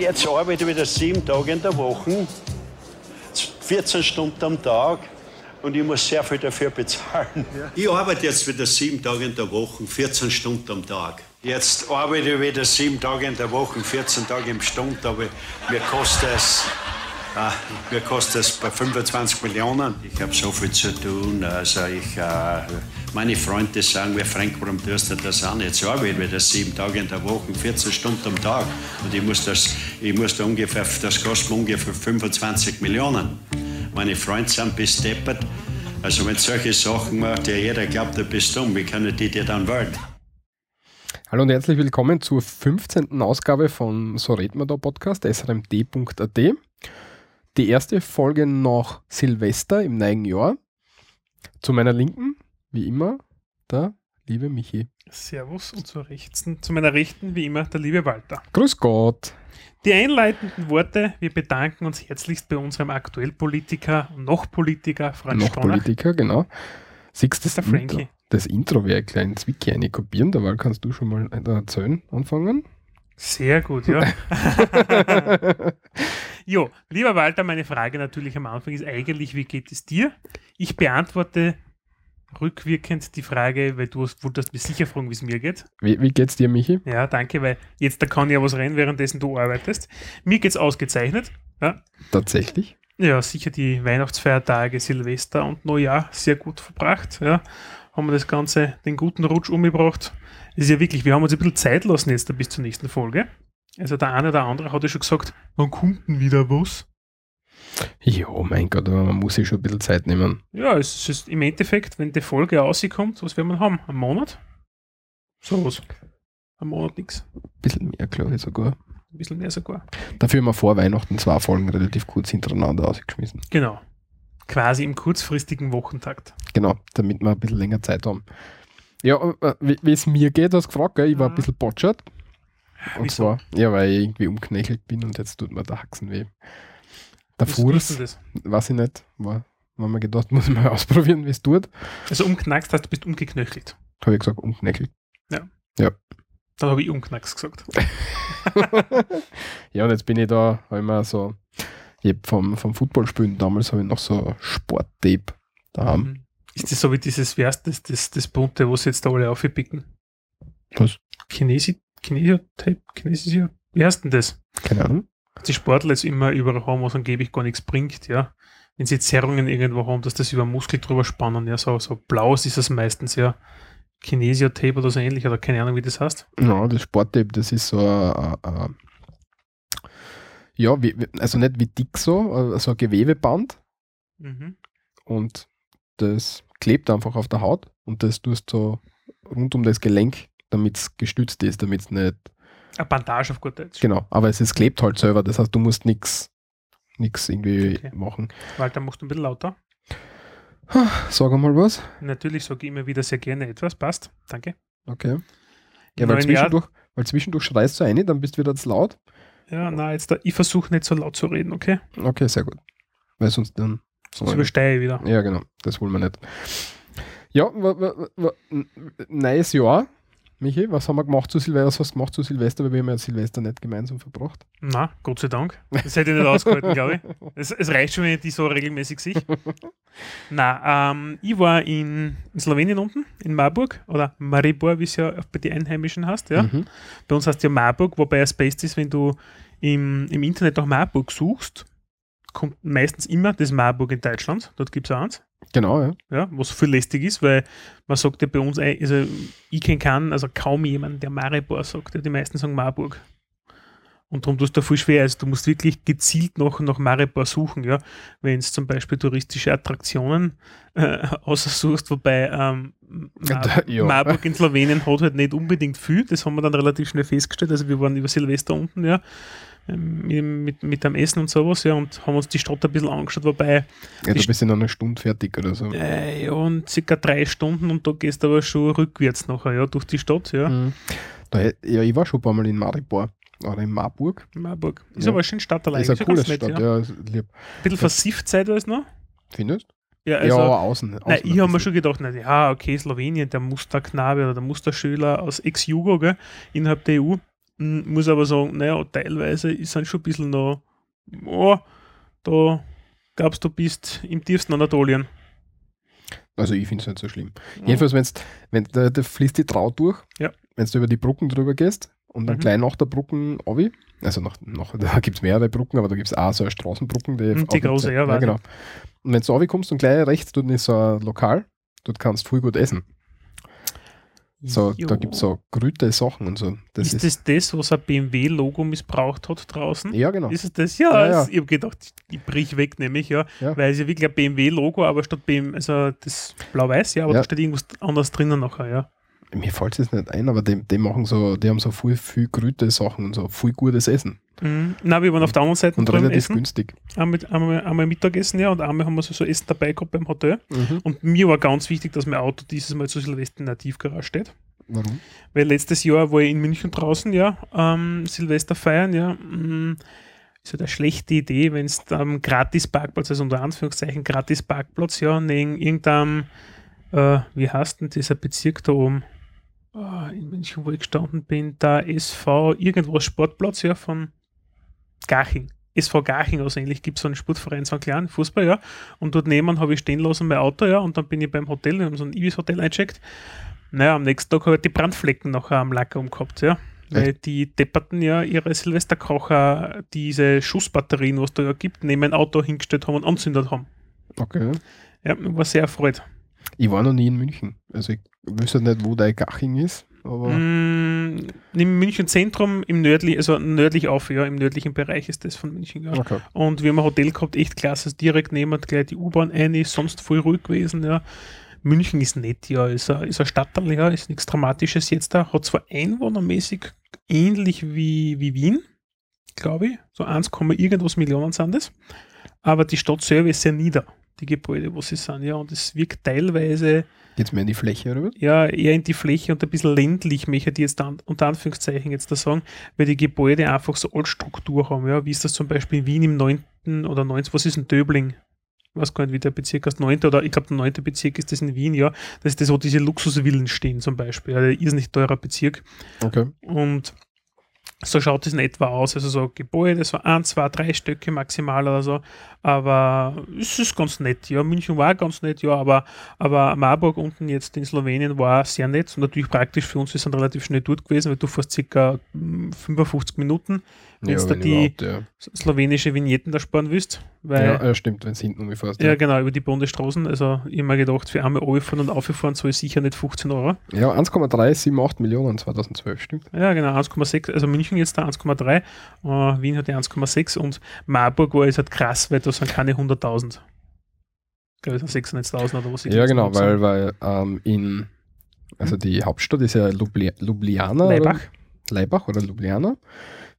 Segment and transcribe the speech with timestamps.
[0.00, 2.26] jetzt arbeite ich wieder sieben Tage in der Woche,
[3.60, 5.00] 14 Stunden am Tag
[5.62, 7.44] und ich muss sehr viel dafür bezahlen.
[7.56, 7.70] Ja.
[7.74, 11.22] Ich arbeite jetzt wieder sieben Tage in der Woche, 14 Stunden am Tag.
[11.42, 15.24] Jetzt arbeite ich wieder sieben Tage in der Woche, 14 Tage im Stund, aber
[15.70, 16.64] mir kostet es
[17.36, 19.94] äh, mir kostet es bei 25 Millionen.
[20.02, 21.44] Ich habe so viel zu tun.
[21.44, 22.62] Also ich, äh,
[23.14, 25.60] meine Freunde sagen mir, Frank, warum tust du das an?
[25.60, 28.66] Jetzt arbeite ich wieder sieben Tage in der Woche, 14 Stunden am Tag.
[29.04, 33.38] Und ich muss das, ich muss da ungefähr, das kostet mir ungefähr 25 Millionen.
[33.94, 35.44] Meine Freunde sind bis deppert.
[36.02, 38.74] Also wenn solche Sachen macht, ja jeder glaubt, du bist dumm.
[38.74, 39.92] Wie können die dir dann wählen?
[41.30, 43.22] Hallo und herzlich willkommen zur 15.
[43.22, 46.69] Ausgabe von So reden wir da Podcast, srmd.at
[47.56, 50.56] die erste Folge nach Silvester im neuen Jahr.
[51.60, 52.36] Zu meiner Linken,
[52.70, 53.18] wie immer,
[53.70, 53.94] der
[54.26, 54.88] liebe Michi.
[55.10, 58.42] Servus und zur rechten, zu meiner Rechten, wie immer, der liebe Walter.
[58.52, 59.34] Grüß Gott.
[59.84, 65.78] Die einleitenden Worte, wir bedanken uns herzlichst bei unserem Aktuellpolitiker, noch Politiker, Franz Noch Stonach.
[65.78, 66.46] Politiker, genau.
[67.12, 70.92] Siehst das, das Intro, das Intro wäre ein kleines Wiki eine kopieren, dabei kannst du
[70.92, 72.64] schon mal erzählen, anfangen.
[73.16, 74.00] Sehr gut, ja.
[76.50, 80.12] jo, lieber Walter, meine Frage natürlich am Anfang ist eigentlich, wie geht es dir?
[80.58, 81.54] Ich beantworte
[82.40, 85.64] rückwirkend die Frage, weil du wolltest mich sicher fragen, wie es mir geht.
[85.80, 86.80] Wie, wie es dir, Michi?
[86.84, 89.88] Ja, danke, weil jetzt da kann ja was rein, währenddessen du arbeitest.
[90.24, 91.30] Mir geht es ausgezeichnet.
[91.60, 91.82] Ja.
[92.10, 92.76] Tatsächlich?
[92.98, 97.20] Ja, sicher die Weihnachtsfeiertage, Silvester und Neujahr sehr gut verbracht.
[97.20, 97.42] Ja.
[97.92, 100.12] Haben wir das Ganze, den guten Rutsch umgebracht.
[100.56, 102.88] Das ist ja wirklich, wir haben uns ein bisschen Zeit lassen jetzt bis zur nächsten
[102.88, 103.28] Folge.
[103.80, 106.86] Also der eine oder andere hat ja schon gesagt, wann kommt denn wieder was?
[108.02, 110.42] Ja, mein Gott, aber man muss sich schon ein bisschen Zeit nehmen.
[110.52, 113.80] Ja, es ist im Endeffekt, wenn die Folge rauskommt, was werden wir haben?
[113.86, 114.38] Ein Monat?
[115.42, 115.80] So was.
[116.58, 117.24] Ein Monat nichts.
[117.34, 118.76] Ein bisschen mehr, glaube ich sogar.
[119.12, 119.86] Ein bisschen mehr sogar.
[120.18, 123.40] Dafür haben wir vor Weihnachten zwei Folgen relativ kurz hintereinander ausgeschmissen.
[123.50, 123.80] Genau.
[124.46, 126.34] Quasi im kurzfristigen Wochentakt.
[126.52, 128.24] Genau, damit wir ein bisschen länger Zeit haben.
[129.02, 131.10] Ja, äh, wie es mir geht, hast du gefragt, gell?
[131.10, 131.32] ich war mhm.
[131.32, 132.02] ein bisschen botschert.
[132.96, 133.36] Und Wieso?
[133.36, 136.24] zwar, ja, weil ich irgendwie umknechelt bin und jetzt tut mir der Haxen weh.
[137.38, 139.44] Der Was Fuß, weiß ich nicht, war,
[139.76, 141.68] war mir gedacht, muss ich mal ausprobieren, wie es tut.
[142.08, 143.76] Also umknackst heißt, du bist umgeknöchelt.
[144.04, 144.90] Habe ich gesagt, umknechelt.
[145.30, 145.48] Ja.
[145.78, 145.90] Ja.
[146.58, 147.64] Dann habe ich umknackst gesagt.
[149.72, 151.34] ja, und jetzt bin ich da, habe ich mir so,
[152.02, 155.34] ich vom, vom Footballspielen damals habe ich noch so Sporttape
[155.72, 156.24] da Mhm.
[156.54, 159.30] Ist das so wie dieses, heißt das, das, das bunte, wo sie jetzt da alle
[159.30, 159.84] aufpicken?
[160.76, 160.98] Was?
[161.30, 164.42] Chinesi, Kinesiotape, Kinesio, wie heißt denn das?
[164.62, 165.08] Keine Ahnung.
[165.46, 168.34] Die Sportler jetzt immer überall haben, was angeblich gar nichts bringt, ja.
[168.76, 172.34] Wenn sie Zerrungen irgendwo haben, dass das über Muskel drüber spannen, ja, so, so blau
[172.34, 173.36] ist es meistens, ja.
[174.02, 176.28] Kinesio-Tape oder so ähnlich, oder keine Ahnung, wie das heißt.
[176.40, 178.76] Ja, das Sporttape, das ist so ein, ein,
[180.56, 183.60] ja, wie, also nicht wie dick so, so ein Gewebeband.
[184.18, 184.56] Mhm.
[185.04, 185.48] Und
[185.98, 188.80] das klebt einfach auf der Haut und das tust so
[189.28, 192.16] rund um das Gelenk, damit es gestützt ist, damit es nicht.
[192.76, 193.80] Eine Bandage auf gut Deutsch.
[193.80, 196.30] Genau, aber es ist, klebt halt selber, das heißt, du musst nichts
[196.98, 197.90] irgendwie okay.
[197.94, 198.28] machen.
[198.58, 199.56] Walter, machst du ein bisschen lauter?
[201.10, 201.82] Sag mal was.
[202.00, 203.74] Natürlich sage ich immer wieder sehr gerne etwas.
[203.74, 204.12] Passt.
[204.28, 204.54] Danke.
[204.86, 205.18] Okay.
[205.98, 208.98] Ja, weil zwischendurch, weil zwischendurch schreist du eine, dann bist du wieder zu laut.
[209.50, 211.80] Ja, na, jetzt da, ich versuche nicht so laut zu reden, okay?
[211.96, 212.56] Okay, sehr gut.
[213.18, 213.80] Weil sonst dann
[214.14, 215.00] Sonst überstehe ich wieder.
[215.04, 215.42] Ja, genau.
[215.62, 216.18] Das wollen wir nicht.
[217.32, 217.50] Ja,
[219.08, 219.86] neues Jahr.
[220.42, 221.66] Michi, was haben wir gemacht zu Silvester?
[221.66, 222.64] Was hast du gemacht zu Silvester?
[222.64, 224.46] Weil wir haben ja Silvester nicht gemeinsam verbracht.
[224.62, 225.58] Na, Gott sei Dank.
[225.70, 227.30] Das hätte ich nicht ausgehalten, glaube ich.
[227.34, 229.22] Es, es, reicht schon, wenn ich die so regelmäßig sehe.
[230.30, 235.12] Na, ähm, ich war in, in, Slowenien unten, in Marburg, oder Maribor, wie es ja
[235.30, 236.30] bei den Einheimischen heißt.
[236.30, 236.44] Ja.
[236.44, 236.64] Mhm.
[237.06, 239.14] Bei uns heißt ja Marburg, wobei es best ist, wenn du
[239.60, 241.66] im, im Internet nach Marburg suchst,
[242.32, 244.54] kommt meistens immer das Marburg in Deutschland.
[244.56, 245.22] Dort gibt es auch eins.
[245.52, 245.92] Genau, ja.
[246.10, 246.28] ja.
[246.30, 247.44] Was viel lästig ist, weil
[247.86, 249.04] man sagt ja bei uns, also
[249.50, 252.04] ich kenne keinen, also kaum jemanden, der Maribor sagt.
[252.04, 253.00] Die meisten sagen Marburg.
[254.10, 255.02] Und darum tust du viel schwer.
[255.02, 257.78] Also du musst wirklich gezielt noch nach Maribor suchen, ja.
[258.20, 260.32] Wenn es zum Beispiel touristische Attraktionen
[260.74, 263.84] äh, aussuchst, wobei ähm, Mar ja.
[263.84, 266.04] Marburg in Slowenien hat halt nicht unbedingt viel.
[266.04, 267.52] Das haben wir dann relativ schnell festgestellt.
[267.52, 269.00] Also wir waren über Silvester unten, ja
[269.76, 272.88] mit, mit, mit dem Essen und sowas, ja, und haben uns die Stadt ein bisschen
[272.88, 273.64] angeschaut, wobei.
[274.06, 275.72] Ja, du bist in einer Stunde fertig oder so.
[275.72, 279.66] Äh, ja, und circa drei Stunden und da gehst du aber schon rückwärts nachher, ja,
[279.66, 280.48] durch die Stadt, ja.
[280.48, 280.72] Mhm.
[281.30, 283.10] Da, ja, ich war schon ein paar Mal in Maribor.
[283.44, 284.28] Oder in Marburg.
[284.34, 284.84] Marburg.
[284.94, 285.12] Ist ja.
[285.12, 285.82] aber schön Stadt allein.
[285.82, 286.78] Ist eine coole Stadt, nett, ja.
[286.78, 287.26] ja lieb.
[287.32, 288.84] Ein bisschen versifft seid alles noch.
[289.30, 289.66] Findest
[290.06, 290.94] ja, also, ja, außen.
[290.94, 294.42] außen nein, ich habe mir schon gedacht, na, ja, okay, Slowenien, der Musterknabe oder der
[294.42, 296.00] Musterschüler aus Ex-Jugo,
[296.54, 297.16] innerhalb der EU,
[297.60, 300.62] Mm, Muss aber sagen, naja, teilweise ist es schon ein bisschen noch,
[301.26, 301.58] oh,
[302.22, 302.64] da
[303.14, 305.06] glaubst du, bist im tiefsten Anatolien.
[306.36, 307.32] Also ich finde es nicht so schlimm.
[307.66, 308.14] Jedenfalls, wenn's,
[308.50, 310.32] wenn da, da fließt die Trau durch, Ja.
[310.56, 312.40] wenn du über die Brücken drüber gehst und dann Mhm.
[312.40, 313.72] gleich nach der Brücken obi,
[314.02, 316.50] also nach, nach, da gibt es mehrere Brücken, aber da gibt es auch so eine
[316.50, 318.36] Straßenbrücken, die, Mhm, die große, ja, ja, genau.
[319.02, 321.44] Und wenn du obi kommst und gleich rechts, dort ist so ein Lokal,
[321.84, 322.84] dort kannst du viel gut essen.
[324.42, 326.56] So, da gibt es so grüte Sachen und so.
[326.72, 329.92] Das ist, ist, das das, was ein BMW-Logo missbraucht hat draußen?
[329.92, 330.30] ja, genau.
[330.30, 330.78] Ist es das?
[330.78, 331.26] Ja, Ja, ja.
[331.28, 331.76] ich habe gedacht,
[332.10, 333.26] ich brich weg, nämlich, ja.
[333.40, 333.54] Ja.
[333.54, 337.22] Weil es ja wirklich ein BMW-Logo, aber statt BMW, also das blau-weiß, ja, aber da
[337.24, 338.90] steht irgendwas anderes drinnen nachher, ja.
[339.34, 341.96] Mir fällt es jetzt nicht ein, aber die, die machen so, die haben so viel,
[341.96, 344.18] viel grüte Sachen und so viel gutes Essen.
[344.40, 344.74] Mhm.
[344.82, 346.34] Na, wir waren auf der anderen Seite Und relativ Essen.
[346.36, 346.74] günstig.
[346.96, 350.08] Einmal, einmal, einmal Mittagessen, ja, und einmal haben wir so, so Essen dabei gehabt beim
[350.08, 350.40] Hotel.
[350.48, 350.80] Mhm.
[350.82, 354.02] Und mir war ganz wichtig, dass mein Auto dieses Mal zu Silvester in der Tiefgarage
[354.02, 354.32] steht.
[354.66, 354.98] Warum?
[355.34, 359.14] Weil letztes Jahr war ich in München draußen, ja, ähm, Silvester feiern, ja.
[359.14, 359.76] mh,
[360.42, 365.56] Ist halt eine schlechte Idee, wenn es am Gratis-Parkplatz, also unter Anführungszeichen Gratis-Parkplatz, ja, neben
[365.58, 366.24] irgendeinem,
[366.92, 369.04] äh, wie heißt denn dieser Bezirk da oben?
[369.72, 374.10] In München, wo ich gestanden bin, da SV, irgendwas Sportplatz, ja, von
[375.06, 375.52] Garching.
[375.74, 378.60] SV Garching, also ähnlich gibt es so einen Sportverein, so einen kleinen Fußball, ja.
[378.98, 381.48] Und dort nebenan habe ich stehen lassen mein Auto, ja, und dann bin ich beim
[381.48, 383.00] Hotel, wir haben so ein Ibis-Hotel eingecheckt.
[383.70, 386.58] Naja, am nächsten Tag habe ich die Brandflecken nachher am Lacker umgehabt, ja.
[386.92, 392.42] Weil die depperten ja ihre Silvesterkocher, diese Schussbatterien, was da ja gibt, neben ein Auto
[392.42, 393.66] hingestellt haben und anzündet haben.
[394.18, 394.50] Okay.
[395.04, 396.02] Ja, war sehr erfreut.
[396.56, 397.56] Ich war noch nie in München.
[397.72, 403.16] Also ich wüsste nicht, wo der Gaching ist, aber Mm, Im München Zentrum, im nördlich,
[403.16, 405.92] also nördlich auf, ja, im nördlichen Bereich ist das von München, ja.
[405.92, 406.18] okay.
[406.32, 409.54] Und wir haben ein Hotel gehabt, echt klasse, also direkt neben gleich die U-Bahn ein,
[409.54, 411.02] ist sonst voll ruhig gewesen, ja.
[411.62, 415.32] München ist nett, ja, ist ein, ist ein Stadtteil, ja, ist nichts Dramatisches jetzt da,
[415.32, 416.72] hat zwar einwohnermäßig
[417.08, 418.60] ähnlich wie, wie Wien,
[419.36, 421.72] glaube ich, so 1, irgendwas Millionen sind das,
[422.42, 423.84] aber die Stadt selber ist sehr nieder,
[424.20, 426.84] die Gebäude, wo sie sind, ja, und es wirkt teilweise
[427.16, 428.10] Geht's mehr in die Fläche rüber?
[428.16, 431.90] ja, eher in die Fläche und ein bisschen ländlich, möchte ich jetzt an, unter Anführungszeichen
[431.90, 432.42] jetzt da sagen,
[432.76, 436.02] weil die Gebäude einfach so Altstruktur haben, ja, wie ist das zum Beispiel in Wien
[436.02, 436.86] im 9.
[436.86, 437.24] oder 9.
[437.32, 438.14] was ist ein Döbling?
[438.72, 440.04] Ich weiß gar nicht, wie der Bezirk heißt, 9.
[440.04, 440.72] oder ich glaube, der 9.
[440.84, 441.90] Bezirk ist das in Wien, ja.
[442.22, 445.64] Das ist das, wo diese Luxusvillen stehen zum Beispiel, ja, der irrsinnig teurer Bezirk.
[446.04, 446.26] Okay.
[446.42, 446.94] Und
[447.82, 448.94] so schaut es in etwa aus.
[448.94, 452.00] Also so Gebäude, so ein, zwei, drei Stöcke maximal oder so.
[452.42, 454.28] Aber es ist ganz nett.
[454.28, 455.84] Ja, München war ganz nett, ja, aber,
[456.18, 459.94] aber Marburg unten jetzt in Slowenien war sehr nett und natürlich praktisch für uns.
[459.94, 461.58] Wir sind relativ schnell dort gewesen, weil du fährst
[462.12, 463.62] mm, 55 Minuten,
[464.00, 465.02] wenn du da wenn die ja.
[465.18, 467.02] slowenische Vignetten da sparen willst.
[467.22, 468.80] Weil, Ja, ja, stimmt, wenn es hinten umfährst.
[468.80, 470.06] ja, Ja, genau, über die Bundesstraßen.
[470.06, 473.56] Also mir gedacht, für einmal runterfahren und auffahren soll ich sicher nicht 15 Euro.
[473.72, 476.24] ja 1,378 Millionen 2012, stimmt.
[476.32, 477.30] Ja, genau, 1,6.
[477.30, 481.70] Also München jetzt da 1,3, äh, Wien hat die 1,6 und Marburg war jetzt halt
[481.70, 483.40] krass, weil da sind keine 100.000.
[484.56, 485.84] Ich glaube, es sind 96.000 oder was.
[485.84, 487.86] ich Ja, genau, weil, weil ähm, in,
[488.58, 490.86] also die Hauptstadt ist ja Ljubljana.
[490.86, 491.14] Leibach.
[491.14, 491.20] Oder?
[491.70, 492.76] Leibach oder Ljubljana,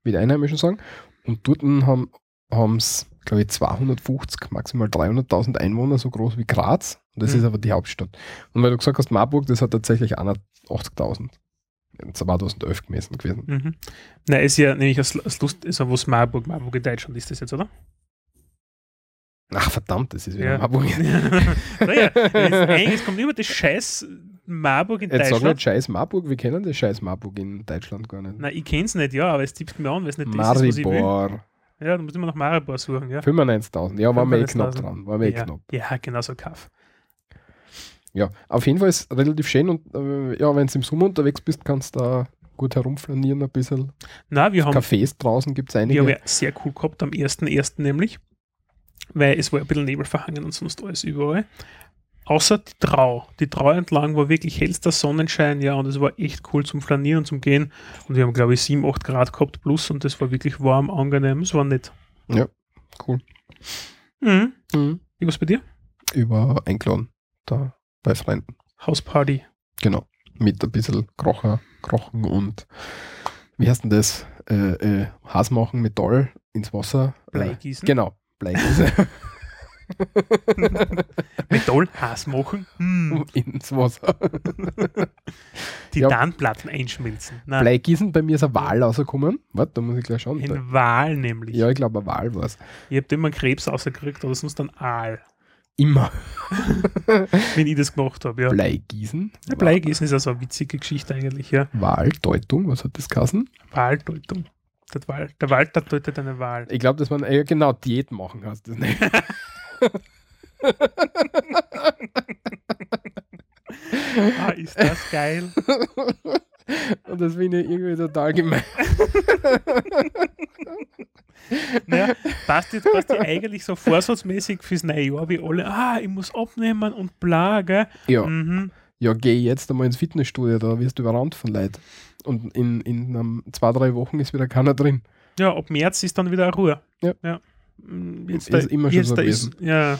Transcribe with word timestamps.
wie 0.03 0.11
die 0.11 0.17
Einheimischen 0.17 0.57
sagen. 0.57 0.77
Und 1.25 1.47
dort 1.47 1.61
haben 1.63 2.75
es, 2.77 3.07
glaube 3.25 3.41
ich, 3.41 3.49
250, 3.49 4.51
maximal 4.51 4.87
300.000 4.87 5.57
Einwohner, 5.57 5.97
so 5.97 6.09
groß 6.09 6.37
wie 6.37 6.45
Graz. 6.45 6.99
Und 7.15 7.23
das 7.23 7.33
Mhm. 7.33 7.39
ist 7.39 7.45
aber 7.45 7.57
die 7.57 7.71
Hauptstadt. 7.71 8.09
Und 8.53 8.63
weil 8.63 8.71
du 8.71 8.77
gesagt 8.77 8.97
hast, 8.97 9.11
Marburg, 9.11 9.45
das 9.45 9.61
hat 9.61 9.71
tatsächlich 9.71 10.17
80.000. 10.17 11.29
2011 12.13 12.85
gemessen 12.87 13.17
gewesen. 13.17 13.43
Mhm. 13.45 13.75
Nein, 14.27 14.43
ist 14.43 14.57
ja 14.57 14.73
nämlich 14.73 14.97
als, 14.97 15.19
als 15.19 15.39
Lust, 15.41 15.65
also 15.65 15.89
was 15.91 16.07
Marburg, 16.07 16.47
Marburg 16.47 16.75
in 16.75 16.83
Deutschland 16.83 17.15
ist 17.17 17.29
das 17.29 17.41
jetzt, 17.41 17.53
oder? 17.53 17.69
Ach 19.53 19.69
verdammt, 19.71 20.13
das 20.13 20.27
ist 20.27 20.37
wieder 20.37 20.51
Ja. 20.53 20.57
Marburg. 20.59 20.85
naja, 21.79 22.07
es 22.13 23.03
kommt 23.05 23.19
immer 23.19 23.33
das 23.33 23.45
Scheiß 23.45 24.05
Marburg 24.45 25.01
in 25.01 25.09
Jetzt 25.09 25.19
sag 25.25 25.29
Deutschland. 25.31 25.55
nicht 25.55 25.61
Scheiß 25.63 25.87
Marburg, 25.89 26.29
wir 26.29 26.35
kennen 26.37 26.63
das 26.63 26.75
Scheiß 26.77 27.01
Marburg 27.01 27.37
in 27.39 27.65
Deutschland 27.65 28.07
gar 28.09 28.21
nicht. 28.21 28.39
Nein, 28.39 28.53
ich 28.55 28.63
kenne 28.65 28.85
es 28.85 28.95
nicht, 28.95 29.13
ja, 29.13 29.27
aber 29.33 29.43
es 29.43 29.53
tippt 29.53 29.77
mir 29.79 29.89
an, 29.89 30.03
weil 30.03 30.09
es 30.09 30.17
nicht 30.17 30.33
das 30.37 30.55
ist, 30.61 30.67
was 30.67 30.77
ich 30.77 30.85
will. 30.85 31.01
Maribor, 31.01 31.43
Ja, 31.79 31.97
du 31.97 32.03
musst 32.03 32.15
immer 32.15 32.27
nach 32.27 32.35
Maribor 32.35 32.77
suchen, 32.77 33.09
ja. 33.09 33.19
95.000. 33.19 33.99
Ja, 33.99 34.15
war 34.15 34.25
mir 34.25 34.39
eh 34.39 34.43
knapp 34.45 34.73
95.000. 34.75 34.81
dran. 34.81 35.05
War 35.05 35.17
mir 35.17 35.27
eh 35.27 35.33
Ja, 35.33 35.43
knapp. 35.43 35.59
ja 35.71 35.97
genau 36.01 36.21
so 36.21 36.33
Kaff. 36.35 36.69
Ja, 38.13 38.29
auf 38.49 38.67
jeden 38.67 38.79
Fall 38.79 38.89
ist 38.89 39.09
es 39.09 39.17
relativ 39.17 39.47
schön 39.47 39.69
und 39.69 39.81
äh, 39.95 40.37
ja, 40.39 40.53
wenn 40.55 40.67
du 40.67 40.73
im 40.75 40.83
Sommer 40.83 41.05
unterwegs 41.05 41.39
bist, 41.39 41.63
kannst 41.63 41.95
du 41.95 41.99
da 41.99 42.27
gut 42.57 42.75
herumflanieren 42.75 43.41
ein 43.41 43.49
bisschen. 43.49 43.91
Na, 44.29 44.51
wir 44.51 44.65
haben 44.65 44.77
Cafés 44.77 45.15
draußen 45.17 45.53
gibt 45.53 45.69
es 45.69 45.75
einige. 45.77 46.01
habe 46.01 46.11
ich 46.11 46.17
sehr 46.25 46.53
cool 46.65 46.73
gehabt 46.73 47.01
am 47.03 47.09
1.1. 47.11 47.81
nämlich, 47.81 48.19
weil 49.13 49.39
es 49.39 49.51
war 49.51 49.59
ein 49.59 49.67
bisschen 49.67 49.85
Nebel 49.85 50.05
verhangen 50.05 50.43
und 50.43 50.53
sonst 50.53 50.83
alles 50.83 51.03
überall. 51.03 51.45
Außer 52.25 52.59
die 52.59 52.73
Trau. 52.79 53.27
Die 53.39 53.49
Trau 53.49 53.71
entlang 53.71 54.15
war 54.15 54.29
wirklich 54.29 54.61
hellster 54.61 54.91
Sonnenschein, 54.91 55.61
ja, 55.61 55.73
und 55.73 55.87
es 55.87 55.99
war 55.99 56.17
echt 56.19 56.53
cool 56.53 56.65
zum 56.65 56.81
Flanieren 56.81 57.19
und 57.19 57.25
zum 57.25 57.41
Gehen. 57.41 57.71
Und 58.07 58.15
wir 58.15 58.23
haben, 58.23 58.33
glaube 58.33 58.53
ich, 58.53 58.61
7, 58.61 58.85
8 58.85 59.03
Grad 59.03 59.33
gehabt 59.33 59.61
plus 59.61 59.89
und 59.89 60.03
das 60.03 60.21
war 60.21 60.31
wirklich 60.31 60.59
warm, 60.61 60.89
angenehm, 60.89 61.41
es 61.41 61.53
war 61.53 61.63
nett. 61.63 61.91
Cool. 63.07 63.19
Mhm. 64.19 64.53
Mhm. 64.73 64.99
Wie 65.17 65.25
war's 65.25 65.37
bei 65.37 65.45
dir? 65.45 65.61
Über 66.13 66.61
eingeladen, 66.65 67.09
da 67.45 67.75
bei 68.03 68.15
Freunden. 68.15 68.55
Hausparty. 68.85 69.43
Genau. 69.81 70.07
Mit 70.35 70.63
ein 70.63 70.71
bisschen 70.71 71.07
Krocher, 71.17 71.59
Krochen 71.81 72.25
und 72.25 72.67
wie 73.57 73.69
heißt 73.69 73.83
denn 73.83 73.89
das? 73.89 74.25
Äh, 74.49 74.55
äh, 75.01 75.07
Haas 75.23 75.51
machen, 75.51 75.81
Metall 75.81 76.31
ins 76.53 76.73
Wasser. 76.73 77.13
Äh, 77.31 77.55
gießen. 77.55 77.85
genau, 77.85 78.17
Bleigieße 78.41 78.91
Metall, 81.49 81.87
Hass 81.99 82.25
machen. 82.27 82.65
Hm. 82.77 83.25
ins 83.33 83.71
Wasser. 83.71 84.15
Ja. 85.93 86.07
Titanplatten 86.07 86.69
einschmelzen. 86.69 87.41
Nein, 87.45 87.61
Bleigießen, 87.61 88.11
bei 88.11 88.21
mir 88.21 88.35
ist 88.35 88.43
ein 88.43 88.53
Wal 88.55 88.81
rausgekommen. 88.81 89.39
Warte, 89.53 89.73
da 89.75 89.81
muss 89.81 89.97
ich 89.97 90.03
gleich 90.03 90.21
schauen. 90.21 90.41
Da- 90.43 90.55
ein 90.55 90.71
Wal 90.71 91.17
nämlich. 91.17 91.55
Ja, 91.55 91.69
ich 91.69 91.75
glaube, 91.75 91.99
ein 91.99 92.05
Wal 92.05 92.33
war 92.35 92.43
es. 92.43 92.57
Ich 92.89 92.97
habe 92.97 93.07
immer 93.13 93.27
einen 93.27 93.33
Krebs 93.35 93.67
rausgekriegt 93.67 94.23
oder 94.23 94.33
sonst 94.35 94.59
ein 94.61 94.69
Aal. 94.77 95.19
Immer. 95.77 96.11
wenn 97.55 97.67
ich 97.67 97.75
das 97.75 97.93
gemacht 97.93 98.23
habe. 98.25 98.41
Ja. 98.43 98.49
Bleigießen. 98.49 99.31
Ja, 99.49 99.55
Bleigießen 99.55 100.05
ist 100.05 100.13
also 100.13 100.31
eine 100.31 100.41
witzige 100.41 100.77
Geschichte 100.77 101.15
eigentlich, 101.15 101.51
ja. 101.51 101.67
Wahldeutung, 101.73 102.67
was 102.67 102.83
hat 102.83 102.97
das 102.97 103.09
geheißen? 103.09 103.49
Wahldeutung. 103.71 104.45
Der, 104.93 105.07
Wahl, 105.07 105.29
der 105.39 105.49
Walter 105.49 105.81
deutet 105.81 106.19
eine 106.19 106.37
Wahl. 106.39 106.67
Ich 106.69 106.79
glaube, 106.79 106.99
dass 106.99 107.09
man 107.09 107.23
ja 107.31 107.43
genau 107.43 107.73
Diät 107.73 108.11
machen 108.11 108.45
heißt 108.45 108.67
das 108.67 108.77
nicht. 108.77 109.01
ah, 114.39 114.49
ist 114.51 114.77
das 114.77 114.99
geil. 115.11 115.51
Und 117.07 117.21
das 117.21 117.35
finde 117.35 117.61
ich 117.61 117.69
irgendwie 117.69 117.95
total 117.95 118.33
gemein. 118.33 118.63
naja, 121.87 122.13
passt 122.47 122.73
jetzt, 122.73 122.91
passt 122.91 123.11
eigentlich 123.11 123.65
so 123.65 123.75
vorsatzmäßig 123.75 124.63
fürs 124.63 124.83
neue 124.83 125.01
Jahr, 125.01 125.29
wie 125.29 125.39
alle, 125.39 125.65
ah, 125.65 125.99
ich 126.01 126.07
muss 126.07 126.33
abnehmen 126.33 126.93
und 126.93 127.19
bla, 127.19 127.61
gell? 127.61 127.87
Ja. 128.07 128.25
Mhm. 128.25 128.71
Ja, 128.99 129.13
geh 129.13 129.33
jetzt 129.33 129.71
einmal 129.71 129.87
ins 129.87 129.97
Fitnessstudio, 129.97 130.59
da 130.59 130.79
wirst 130.79 130.99
du 130.99 131.03
überrannt 131.03 131.33
von 131.33 131.51
Leid. 131.51 131.79
Und 132.23 132.55
in, 132.55 132.81
in 132.81 133.15
um, 133.15 133.43
zwei, 133.51 133.71
drei 133.71 133.93
Wochen 133.93 134.19
ist 134.19 134.33
wieder 134.33 134.47
keiner 134.47 134.73
drin. 134.73 135.01
Ja, 135.39 135.55
ab 135.55 135.69
März 135.69 136.03
ist 136.03 136.17
dann 136.17 136.31
wieder 136.31 136.49
Ruhe. 136.51 136.81
Ja. 137.01 137.13
ja. 137.23 137.39
Jetzt 138.27 138.49
Ist 138.49 138.53
da, 138.53 138.59
immer 138.69 138.91
schon 138.91 139.03
so 139.03 139.15
da 139.15 139.21
ist, 139.23 139.49
ja, 139.59 139.97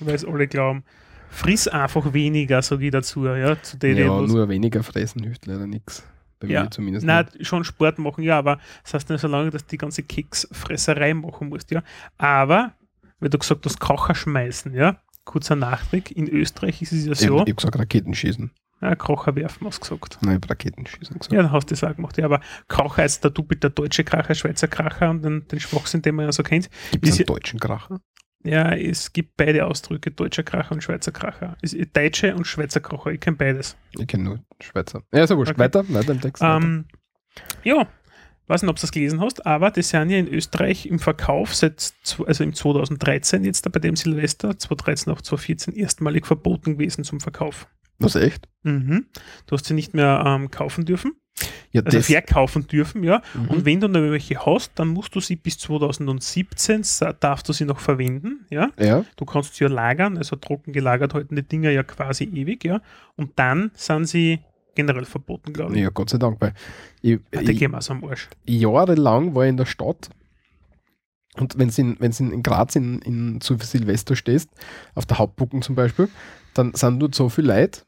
weil 0.00 0.14
es 0.14 0.24
alle 0.24 0.46
glauben. 0.46 0.84
Friss 1.30 1.66
einfach 1.66 2.12
weniger, 2.12 2.60
sage 2.62 2.84
ich 2.86 2.90
dazu, 2.92 3.24
ja, 3.26 3.60
zu 3.60 3.78
denen, 3.78 3.98
Ja, 3.98 4.20
nur 4.20 4.48
weniger 4.48 4.82
fressen 4.82 5.22
hilft 5.22 5.46
leider 5.46 5.66
nichts. 5.66 6.06
Bei 6.38 6.46
Ja. 6.48 6.64
mir 6.64 6.70
zumindest. 6.70 7.06
Nein, 7.06 7.26
nicht. 7.32 7.46
schon 7.46 7.64
Sport 7.64 7.98
machen, 7.98 8.22
ja, 8.22 8.38
aber 8.38 8.58
das 8.82 8.94
heißt 8.94 9.10
nicht 9.10 9.20
so 9.20 9.28
lange, 9.28 9.50
dass 9.50 9.62
du 9.64 9.70
die 9.70 9.78
ganze 9.78 10.02
Keksfresserei 10.02 11.14
machen 11.14 11.48
musst, 11.48 11.70
ja. 11.70 11.82
Aber, 12.18 12.74
wie 13.20 13.30
du 13.30 13.38
gesagt 13.38 13.64
hast, 13.64 13.80
Kocher 13.80 14.14
schmeißen, 14.14 14.74
ja. 14.74 15.00
Kurzer 15.24 15.56
Nachtrag, 15.56 16.10
in 16.10 16.28
Österreich 16.28 16.82
ist 16.82 16.92
es 16.92 17.06
ja 17.06 17.12
Ich, 17.12 17.20
so, 17.20 17.34
ich 17.36 17.40
habe 17.40 17.54
gesagt 17.54 17.78
Raketenschießen. 17.78 18.50
Ja, 18.80 18.94
Kocher 18.96 19.34
werfen, 19.36 19.66
hast 19.66 19.78
du 19.78 19.96
gesagt. 19.96 20.18
Nein, 20.22 20.40
Raketenschießen 20.46 21.18
gesagt. 21.18 21.32
Ja, 21.32 21.42
dann 21.42 21.52
hast 21.52 21.70
du 21.70 21.74
das 21.74 21.84
auch 21.84 21.94
gemacht, 21.94 22.18
ja, 22.18 22.24
aber 22.24 22.40
Kocher 22.68 23.04
ist 23.04 23.24
der 23.24 23.30
doppelt 23.30 23.62
der 23.62 23.70
deutsche 23.70 24.04
Kracher, 24.04 24.34
Schweizer 24.34 24.68
Kracher 24.68 25.10
und 25.10 25.22
den, 25.22 25.46
den 25.48 25.60
Schwachsinn, 25.60 26.02
den 26.02 26.16
man 26.16 26.26
ja 26.26 26.32
so 26.32 26.42
kennt. 26.42 26.68
Gibt 26.90 27.06
es 27.06 27.16
einen 27.16 27.26
deutschen 27.26 27.60
Kracher? 27.60 28.00
Ja, 28.44 28.74
es 28.74 29.12
gibt 29.12 29.38
beide 29.38 29.64
Ausdrücke, 29.64 30.10
deutscher 30.10 30.42
Kracher 30.42 30.72
und 30.72 30.82
Schweizer 30.82 31.12
Kracher. 31.12 31.56
Es 31.62 31.74
Deutsche 31.94 32.34
und 32.34 32.46
Schweizer 32.46 32.80
Kracher, 32.80 33.10
ich 33.10 33.20
kenne 33.20 33.38
beides. 33.38 33.76
Ich 33.98 34.06
kenne 34.06 34.24
nur 34.24 34.40
Schweizer. 34.60 35.02
Ja, 35.14 35.24
ist 35.24 35.30
ja 35.30 35.36
wurscht. 35.36 35.52
Okay. 35.52 35.60
Weiter, 35.60 35.84
weiter 35.88 36.12
im 36.12 36.20
Text. 36.20 36.42
weiter. 36.42 36.56
Ähm, 36.62 36.84
ja, 37.62 37.88
weiß 38.46 38.62
nicht, 38.62 38.68
ob 38.68 38.76
du 38.76 38.82
das 38.82 38.92
gelesen 38.92 39.22
hast, 39.22 39.46
aber 39.46 39.70
die 39.70 39.80
sind 39.80 40.10
ja 40.10 40.18
in 40.18 40.28
Österreich 40.28 40.84
im 40.84 40.98
Verkauf 40.98 41.54
seit, 41.54 41.94
also 42.26 42.44
im 42.44 42.52
2013 42.52 43.44
jetzt 43.44 43.70
bei 43.72 43.80
dem 43.80 43.96
Silvester, 43.96 44.58
2013 44.58 45.10
auf 45.10 45.22
2014 45.22 45.74
erstmalig 45.74 46.26
verboten 46.26 46.74
gewesen 46.74 47.02
zum 47.04 47.20
Verkauf. 47.20 47.66
Was 47.98 48.16
echt? 48.16 48.48
Mhm. 48.62 49.06
Du 49.46 49.54
hast 49.56 49.66
sie 49.66 49.74
nicht 49.74 49.94
mehr 49.94 50.22
ähm, 50.26 50.50
kaufen 50.50 50.84
dürfen, 50.84 51.12
Ja, 51.72 51.82
also 51.82 52.00
verkaufen 52.02 52.66
dürfen, 52.66 53.02
ja. 53.04 53.22
Mhm. 53.34 53.48
Und 53.48 53.64
wenn 53.64 53.80
du 53.80 53.88
noch 53.88 54.00
welche 54.00 54.44
hast, 54.46 54.72
dann 54.76 54.88
musst 54.88 55.14
du 55.14 55.20
sie 55.20 55.36
bis 55.36 55.58
2017, 55.58 56.82
sa- 56.82 57.12
darfst 57.12 57.48
du 57.48 57.52
sie 57.52 57.64
noch 57.64 57.78
verwenden, 57.80 58.46
ja. 58.50 58.70
ja, 58.78 59.04
Du 59.16 59.24
kannst 59.24 59.54
sie 59.54 59.64
ja 59.64 59.70
lagern, 59.70 60.16
also 60.18 60.36
trocken 60.36 60.72
gelagert 60.72 61.14
halten 61.14 61.36
die 61.36 61.42
Dinger 61.42 61.70
ja 61.70 61.82
quasi 61.82 62.24
ewig, 62.24 62.64
ja. 62.64 62.80
Und 63.16 63.32
dann 63.38 63.70
sind 63.74 64.06
sie 64.06 64.40
generell 64.74 65.04
verboten, 65.04 65.52
glaube 65.52 65.74
ich. 65.76 65.82
ja, 65.82 65.90
Gott 65.90 66.10
sei 66.10 66.18
Dank, 66.18 66.40
weil 66.40 66.52
ich. 67.02 67.20
Die 67.32 67.52
ich, 67.52 67.60
wir 67.60 67.80
so 67.80 67.92
am 67.92 68.04
Arsch. 68.04 68.28
jahrelang 68.48 69.34
war 69.34 69.44
ich 69.44 69.50
in 69.50 69.56
der 69.56 69.66
Stadt 69.66 70.10
und 71.34 71.58
wenn 71.58 71.68
du 71.68 71.80
in, 71.80 71.96
wenn's 71.98 72.20
in, 72.20 72.32
in 72.32 72.42
Graz 72.42 72.76
in, 72.76 73.00
in, 73.00 73.40
zu 73.40 73.56
Silvester 73.58 74.16
stehst, 74.16 74.50
auf 74.94 75.06
der 75.06 75.18
Hauptbucken 75.18 75.62
zum 75.62 75.74
Beispiel, 75.74 76.08
dann 76.54 76.74
sind 76.74 77.00
dort 77.00 77.14
so 77.14 77.28
viel 77.28 77.46
Leute, 77.46 77.82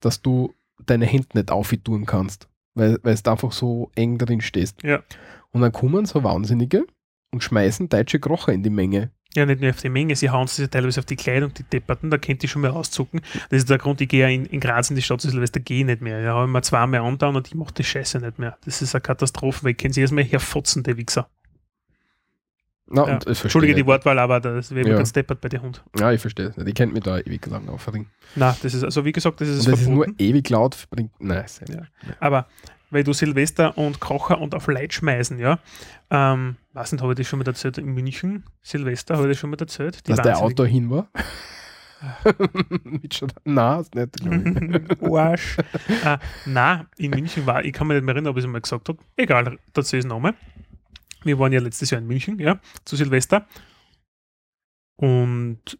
dass 0.00 0.22
du 0.22 0.54
deine 0.84 1.06
Hände 1.06 1.28
nicht 1.34 1.50
auftun 1.50 2.06
kannst, 2.06 2.48
weil, 2.74 2.98
weil 3.02 3.14
du 3.14 3.30
einfach 3.30 3.52
so 3.52 3.90
eng 3.94 4.18
drin 4.18 4.40
stehst. 4.40 4.82
Ja. 4.82 5.02
Und 5.50 5.60
dann 5.60 5.72
kommen 5.72 6.06
so 6.06 6.22
Wahnsinnige 6.24 6.86
und 7.32 7.42
schmeißen 7.42 7.88
deutsche 7.88 8.20
Krocher 8.20 8.52
in 8.52 8.62
die 8.62 8.70
Menge. 8.70 9.10
Ja, 9.34 9.44
nicht 9.44 9.60
nur 9.60 9.68
auf 9.68 9.82
die 9.82 9.90
Menge, 9.90 10.16
sie 10.16 10.30
hauen 10.30 10.46
sich 10.46 10.60
ja 10.60 10.66
teilweise 10.66 11.00
auf 11.00 11.04
die 11.04 11.16
Kleidung, 11.16 11.52
die 11.52 11.62
Depperten, 11.62 12.10
da 12.10 12.16
könnt 12.16 12.42
ihr 12.42 12.48
schon 12.48 12.62
mal 12.62 12.70
auszucken. 12.70 13.20
Das 13.50 13.58
ist 13.58 13.68
der 13.68 13.76
Grund, 13.76 14.00
ich 14.00 14.08
gehe 14.08 14.22
ja 14.22 14.28
in, 14.28 14.46
in 14.46 14.60
Graz 14.60 14.88
in 14.88 14.96
die 14.96 15.02
Stadt 15.02 15.20
zu 15.20 15.28
Silvester, 15.28 15.60
gehe 15.60 15.80
ich 15.80 15.84
nicht 15.84 16.00
mehr. 16.00 16.20
Ja, 16.20 16.34
habe 16.34 16.46
ich 16.46 16.52
mir 16.52 16.62
zweimal 16.62 17.00
andauern 17.00 17.36
und 17.36 17.46
ich 17.46 17.54
mache 17.54 17.74
die 17.74 17.84
Scheiße 17.84 18.18
nicht 18.20 18.38
mehr. 18.38 18.56
Das 18.64 18.80
ist 18.80 18.94
eine 18.94 19.02
Katastrophe, 19.02 19.64
weil 19.64 19.72
ich 19.72 19.76
kenne 19.76 19.92
sie 19.92 20.00
erstmal 20.00 20.24
herfotzen, 20.24 20.84
der 20.84 20.96
Wichser. 20.96 21.28
Na, 22.88 23.06
Ja. 23.06 23.18
Entschuldige 23.26 23.74
die 23.74 23.80
nicht. 23.80 23.86
Wortwahl, 23.88 24.18
aber 24.18 24.38
das 24.40 24.74
wäre 24.74 24.88
Ja. 24.88 24.96
ganz 24.96 25.12
deppert 25.12 25.40
bei 25.40 25.48
der 25.48 25.60
Hund. 25.62 25.82
Ja, 25.98 26.12
ich 26.12 26.20
verstehe 26.20 26.46
es 26.46 26.56
nicht. 26.56 26.68
Ich 26.68 26.74
kennt 26.74 26.92
mich 26.92 27.02
da 27.02 27.18
ewig 27.18 27.44
lang 27.46 27.68
aufringen. 27.68 28.06
Na, 28.36 28.56
das 28.62 28.74
ist, 28.74 28.84
also 28.84 29.04
wie 29.04 29.12
gesagt, 29.12 29.40
das 29.40 29.48
ist 29.48 29.66
Und 29.66 29.72
das 29.72 29.80
ist 29.80 29.88
nur 29.88 30.04
verboten. 30.04 30.22
ewig 30.22 30.48
laut. 30.50 30.76
Nein, 31.18 31.44
ja. 31.68 31.74
Ja. 31.74 31.82
Aber 32.20 32.46
weil 32.90 33.02
du 33.02 33.12
Silvester 33.12 33.76
und 33.76 33.98
Kocher 33.98 34.40
und 34.40 34.54
auf 34.54 34.68
Leid 34.68 34.92
schmeißen, 34.94 35.38
ja. 35.40 35.58
Ähm, 36.10 36.54
weiß 36.74 36.92
nicht, 36.92 37.02
habe 37.02 37.12
ich 37.12 37.18
das 37.18 37.26
schon 37.26 37.40
mal 37.40 37.46
erzählt 37.48 37.78
in 37.78 37.86
München? 37.86 38.44
Silvester, 38.62 39.14
habe 39.16 39.26
ich 39.26 39.30
das 39.32 39.38
schon 39.40 39.50
mal 39.50 39.58
erzählt? 39.58 40.06
Die 40.06 40.12
dass 40.12 40.22
der 40.22 40.38
Auto 40.38 40.64
hin 40.64 40.88
war. 40.90 41.08
Mit 42.84 43.20
nein, 43.44 43.80
ist 43.80 43.94
nicht. 43.94 45.02
Arsch. 45.02 45.56
äh, 46.04 46.18
nein, 46.44 46.86
in 46.98 47.10
München 47.10 47.46
war, 47.46 47.64
ich 47.64 47.72
kann 47.72 47.86
mich 47.88 47.96
nicht 47.96 48.04
mehr 48.04 48.14
erinnern, 48.14 48.30
ob 48.30 48.36
ich 48.36 48.44
es 48.44 48.50
mal 48.50 48.60
gesagt 48.60 48.88
habe. 48.88 48.98
Egal, 49.16 49.58
dazu 49.72 49.96
ist 49.96 50.06
Name. 50.06 50.34
Wir 51.26 51.38
waren 51.38 51.52
ja 51.52 51.60
letztes 51.60 51.90
Jahr 51.90 52.00
in 52.00 52.06
München, 52.06 52.38
ja, 52.38 52.60
zu 52.84 52.96
Silvester. 52.96 53.46
Und 54.96 55.78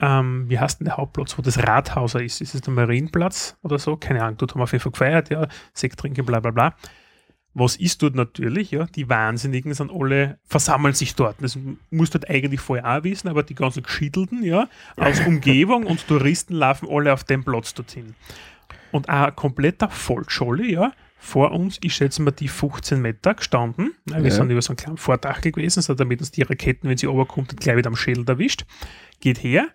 ähm, 0.00 0.48
wie 0.48 0.58
heißt 0.58 0.80
denn 0.80 0.86
der 0.86 0.96
Hauptplatz, 0.96 1.36
wo 1.36 1.42
das 1.42 1.58
Rathauser 1.58 2.22
ist? 2.22 2.40
Ist 2.40 2.54
es 2.54 2.62
der 2.62 2.72
Marienplatz 2.72 3.58
oder 3.62 3.78
so? 3.78 3.96
Keine 3.96 4.22
Ahnung, 4.22 4.38
dort 4.38 4.52
haben 4.52 4.60
wir 4.60 4.64
auf 4.64 4.72
jeden 4.72 4.82
Fall 4.82 4.92
gefeiert, 4.92 5.30
ja, 5.30 5.46
Sekt 5.74 5.98
trinken, 5.98 6.24
bla 6.24 6.40
bla 6.40 6.50
bla. 6.50 6.74
Was 7.52 7.76
ist 7.76 8.00
dort 8.02 8.14
natürlich? 8.14 8.70
Ja, 8.70 8.86
die 8.86 9.08
Wahnsinnigen 9.08 9.74
sind 9.74 9.90
alle, 9.90 10.38
versammeln 10.44 10.94
sich 10.94 11.16
dort. 11.16 11.42
Das 11.42 11.58
musst 11.90 12.14
du 12.14 12.20
halt 12.20 12.30
eigentlich 12.30 12.60
vorher 12.60 12.86
auch 12.86 13.02
wissen, 13.02 13.28
aber 13.28 13.42
die 13.42 13.56
ganzen 13.56 13.82
Geschiedelten, 13.82 14.44
ja, 14.44 14.68
aus 14.96 15.20
Umgebung 15.26 15.84
und 15.84 16.06
Touristen 16.06 16.54
laufen 16.54 16.88
alle 16.88 17.12
auf 17.12 17.24
den 17.24 17.42
Platz 17.44 17.74
dorthin. 17.74 18.14
Und 18.92 19.08
auch 19.08 19.26
ein 19.26 19.36
kompletter 19.36 19.90
Volksschule, 19.90 20.64
ja, 20.64 20.92
vor 21.22 21.52
uns, 21.52 21.78
ich 21.82 21.94
schätze 21.94 22.22
mal, 22.22 22.30
die 22.30 22.48
15 22.48 23.00
Meter 23.00 23.34
gestanden. 23.34 23.92
Wir 24.06 24.18
Ja. 24.20 24.30
sind 24.30 24.50
über 24.50 24.62
so 24.62 24.70
einen 24.70 24.76
kleinen 24.78 24.96
Vordachel 24.96 25.52
gewesen, 25.52 25.82
so 25.82 25.94
damit 25.94 26.20
uns 26.20 26.30
die 26.30 26.42
Raketen, 26.42 26.88
wenn 26.88 26.96
sie 26.96 27.06
runterkommt, 27.06 27.56
gleich 27.58 27.76
wieder 27.76 27.88
am 27.88 27.96
Schädel 27.96 28.24
erwischt. 28.26 28.64
Geht 29.20 29.42
her, 29.42 29.68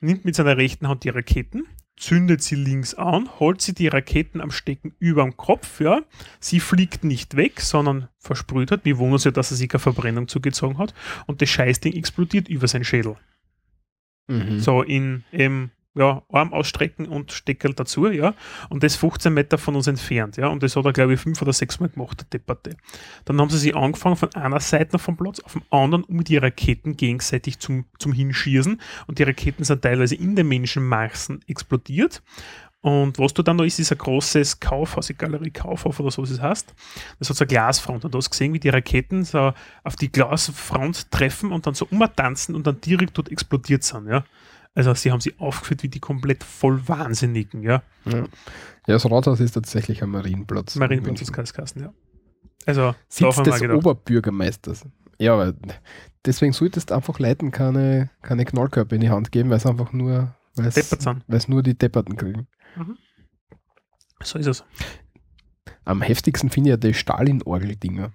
nimmt 0.00 0.24
mit 0.24 0.34
seiner 0.34 0.56
rechten 0.56 0.86
Hand 0.86 1.04
die 1.04 1.08
Raketen, 1.08 1.66
zündet 1.96 2.42
sie 2.42 2.56
links 2.56 2.92
an, 2.94 3.30
holt 3.40 3.62
sie 3.62 3.72
die 3.74 3.88
Raketen 3.88 4.40
am 4.40 4.50
Stecken 4.50 4.94
über 4.98 5.22
dem 5.22 5.36
Kopf, 5.36 5.80
ja. 5.80 6.02
Sie 6.38 6.60
fliegt 6.60 7.02
nicht 7.02 7.36
weg, 7.36 7.60
sondern 7.60 8.08
versprüht 8.18 8.70
hat. 8.70 8.84
Wir 8.84 8.98
wundern 8.98 9.14
uns 9.14 9.24
ja, 9.24 9.30
dass 9.30 9.50
er 9.52 9.56
sich 9.56 9.68
keine 9.68 9.80
Verbrennung 9.80 10.28
zugezogen 10.28 10.76
hat. 10.78 10.92
Und 11.26 11.40
das 11.40 11.48
Scheißding 11.48 11.94
explodiert 11.94 12.48
über 12.48 12.68
seinen 12.68 12.84
Schädel. 12.84 13.16
Mhm. 14.26 14.58
So 14.60 14.82
in 14.82 15.24
eben, 15.32 15.70
ja, 15.94 16.22
Arm 16.30 16.52
ausstrecken 16.52 17.06
und 17.06 17.32
Steckerl 17.32 17.72
dazu, 17.72 18.08
ja. 18.08 18.34
Und 18.68 18.82
das 18.82 18.96
15 18.96 19.32
Meter 19.32 19.58
von 19.58 19.76
uns 19.76 19.86
entfernt, 19.86 20.36
ja. 20.36 20.48
Und 20.48 20.62
das 20.62 20.74
hat 20.76 20.84
er, 20.84 20.92
glaube 20.92 21.14
ich, 21.14 21.20
fünf 21.20 21.40
oder 21.40 21.52
sechs 21.52 21.78
Mal 21.78 21.88
gemacht, 21.88 22.20
der 22.20 22.26
Debatte. 22.38 22.76
Dann 23.24 23.40
haben 23.40 23.50
sie 23.50 23.58
sich 23.58 23.76
angefangen 23.76 24.16
von 24.16 24.34
einer 24.34 24.60
Seite 24.60 24.98
vom 24.98 25.16
Platz 25.16 25.40
auf 25.40 25.52
dem 25.52 25.62
anderen, 25.70 26.04
um 26.04 26.24
die 26.24 26.36
Raketen 26.36 26.96
gegenseitig 26.96 27.58
zum, 27.60 27.84
zum 27.98 28.12
Hinschießen. 28.12 28.80
Und 29.06 29.18
die 29.18 29.22
Raketen 29.22 29.64
sind 29.64 29.82
teilweise 29.82 30.16
in 30.16 30.34
den 30.34 30.48
Menschenmassen 30.48 31.40
explodiert. 31.46 32.22
Und 32.80 33.18
was 33.18 33.32
du 33.32 33.42
dann 33.42 33.56
noch 33.56 33.64
ist, 33.64 33.78
ist 33.78 33.92
ein 33.92 33.98
großes 33.98 34.60
Kaufhaus, 34.60 35.06
die 35.06 35.16
Galerie 35.16 35.50
Kaufhof 35.50 36.00
oder 36.00 36.10
so, 36.10 36.20
was 36.20 36.28
es 36.28 36.42
heißt. 36.42 36.74
Das 37.18 37.30
hat 37.30 37.36
so 37.36 37.44
eine 37.44 37.48
Glasfront. 37.48 38.04
Und 38.04 38.12
du 38.12 38.18
hast 38.18 38.28
gesehen, 38.28 38.52
wie 38.52 38.60
die 38.60 38.68
Raketen 38.68 39.24
so 39.24 39.54
auf 39.84 39.96
die 39.96 40.12
Glasfront 40.12 41.10
treffen 41.10 41.50
und 41.50 41.66
dann 41.66 41.72
so 41.72 41.86
umtanzen 41.90 42.54
und 42.54 42.66
dann 42.66 42.82
direkt 42.82 43.16
dort 43.16 43.30
explodiert 43.30 43.84
sind, 43.84 44.08
ja. 44.08 44.24
Also 44.74 44.92
sie 44.94 45.12
haben 45.12 45.20
sie 45.20 45.34
aufgeführt 45.38 45.84
wie 45.84 45.88
die 45.88 46.00
komplett 46.00 46.42
voll 46.42 46.88
Wahnsinnigen, 46.88 47.62
ja. 47.62 47.82
Ja. 48.04 48.18
ja, 48.18 48.26
das 48.86 49.08
Rathaus 49.08 49.38
ist 49.40 49.52
tatsächlich 49.52 50.02
ein 50.02 50.10
Marienplatz. 50.10 50.74
Marienplatz 50.76 51.22
ist 51.22 51.32
Kaiserskasten, 51.32 51.82
ja. 51.82 51.92
Also, 52.66 52.94
Sitz 53.08 53.42
des 53.42 53.62
Oberbürgermeisters. 53.62 54.86
Ja, 55.18 55.34
aber 55.34 55.54
deswegen 56.24 56.52
solltest 56.52 56.90
du 56.90 56.94
einfach 56.94 57.18
Leuten 57.18 57.50
keine, 57.50 58.10
keine 58.22 58.44
Knallkörper 58.44 58.96
in 58.96 59.00
die 59.00 59.10
Hand 59.10 59.30
geben, 59.30 59.50
weil 59.50 59.58
es 59.58 59.66
einfach 59.66 59.92
nur, 59.92 60.34
weil 60.56 60.68
es, 60.68 61.48
nur 61.48 61.62
die 61.62 61.76
Depperten 61.78 62.16
kriegen. 62.16 62.48
So 64.22 64.38
ist 64.38 64.46
es. 64.46 64.64
Am 65.84 66.02
heftigsten 66.02 66.50
finde 66.50 66.70
ich 66.70 66.72
ja 66.72 66.76
die 66.78 66.94
Stalin-Orgel-Dinger. 66.94 68.12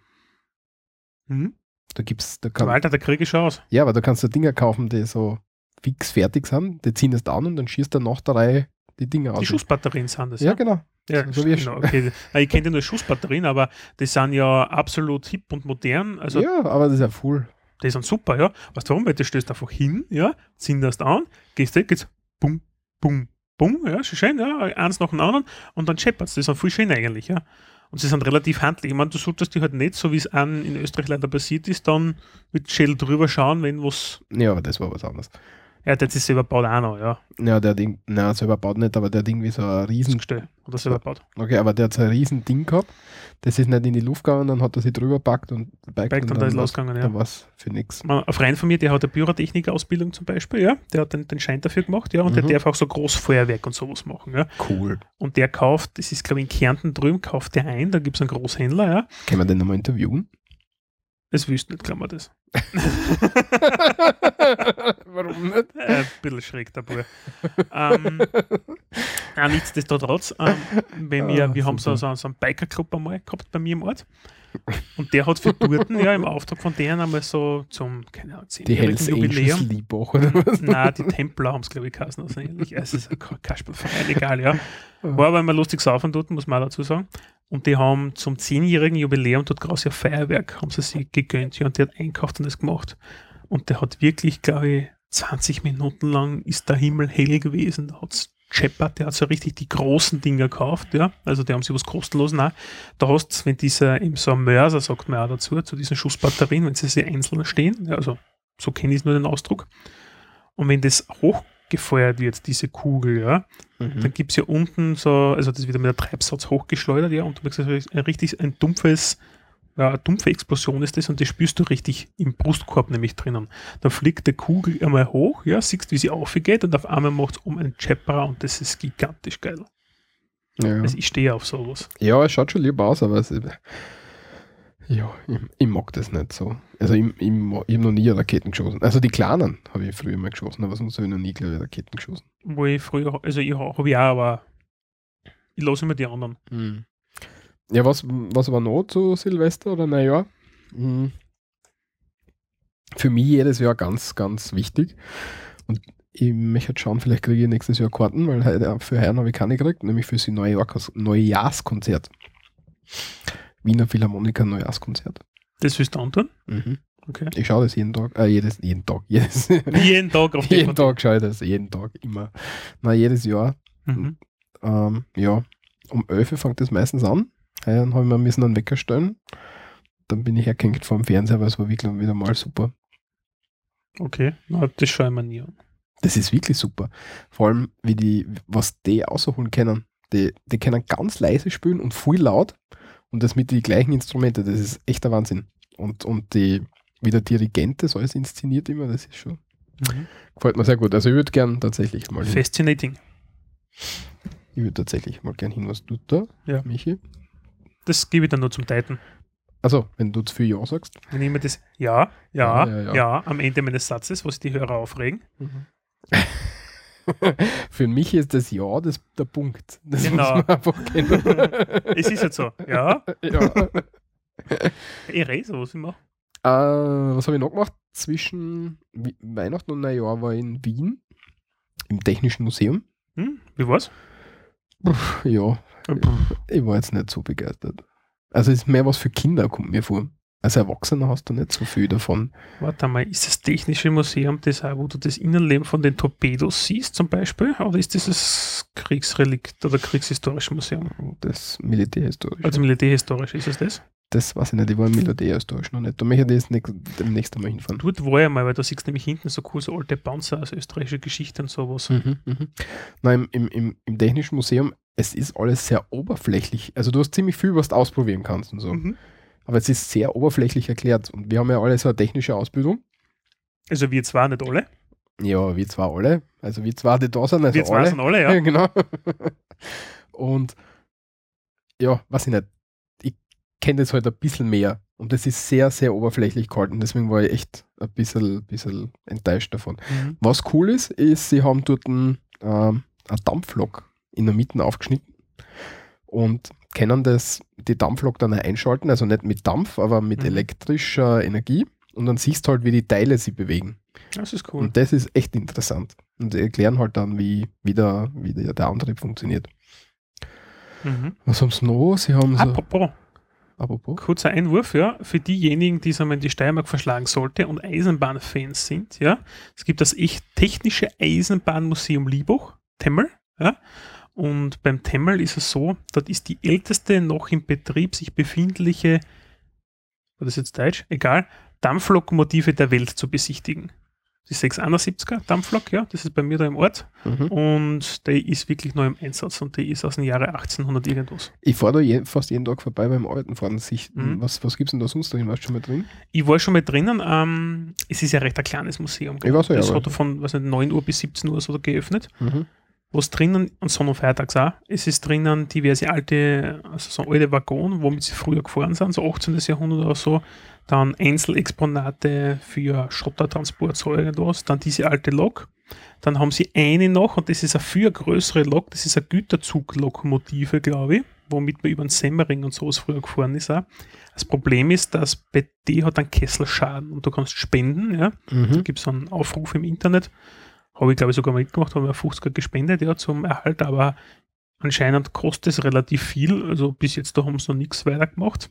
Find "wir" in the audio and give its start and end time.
59.41-59.45, 62.01-62.07, 71.27-71.45, 71.53-71.65, 271.31-271.39, 273.89-274.03, 275.55-275.67, 276.63-276.75, 277.55-277.65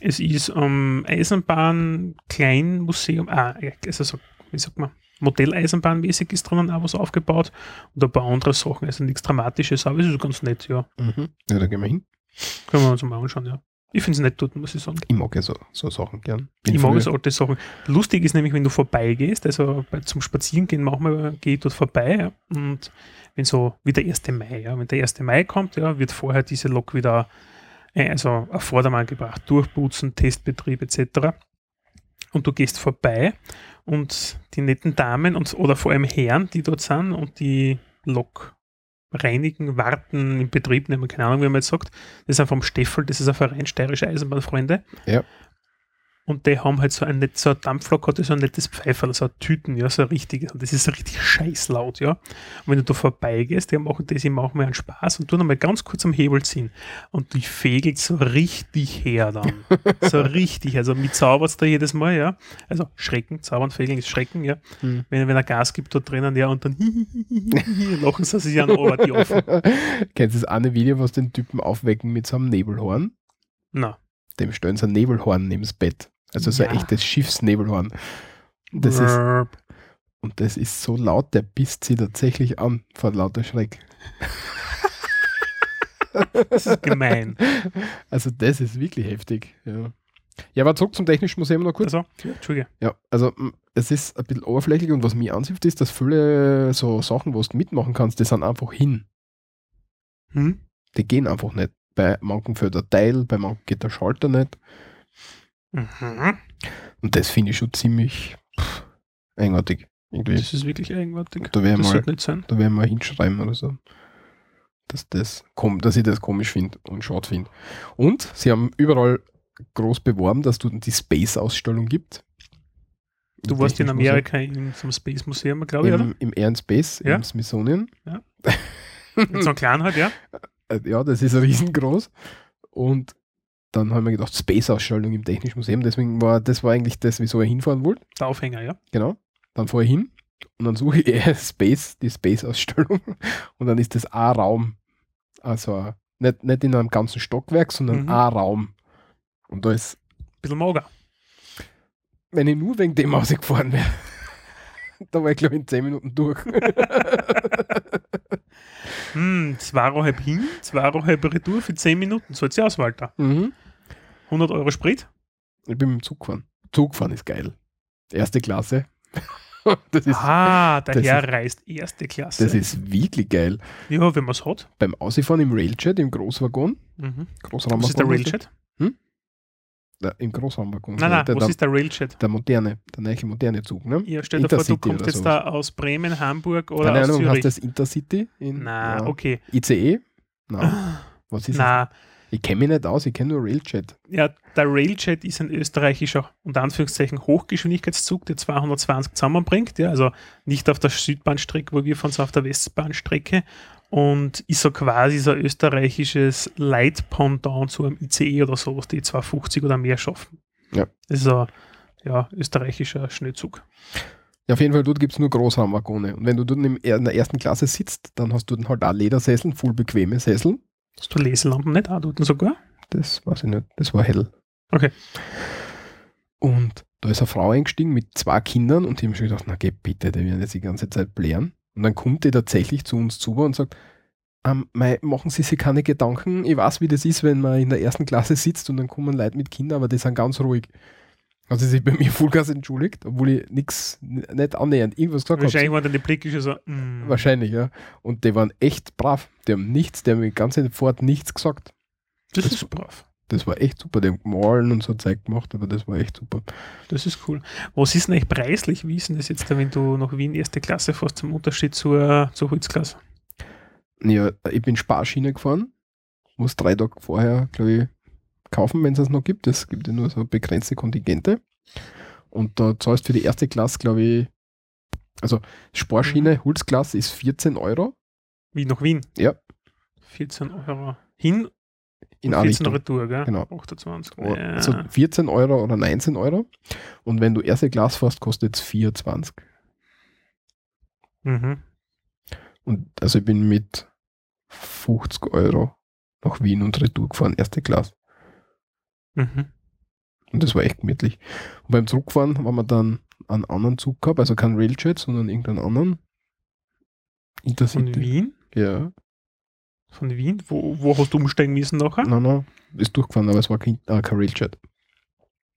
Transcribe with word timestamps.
Es 0.00 0.20
ist 0.20 0.52
ähm, 0.54 1.04
Eisenbahn, 1.08 2.16
Kleinmuseum, 2.28 3.28
ah, 3.28 3.56
also 3.86 4.04
so, 4.04 4.18
wie 4.52 4.58
sagt 4.58 4.78
man, 4.78 4.90
Modelleisenbahnmäßig 5.20 6.32
ist 6.32 6.42
drinnen 6.44 6.70
auch 6.70 6.82
was 6.82 6.94
aufgebaut 6.94 7.50
und 7.94 8.04
ein 8.04 8.12
paar 8.12 8.24
andere 8.24 8.52
Sachen, 8.52 8.86
also 8.86 9.04
nichts 9.04 9.22
Dramatisches, 9.22 9.86
aber 9.86 10.00
es 10.00 10.06
ist 10.06 10.20
ganz 10.20 10.42
nett, 10.42 10.68
ja. 10.68 10.86
Mhm. 10.98 11.28
Ja, 11.48 11.58
da 11.58 11.66
gehen 11.66 11.80
wir 11.80 11.88
hin. 11.88 12.04
Können 12.66 12.84
wir 12.84 12.92
uns 12.92 13.02
mal 13.02 13.18
anschauen, 13.18 13.46
ja. 13.46 13.62
Ich 13.92 14.02
finde 14.02 14.16
es 14.16 14.20
nett 14.20 14.34
dort, 14.36 14.56
muss 14.56 14.74
ich 14.74 14.82
sagen. 14.82 14.98
Ich 15.06 15.16
mag 15.16 15.34
ja 15.34 15.42
so, 15.42 15.54
so 15.72 15.88
Sachen 15.90 16.20
gern. 16.20 16.48
Bin 16.62 16.74
ich 16.74 16.80
mag 16.82 16.90
früher- 16.90 16.98
es 16.98 17.08
alte 17.08 17.30
Sachen. 17.30 17.56
Lustig 17.86 18.24
ist 18.24 18.34
nämlich, 18.34 18.52
wenn 18.52 18.64
du 18.64 18.70
vorbeigehst, 18.70 19.46
also 19.46 19.84
bei, 19.90 20.00
zum 20.00 20.20
Spazierengehen 20.20 20.82
manchmal 20.82 21.32
gehe 21.40 21.54
ich 21.54 21.60
dort 21.60 21.74
vorbei 21.74 22.16
ja, 22.16 22.32
und 22.54 22.90
wenn 23.36 23.44
so 23.44 23.74
wie 23.84 23.92
der 23.92 24.04
1. 24.04 24.32
Mai, 24.32 24.62
ja, 24.62 24.78
wenn 24.78 24.88
der 24.88 25.00
1. 25.00 25.20
Mai 25.20 25.44
kommt, 25.44 25.76
ja, 25.76 25.98
wird 25.98 26.10
vorher 26.12 26.42
diese 26.42 26.68
Lok 26.68 26.94
wieder 26.94 27.28
äh, 27.94 28.08
also 28.10 28.48
auf 28.50 28.64
Vordermann 28.64 29.06
gebracht, 29.06 29.42
durchputzen, 29.46 30.14
Testbetrieb 30.14 30.82
etc. 30.82 31.36
Und 32.32 32.46
du 32.46 32.52
gehst 32.52 32.78
vorbei 32.78 33.34
und 33.84 34.38
die 34.54 34.62
netten 34.62 34.96
Damen 34.96 35.36
und, 35.36 35.54
oder 35.54 35.76
vor 35.76 35.92
allem 35.92 36.04
Herren, 36.04 36.50
die 36.52 36.62
dort 36.62 36.80
sind 36.80 37.12
und 37.12 37.38
die 37.40 37.78
Lok 38.04 38.55
reinigen, 39.12 39.76
warten, 39.76 40.40
in 40.40 40.50
Betrieb 40.50 40.88
nehmen, 40.88 41.08
keine 41.08 41.26
Ahnung, 41.26 41.42
wie 41.42 41.48
man 41.48 41.56
jetzt 41.56 41.68
sagt. 41.68 41.90
Das 42.26 42.38
ist 42.38 42.48
vom 42.48 42.62
Steffel, 42.62 43.04
das 43.04 43.20
ist 43.20 43.28
ein 43.28 43.34
Verein 43.34 43.66
steirische 43.66 44.08
Eisenbahnfreunde. 44.08 44.82
Ja. 45.06 45.22
Und 46.28 46.44
die 46.46 46.58
haben 46.58 46.80
halt 46.80 46.90
so 46.90 47.06
ein, 47.06 47.24
so 47.34 47.50
ein 47.50 47.56
Dampflok, 47.62 48.08
hatte 48.08 48.24
so 48.24 48.32
ein 48.32 48.40
nettes 48.40 48.66
Pfeiferl, 48.66 49.14
so 49.14 49.26
ein 49.26 49.30
Tüten, 49.38 49.76
ja, 49.76 49.88
so 49.88 50.02
ein 50.02 50.08
richtiges. 50.08 50.50
Und 50.50 50.60
das 50.60 50.72
ist 50.72 50.88
richtig 50.88 51.22
scheißlaut, 51.22 52.00
ja. 52.00 52.10
Und 52.10 52.18
wenn 52.66 52.78
du 52.78 52.82
da 52.82 52.94
vorbeigehst, 52.94 53.70
die 53.70 53.78
machen 53.78 54.08
das, 54.08 54.22
die 54.22 54.30
machen 54.30 54.58
mir 54.58 54.64
einen 54.64 54.74
Spaß 54.74 55.20
und 55.20 55.28
tun 55.28 55.40
einmal 55.40 55.56
ganz 55.56 55.84
kurz 55.84 56.04
am 56.04 56.12
Hebel 56.12 56.42
ziehen. 56.42 56.72
Und 57.12 57.34
die 57.34 57.42
fegelt 57.42 57.98
so 57.98 58.16
richtig 58.16 59.04
her 59.04 59.30
dann. 59.30 59.52
so 60.02 60.20
richtig. 60.20 60.76
Also 60.76 60.96
mit 60.96 61.14
zaubert 61.14 61.62
da 61.62 61.64
jedes 61.64 61.94
Mal, 61.94 62.16
ja. 62.16 62.36
Also 62.68 62.88
Schrecken, 62.96 63.40
zaubern, 63.42 63.70
fegeln 63.70 63.98
ist 63.98 64.08
Schrecken, 64.08 64.42
ja. 64.42 64.56
Mhm. 64.82 65.04
Wenn, 65.08 65.28
wenn 65.28 65.36
er 65.36 65.44
Gas 65.44 65.74
gibt 65.74 65.94
da 65.94 66.00
drinnen, 66.00 66.34
ja, 66.34 66.48
und 66.48 66.64
dann 66.64 66.76
lachen 68.02 68.24
sie 68.24 68.40
sich 68.40 68.60
an, 68.60 68.70
aber 68.72 68.96
die 68.96 69.12
offen. 69.12 69.42
Kennst 70.16 70.34
du 70.34 70.40
das 70.40 70.44
eine 70.44 70.74
Video, 70.74 70.98
was 70.98 71.12
den 71.12 71.32
Typen 71.32 71.60
aufwecken 71.60 72.12
mit 72.12 72.26
so 72.26 72.34
einem 72.34 72.48
Nebelhorn? 72.48 73.12
Na. 73.70 73.98
Dem 74.40 74.52
stellen 74.52 74.76
sie 74.76 74.86
ein 74.86 74.92
Nebelhorn 74.92 75.46
neben 75.46 75.62
das 75.62 75.72
Bett. 75.72 76.10
Also 76.36 76.50
so 76.50 76.62
ein 76.62 76.74
Ja. 76.74 76.80
echtes 76.80 77.02
Schiffsnebelhorn. 77.02 77.88
Das 78.72 78.98
ist, 78.98 79.16
und 80.20 80.38
das 80.40 80.56
ist 80.56 80.82
so 80.82 80.96
laut, 80.96 81.32
der 81.34 81.42
bisst 81.42 81.84
sie 81.84 81.94
tatsächlich 81.96 82.58
an 82.58 82.84
vor 82.94 83.12
lauter 83.12 83.42
Schreck. 83.42 83.78
Das 86.50 86.66
ist 86.66 86.82
gemein. 86.82 87.36
Also 88.10 88.30
das 88.30 88.60
ist 88.60 88.78
wirklich 88.80 89.06
heftig. 89.06 89.54
Ja, 89.64 89.92
ja 90.54 90.64
aber 90.64 90.74
zurück 90.74 90.94
zum 90.94 91.04
Technischen 91.06 91.40
Museum 91.40 91.62
noch 91.62 91.72
kurz. 91.72 91.92
Also, 91.94 92.06
Entschuldige. 92.22 92.68
Ja, 92.80 92.94
also 93.10 93.32
es 93.74 93.90
ist 93.90 94.16
ein 94.16 94.24
bisschen 94.24 94.44
oberflächlich 94.44 94.90
und 94.92 95.02
was 95.02 95.14
mich 95.14 95.32
ansieht, 95.32 95.64
ist, 95.64 95.80
dass 95.80 95.90
viele 95.90 96.72
so 96.72 97.02
Sachen, 97.02 97.34
wo 97.34 97.42
du 97.42 97.56
mitmachen 97.56 97.92
kannst, 97.92 98.18
die 98.20 98.24
sind 98.24 98.42
einfach 98.42 98.72
hin. 98.72 99.06
Hm? 100.32 100.60
Die 100.96 101.06
gehen 101.06 101.26
einfach 101.26 101.52
nicht. 101.54 101.72
Bei 101.94 102.16
manchen 102.20 102.54
fällt 102.56 102.74
der 102.74 102.88
Teil, 102.88 103.24
bei 103.24 103.38
manchen 103.38 103.62
geht 103.66 103.82
der 103.82 103.90
Schalter 103.90 104.28
nicht. 104.28 104.58
Mhm. 105.72 106.38
Und 107.02 107.16
das 107.16 107.30
finde 107.30 107.50
ich 107.50 107.58
schon 107.58 107.72
ziemlich 107.72 108.36
pff, 108.58 108.84
eigenartig. 109.36 109.88
Irgendwie. 110.10 110.36
Das 110.36 110.54
ist 110.54 110.64
wirklich 110.64 110.94
eigenartig. 110.94 111.48
Da 111.52 111.62
werden 111.62 111.78
Das 111.82 111.88
wir 111.88 111.92
sollte 111.92 112.10
nicht 112.10 112.20
sein. 112.22 112.44
da 112.48 112.58
werden 112.58 112.74
wir 112.74 112.84
hinschreiben 112.86 113.40
oder 113.40 113.54
so. 113.54 113.76
Dass, 114.88 115.08
das, 115.08 115.44
dass 115.80 115.96
ich 115.96 116.04
das 116.04 116.20
komisch 116.20 116.52
finde 116.52 116.78
und 116.88 117.02
schade 117.04 117.28
finde. 117.28 117.50
Und 117.96 118.22
sie 118.34 118.52
haben 118.52 118.70
überall 118.76 119.20
groß 119.74 120.00
beworben, 120.00 120.42
dass 120.42 120.58
du 120.58 120.70
die 120.70 120.92
Space-Ausstellung 120.92 121.86
gibt. 121.86 122.24
Du 123.42 123.54
Im 123.54 123.60
warst 123.60 123.80
in 123.80 123.90
Amerika 123.90 124.38
im, 124.38 124.72
zum 124.74 124.92
Space 124.92 125.26
Museum, 125.26 125.66
glaube 125.66 125.88
ich, 125.88 125.92
Museum. 125.92 126.10
oder? 126.10 126.20
Im, 126.20 126.28
Im 126.28 126.32
Air 126.36 126.46
and 126.48 126.58
Space, 126.58 127.02
Ja. 127.04 127.16
im 127.16 127.24
Smithsonian. 127.24 127.88
In 129.16 129.42
so 129.42 129.48
einem 129.50 129.56
kleinen 129.56 129.82
halt, 129.82 129.96
ja. 129.96 130.10
Ja, 130.84 131.02
das 131.04 131.22
ist 131.22 131.34
riesengroß. 131.34 132.10
Und 132.70 133.14
dann 133.72 133.92
haben 133.92 134.04
wir 134.04 134.12
gedacht, 134.12 134.34
Space-Ausstellung 134.34 135.12
im 135.12 135.24
Technischen 135.24 135.58
Museum. 135.58 135.82
Deswegen 135.82 136.20
war 136.22 136.40
das 136.40 136.62
war 136.64 136.72
eigentlich 136.72 136.98
das, 136.98 137.20
wieso 137.20 137.40
ihr 137.42 137.48
hinfahren 137.48 137.84
wollt. 137.84 138.00
Der 138.20 138.28
Aufhänger, 138.28 138.62
ja. 138.62 138.78
Genau. 138.92 139.16
Dann 139.54 139.68
fahre 139.68 139.84
ich 139.84 139.90
hin 139.90 140.10
und 140.58 140.64
dann 140.66 140.76
suche 140.76 141.00
ich 141.00 141.06
eher 141.08 141.34
Space, 141.34 141.98
die 141.98 142.10
Space-Ausstellung. 142.10 143.00
Und 143.58 143.66
dann 143.66 143.78
ist 143.78 143.94
das 143.94 144.06
ein 144.06 144.32
Raum. 144.36 144.76
Also 145.42 145.92
nicht, 146.18 146.44
nicht 146.44 146.64
in 146.64 146.74
einem 146.74 146.88
ganzen 146.88 147.20
Stockwerk, 147.20 147.72
sondern 147.72 148.02
Mhm. 148.02 148.08
ein 148.08 148.32
Raum. 148.32 148.68
Und 149.48 149.64
da 149.64 149.72
ist, 149.72 149.98
Bisschen 150.42 150.58
mager. 150.58 150.84
wenn 152.32 152.46
ich 152.48 152.56
nur 152.56 152.78
wegen 152.78 152.94
dem 152.94 153.14
rausgefahren 153.14 153.72
wäre, 153.72 153.86
da 155.10 155.22
war 155.22 155.30
ich 155.30 155.36
glaube 155.36 155.54
ich 155.56 155.60
in 155.62 155.66
10 155.68 155.84
Minuten 155.84 156.14
durch. 156.14 156.38
Hm, 159.16 159.56
zweieinhalb 159.58 160.20
hin, 160.20 160.44
zweieinhalb 160.60 161.24
retour 161.32 161.62
für 161.62 161.74
10 161.74 161.98
Minuten. 161.98 162.34
So 162.34 162.46
jetzt 162.46 162.60
aus, 162.60 162.78
Walter. 162.78 163.12
mhm. 163.16 163.52
100 164.26 164.50
Euro 164.50 164.70
Sprit. 164.70 165.08
Ich 165.66 165.76
bin 165.78 165.90
mit 165.90 165.98
dem 166.00 166.02
Zug 166.02 166.20
gefahren. 166.20 166.44
Zug 166.72 166.94
fahren 166.94 167.12
ist 167.12 167.24
geil. 167.26 167.54
Erste 168.12 168.40
Klasse. 168.40 168.84
Das 169.90 170.06
ist, 170.06 170.14
ah, 170.14 170.80
der 170.82 170.94
das 170.94 171.04
Herr 171.04 171.24
ist- 171.24 171.32
reist 171.32 171.62
erste 171.68 172.06
Klasse. 172.06 172.44
das 172.44 172.54
ist 172.54 172.88
wirklich 172.92 173.28
geil. 173.28 173.58
ja, 173.88 174.14
wenn 174.14 174.22
man 174.22 174.30
es 174.30 174.44
hat. 174.44 174.68
Beim 174.78 174.94
Ausfahren 175.00 175.40
im 175.40 175.50
Railjet, 175.52 175.98
im 175.98 176.08
Großwaggon, 176.12 176.76
Mhm. 176.98 177.26
Großraumwaggon. 177.42 177.82
Was 177.82 177.88
ist 177.90 177.98
der 177.98 178.06
Railjet? 178.08 178.50
Äh, 180.02 180.10
Im 180.18 180.32
Großraumwaggon. 180.32 180.96
Nein, 180.96 181.10
nein, 181.10 181.24
der, 181.24 181.34
was 181.36 181.44
der, 181.44 181.48
ist 181.50 181.60
der 181.60 181.72
Railjet? 181.72 182.20
der 182.20 182.28
moderne, 182.28 182.78
der 182.94 183.02
neue 183.02 183.26
moderne 183.26 183.62
Zug, 183.62 183.84
ne? 183.86 184.02
Ja, 184.06 184.22
stell 184.22 184.42
dir 184.42 184.48
vor, 184.48 184.62
du 184.62 184.76
kommst 184.76 185.06
jetzt 185.06 185.18
sowas. 185.18 185.44
da 185.44 185.50
aus 185.50 185.70
Bremen, 185.70 186.18
Hamburg 186.20 186.70
oder 186.70 186.86
Keine 186.92 187.00
aus 187.00 187.04
Ahnung, 187.08 187.22
Zürich. 187.22 187.30
hast 187.30 187.36
du 187.38 187.42
das 187.42 187.58
Intercity? 187.58 188.28
In, 188.38 188.62
Na, 188.62 188.98
ja. 188.98 189.06
okay. 189.06 189.40
ICE? 189.52 190.00
Nein. 190.48 190.98
Was 191.30 191.48
ist 191.48 191.58
das? 191.58 191.88
Ich 192.30 192.42
kenne 192.42 192.60
mich 192.60 192.68
nicht 192.68 192.86
aus, 192.86 193.06
ich 193.06 193.14
kenne 193.14 193.34
nur 193.34 193.44
Railjet. 193.44 193.96
ja, 194.08 194.30
der 194.56 194.64
Railjet 194.66 195.24
ist 195.24 195.40
ein 195.40 195.50
österreichischer, 195.50 196.30
unter 196.42 196.62
Anführungszeichen, 196.62 197.26
Hochgeschwindigkeitszug, 197.26 198.24
der 198.26 198.36
220 198.36 199.14
zusammenbringt. 199.14 199.78
Ja, 199.78 199.90
also 199.90 200.10
nicht 200.44 200.68
auf 200.70 200.78
der 200.78 200.90
Südbahnstrecke, 200.90 201.72
wo 201.72 201.84
wir 201.84 201.96
von 201.96 202.10
so 202.10 202.22
auf 202.22 202.32
der 202.32 202.44
Westbahnstrecke. 202.44 203.44
Und 203.88 204.40
ist 204.48 204.62
so 204.62 204.72
quasi 204.72 205.18
so 205.18 205.30
ein 205.30 205.38
österreichisches 205.38 206.50
Leitpendant 206.56 207.70
zu 207.70 207.84
einem 207.84 207.98
ICE 208.00 208.42
oder 208.42 208.56
sowas, 208.56 208.88
die 208.88 209.00
250 209.00 209.62
oder 209.62 209.76
mehr 209.76 209.96
schaffen. 209.96 210.38
Ja. 210.72 210.86
Das 211.08 211.18
ist 211.18 211.24
so 211.24 211.46
ja, 212.04 212.28
österreichischer 212.32 213.08
Schnellzug. 213.10 213.62
Ja, 214.48 214.54
auf 214.54 214.60
jeden 214.60 214.72
Fall, 214.72 214.82
dort 214.82 215.00
gibt 215.00 215.12
es 215.12 215.18
nur 215.18 215.30
Großraumwaggone. 215.30 216.16
Und 216.16 216.24
wenn 216.24 216.36
du 216.36 216.44
dort 216.44 216.60
in 216.60 216.80
der 216.82 217.14
ersten 217.14 217.38
Klasse 217.38 217.66
sitzt, 217.66 218.12
dann 218.14 218.32
hast 218.32 218.46
du 218.46 218.56
dann 218.56 218.68
halt 218.68 218.84
auch 218.84 218.92
Ledersesseln, 218.92 219.54
voll 219.54 219.72
bequeme 219.72 220.18
Sessel. 220.20 220.58
Hast 220.98 221.14
du 221.14 221.18
Leselampen 221.18 221.72
nicht 221.72 221.88
dort 221.88 222.24
sogar? 222.24 222.56
das 222.90 223.24
weiß 223.26 223.44
ich 223.44 223.50
nicht, 223.50 223.64
das 223.76 223.94
war 223.94 224.02
hell. 224.02 224.30
Okay. 224.70 224.90
Und 226.38 226.84
da 227.00 227.10
ist 227.10 227.20
eine 227.20 227.26
Frau 227.26 227.50
eingestiegen 227.50 227.92
mit 227.92 228.08
zwei 228.14 228.40
Kindern 228.40 228.84
und 228.84 229.00
die 229.00 229.06
haben 229.06 229.14
schon 229.14 229.28
gedacht, 229.28 229.44
na 229.46 229.56
geh 229.56 229.70
bitte, 229.70 230.12
die 230.12 230.24
werden 230.24 230.40
jetzt 230.40 230.54
die 230.54 230.60
ganze 230.60 230.88
Zeit 230.90 231.14
blären. 231.14 231.52
Und 231.74 231.82
dann 231.82 231.94
kommt 231.94 232.24
die 232.24 232.30
tatsächlich 232.30 232.84
zu 232.84 232.96
uns 232.96 233.18
zu 233.18 233.32
und 233.32 233.56
sagt, 233.56 233.76
ähm, 234.46 234.68
mei, 234.72 234.98
machen 235.02 235.30
Sie 235.30 235.42
sich 235.42 235.58
keine 235.58 235.82
Gedanken, 235.82 236.44
ich 236.44 236.56
weiß, 236.56 236.80
wie 236.80 236.88
das 236.88 237.04
ist, 237.04 237.22
wenn 237.22 237.40
man 237.40 237.60
in 237.60 237.68
der 237.68 237.80
ersten 237.82 238.06
Klasse 238.06 238.36
sitzt 238.36 238.70
und 238.70 238.76
dann 238.76 238.86
kommen 238.86 239.16
Leute 239.16 239.36
mit 239.36 239.50
Kindern, 239.50 239.76
aber 239.76 239.88
die 239.88 239.98
sind 239.98 240.14
ganz 240.14 240.40
ruhig. 240.40 240.68
Hat 241.48 241.60
sie 241.60 241.68
sich 241.68 241.84
bei 241.84 241.92
mir 241.92 242.10
Vollgas 242.10 242.48
entschuldigt, 242.48 243.06
obwohl 243.06 243.28
ich 243.30 243.50
nichts, 243.50 243.98
nicht 244.00 244.56
annähernd 244.56 244.98
irgendwas 244.98 245.22
gesagt 245.22 245.38
habe. 245.38 245.44
Wahrscheinlich 245.44 245.70
waren 245.70 245.82
dann 245.84 245.92
die 245.92 245.98
Blicke 245.98 246.40
so. 246.40 246.54
mm. 246.66 247.04
Wahrscheinlich, 247.08 247.52
ja. 247.52 247.70
Und 248.02 248.24
die 248.24 248.34
waren 248.34 248.52
echt 248.58 248.96
brav. 248.96 249.28
Die 249.46 249.52
haben 249.52 249.70
nichts, 249.70 250.02
die 250.02 250.10
haben 250.10 250.22
die 250.22 250.32
ganze 250.32 250.68
Fahrt 250.70 251.02
nichts 251.02 251.32
gesagt. 251.34 251.72
Das, 252.32 252.44
das- 252.44 252.52
ist 252.54 252.68
brav. 252.70 253.04
Das 253.28 253.44
war 253.44 253.60
echt 253.60 253.80
super. 253.80 254.00
Die 254.00 254.06
haben 254.08 254.22
gemahlen 254.22 254.70
und 254.70 254.84
so 254.84 254.94
Zeug 254.94 255.24
gemacht, 255.24 255.52
aber 255.52 255.66
das 255.66 255.88
war 255.88 255.96
echt 255.98 256.16
super. 256.16 256.42
Das 256.88 257.06
ist 257.06 257.26
cool. 257.26 257.42
Was 257.74 257.96
ist 257.96 258.06
denn 258.06 258.14
eigentlich 258.14 258.28
preislich? 258.28 258.86
Wie 258.86 258.94
ist 258.94 259.08
denn 259.08 259.16
das 259.16 259.26
jetzt, 259.28 259.50
wenn 259.50 259.68
du 259.70 259.96
nach 259.96 260.16
Wien 260.16 260.32
erste 260.34 260.60
Klasse 260.60 260.94
fährst, 260.94 261.18
zum 261.18 261.32
Unterschied 261.34 261.74
zur, 261.74 262.30
zur 262.34 262.50
Holzklasse? 262.52 262.96
Ja, 264.02 264.30
ich 264.50 264.62
bin 264.62 264.76
Sparschiene 264.76 265.32
gefahren. 265.32 265.72
Muss 266.36 266.54
drei 266.54 266.74
Tage 266.76 266.92
vorher, 267.00 267.48
glaube 267.50 267.72
ich, 267.72 267.88
kaufen, 268.56 268.82
wenn 268.82 268.94
es 268.94 268.98
es 268.98 269.10
noch 269.10 269.22
gibt. 269.22 269.46
Es 269.46 269.68
gibt 269.68 269.86
ja 269.86 269.92
nur 269.92 270.08
so 270.08 270.24
begrenzte 270.24 270.74
Kontingente. 270.74 271.40
Und 272.30 272.58
da 272.58 272.78
zahlst 272.78 273.06
für 273.06 273.12
die 273.12 273.22
erste 273.22 273.48
Klasse, 273.48 273.78
glaube 273.78 274.02
ich, 274.02 274.26
also 275.20 275.40
Sparschiene, 275.72 276.42
Holzklasse 276.44 276.98
ist 276.98 277.10
14 277.10 277.56
Euro 277.56 277.94
Wie 278.52 278.66
nach 278.66 278.82
Wien? 278.82 279.00
Ja. 279.16 279.34
14 280.08 280.50
Euro 280.52 280.96
hin 281.16 281.48
in 282.20 282.32
und 282.32 282.40
eine 282.40 282.48
14 282.48 282.66
Richtung. 282.66 282.72
Retour, 282.72 283.08
gell? 283.08 283.24
Genau. 283.24 283.42
28. 283.42 284.18
Oh, 284.18 284.34
Ja. 284.34 284.54
Also 284.54 284.72
14 284.88 285.28
Euro 285.28 285.62
oder 285.62 285.76
19 285.76 286.16
Euro. 286.16 286.46
Und 287.04 287.20
wenn 287.20 287.34
du 287.34 287.42
erste 287.42 287.70
Klasse 287.70 287.98
fährst, 287.98 288.20
kostet 288.20 288.56
es 288.56 288.62
24. 288.62 289.34
mhm. 291.22 291.62
Und 292.64 292.88
also 293.00 293.18
ich 293.18 293.24
bin 293.24 293.48
mit 293.48 293.86
50 294.48 295.32
Euro 295.32 295.74
nach 296.24 296.40
Wien 296.40 296.62
und 296.62 296.80
Retour 296.80 297.08
gefahren, 297.08 297.34
erste 297.36 297.62
Klasse. 297.62 297.92
Mhm. 299.16 299.46
Und 300.32 300.42
das 300.42 300.54
war 300.54 300.62
echt 300.62 300.78
gemütlich. 300.78 301.18
Und 301.64 301.72
beim 301.72 301.86
Zurückfahren 301.86 302.38
haben 302.38 302.54
wir 302.54 302.64
dann 302.64 303.00
einen 303.28 303.44
anderen 303.46 303.78
Zug 303.78 304.00
gehabt, 304.00 304.20
also 304.20 304.34
kein 304.34 304.56
Railjet, 304.56 304.98
sondern 304.98 305.28
irgendeinen 305.28 305.58
anderen. 305.58 305.98
Von 307.42 307.50
Intercity. 307.50 308.00
Wien? 308.00 308.34
Ja, 308.54 308.92
Von 309.90 310.10
Wien? 310.16 310.42
Wo, 310.48 310.76
wo 310.80 310.96
hast 310.98 311.12
du 311.14 311.18
umsteigen 311.18 311.54
müssen 311.54 311.76
nachher? 311.78 312.04
nein, 312.06 312.22
nein, 312.22 312.46
ist 312.76 312.96
durchgefahren, 312.96 313.28
aber 313.28 313.38
es 313.38 313.50
war 313.50 313.58
kein, 313.58 313.78
äh, 313.86 314.02
kein 314.02 314.18
Railjet. 314.18 314.58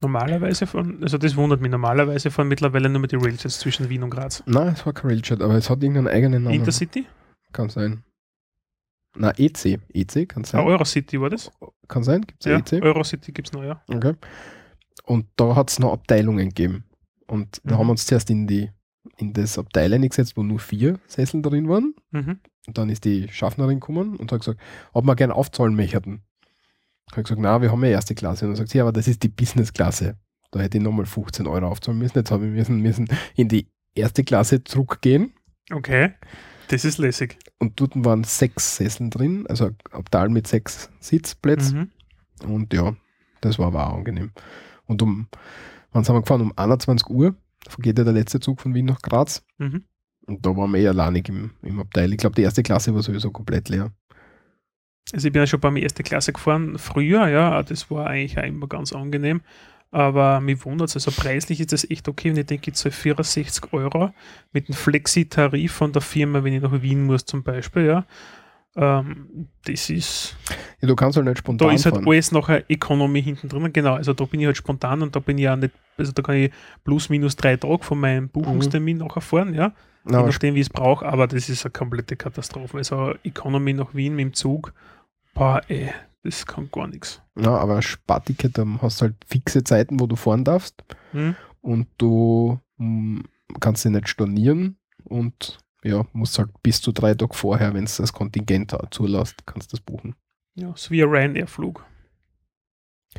Normalerweise 0.01 0.65
von, 0.65 1.03
also 1.03 1.17
das 1.17 1.35
wundert 1.35 1.59
mich, 1.61 1.71
normalerweise 1.71 2.31
fahren 2.31 2.47
mittlerweile 2.47 2.87
nur 2.87 3.01
mit 3.01 3.11
die 3.11 3.17
Railjets 3.17 3.59
zwischen 3.59 3.89
Wien 3.89 4.03
und 4.03 4.11
Graz. 4.11 4.41
Nein, 4.45 4.69
es 4.69 4.85
war 4.85 4.93
kein 4.93 5.11
Railjet, 5.11 5.41
aber 5.41 5.55
es 5.55 5.69
hat 5.69 5.81
irgendeinen 5.83 6.07
eigenen 6.07 6.43
Namen. 6.43 6.55
Intercity? 6.55 7.05
Kann 7.51 7.69
sein. 7.69 8.03
Na, 9.15 9.31
EC. 9.37 9.79
EC, 9.93 10.27
kann 10.29 10.43
Ah, 10.43 10.47
sein. 10.47 10.65
Eurocity 10.65 11.19
war 11.19 11.29
das? 11.29 11.51
Kann 11.87 12.03
sein, 12.03 12.21
gibt 12.21 12.45
es 12.45 12.51
Ja, 12.51 12.57
EC? 12.59 12.81
Eurocity 12.83 13.31
gibt 13.31 13.47
es 13.49 13.53
noch, 13.53 13.63
ja. 13.63 13.81
Okay. 13.87 14.13
Und 15.03 15.25
da 15.35 15.55
hat 15.55 15.71
es 15.71 15.79
noch 15.79 15.91
Abteilungen 15.93 16.49
gegeben. 16.49 16.83
Und 17.27 17.61
da 17.63 17.75
Mhm. 17.75 17.79
haben 17.79 17.87
wir 17.87 17.91
uns 17.91 18.05
zuerst 18.05 18.29
in 18.29 18.47
die 18.47 18.69
in 19.17 19.33
das 19.33 19.57
Abteil 19.57 19.93
eingesetzt, 19.93 20.37
wo 20.37 20.43
nur 20.43 20.59
vier 20.59 20.99
Sessel 21.07 21.41
drin 21.41 21.67
waren. 21.67 21.95
Mhm. 22.11 22.39
Und 22.67 22.77
dann 22.77 22.89
ist 22.89 23.05
die 23.05 23.27
Schaffnerin 23.29 23.79
gekommen 23.79 24.15
und 24.15 24.31
hat 24.31 24.39
gesagt, 24.41 24.59
ob 24.93 25.05
wir 25.05 25.15
gerne 25.15 25.33
aufzahlen 25.35 25.75
möchten. 25.75 26.21
Ich 27.07 27.13
habe 27.13 27.23
gesagt, 27.23 27.41
na, 27.41 27.61
wir 27.61 27.71
haben 27.71 27.83
ja 27.83 27.89
erste 27.91 28.13
Klasse. 28.13 28.45
Und 28.45 28.51
dann 28.51 28.57
sagt 28.57 28.69
sie, 28.69 28.77
ja, 28.77 28.83
aber 28.83 28.91
das 28.91 29.07
ist 29.07 29.23
die 29.23 29.29
Business-Klasse. 29.29 30.17
Da 30.51 30.59
hätte 30.59 30.77
ich 30.77 30.83
nochmal 30.83 31.05
15 31.05 31.47
Euro 31.47 31.67
aufzahlen 31.67 31.97
müssen. 31.97 32.17
Jetzt 32.19 32.29
habe 32.31 32.45
ich 32.45 32.51
müssen, 32.51 32.81
müssen 32.81 33.07
in 33.35 33.47
die 33.47 33.67
erste 33.95 34.23
Klasse 34.23 34.63
zurückgehen. 34.63 35.33
Okay. 35.71 36.11
Das 36.69 36.85
ist 36.85 36.99
lässig. 36.99 37.37
Und 37.57 37.79
dort 37.79 37.93
waren 37.95 38.23
sechs 38.23 38.77
Sesseln 38.77 39.09
drin, 39.09 39.45
also 39.47 39.65
ein 39.65 39.77
Abteil 39.91 40.29
mit 40.29 40.47
sechs 40.47 40.89
Sitzplätzen. 40.99 41.91
Mhm. 42.43 42.51
Und 42.51 42.73
ja, 42.73 42.95
das 43.41 43.57
war 43.57 43.67
aber 43.67 43.87
auch 43.87 43.95
angenehm. 43.95 44.31
Und 44.85 45.01
um, 45.01 45.27
wann 45.91 46.03
sind 46.03 46.15
wir 46.15 46.21
gefahren? 46.21 46.41
Um 46.41 46.53
21 46.55 47.09
Uhr. 47.09 47.35
Da 47.65 47.71
geht 47.79 47.97
ja 47.97 48.03
der 48.03 48.13
letzte 48.13 48.39
Zug 48.39 48.61
von 48.61 48.73
Wien 48.75 48.85
nach 48.85 49.01
Graz. 49.01 49.43
Mhm. 49.57 49.83
Und 50.27 50.45
da 50.45 50.55
waren 50.55 50.71
wir 50.71 50.79
eh 50.79 50.87
alleinig 50.87 51.27
im, 51.29 51.51
im 51.63 51.79
Abteil. 51.79 52.11
Ich 52.11 52.19
glaube, 52.19 52.35
die 52.35 52.43
erste 52.43 52.61
Klasse 52.61 52.93
war 52.93 53.01
sowieso 53.01 53.31
komplett 53.31 53.69
leer. 53.69 53.91
Also 55.11 55.27
ich 55.27 55.33
bin 55.33 55.41
ja 55.41 55.47
schon 55.47 55.59
bei 55.59 55.71
mir 55.71 55.81
erste 55.81 56.03
Klasse 56.03 56.33
gefahren, 56.33 56.77
früher, 56.77 57.27
ja, 57.27 57.63
das 57.63 57.89
war 57.89 58.05
eigentlich 58.05 58.37
auch 58.37 58.43
immer 58.43 58.67
ganz 58.67 58.93
angenehm. 58.93 59.41
Aber 59.91 60.39
mich 60.39 60.63
wundert 60.65 60.89
es, 60.89 60.95
also 60.95 61.11
preislich 61.19 61.59
ist 61.59 61.71
das 61.73 61.89
echt 61.89 62.07
okay. 62.07 62.29
Und 62.29 62.37
ich 62.37 62.45
denke, 62.45 62.69
ich 62.69 62.75
zahle 62.77 62.91
64 62.91 63.73
Euro 63.73 64.11
mit 64.51 64.67
einem 64.69 64.75
Flexi-Tarif 64.75 65.71
von 65.71 65.91
der 65.91 66.01
Firma, 66.03 66.43
wenn 66.43 66.53
ich 66.53 66.61
nach 66.61 66.81
Wien 66.81 67.03
muss 67.05 67.25
zum 67.25 67.41
Beispiel, 67.43 67.85
ja. 67.85 68.05
Ähm, 68.75 69.47
das 69.65 69.89
ist, 69.89 70.37
Ja, 70.79 70.87
du 70.87 70.95
kannst 70.95 71.17
halt 71.17 71.25
nicht 71.25 71.39
spontan 71.39 71.67
da 71.67 71.73
ist 71.73 71.85
halt 71.85 71.95
fahren. 71.95 72.07
alles 72.07 72.31
nachher 72.31 72.69
Economy 72.69 73.21
hinten 73.23 73.49
drin. 73.49 73.73
Genau, 73.73 73.95
also 73.95 74.13
da 74.13 74.25
bin 74.25 74.39
ich 74.41 74.45
halt 74.45 74.57
spontan 74.57 75.01
und 75.01 75.15
da 75.15 75.19
bin 75.19 75.39
ich 75.39 75.45
ja 75.45 75.55
nicht, 75.55 75.73
also 75.97 76.11
da 76.11 76.21
kann 76.21 76.35
ich 76.35 76.51
plus 76.83 77.09
minus 77.09 77.35
drei 77.35 77.57
Tage 77.57 77.83
von 77.83 77.99
meinem 77.99 78.29
Buchungstermin 78.29 78.97
nachher 78.97 79.21
fahren, 79.21 79.55
ja. 79.55 79.73
Na, 80.05 80.19
je 80.21 80.27
nachdem, 80.27 80.53
wie 80.55 80.59
ich 80.59 80.67
es 80.67 80.69
brauche, 80.73 81.05
aber 81.05 81.25
das 81.27 81.49
ist 81.49 81.65
eine 81.65 81.71
komplette 81.71 82.15
Katastrophe. 82.15 82.77
Also 82.77 83.15
Economy 83.23 83.73
nach 83.73 83.93
Wien 83.95 84.15
mit 84.15 84.23
dem 84.25 84.33
Zug, 84.33 84.71
boah, 85.33 85.61
ey, 85.67 85.91
das 86.23 86.45
kann 86.45 86.69
gar 86.71 86.87
nichts. 86.87 87.21
Ja, 87.37 87.57
aber 87.57 87.81
Sparticket, 87.81 88.57
dann 88.57 88.81
hast 88.81 88.99
du 89.01 89.05
halt 89.05 89.15
fixe 89.25 89.63
Zeiten, 89.63 89.99
wo 89.99 90.07
du 90.07 90.15
fahren 90.15 90.43
darfst 90.43 90.83
Hm? 91.11 91.35
und 91.61 91.87
du 91.97 92.59
mm, 92.77 93.21
kannst 93.59 93.83
sie 93.83 93.89
nicht 93.89 94.09
stornieren 94.09 94.77
und 95.05 95.57
ja, 95.83 96.05
musst 96.13 96.37
halt 96.37 96.49
bis 96.61 96.81
zu 96.81 96.91
drei 96.91 97.13
Tage 97.13 97.33
vorher, 97.33 97.73
wenn 97.73 97.85
es 97.85 97.97
das 97.97 98.11
Kontingent 98.11 98.75
zulässt, 98.91 99.45
kannst 99.45 99.71
du 99.71 99.77
das 99.77 99.81
buchen. 99.85 100.15
Ja, 100.55 100.73
so 100.75 100.91
wie 100.91 101.01
ein 101.01 101.09
Ryanair-Flug. 101.09 101.85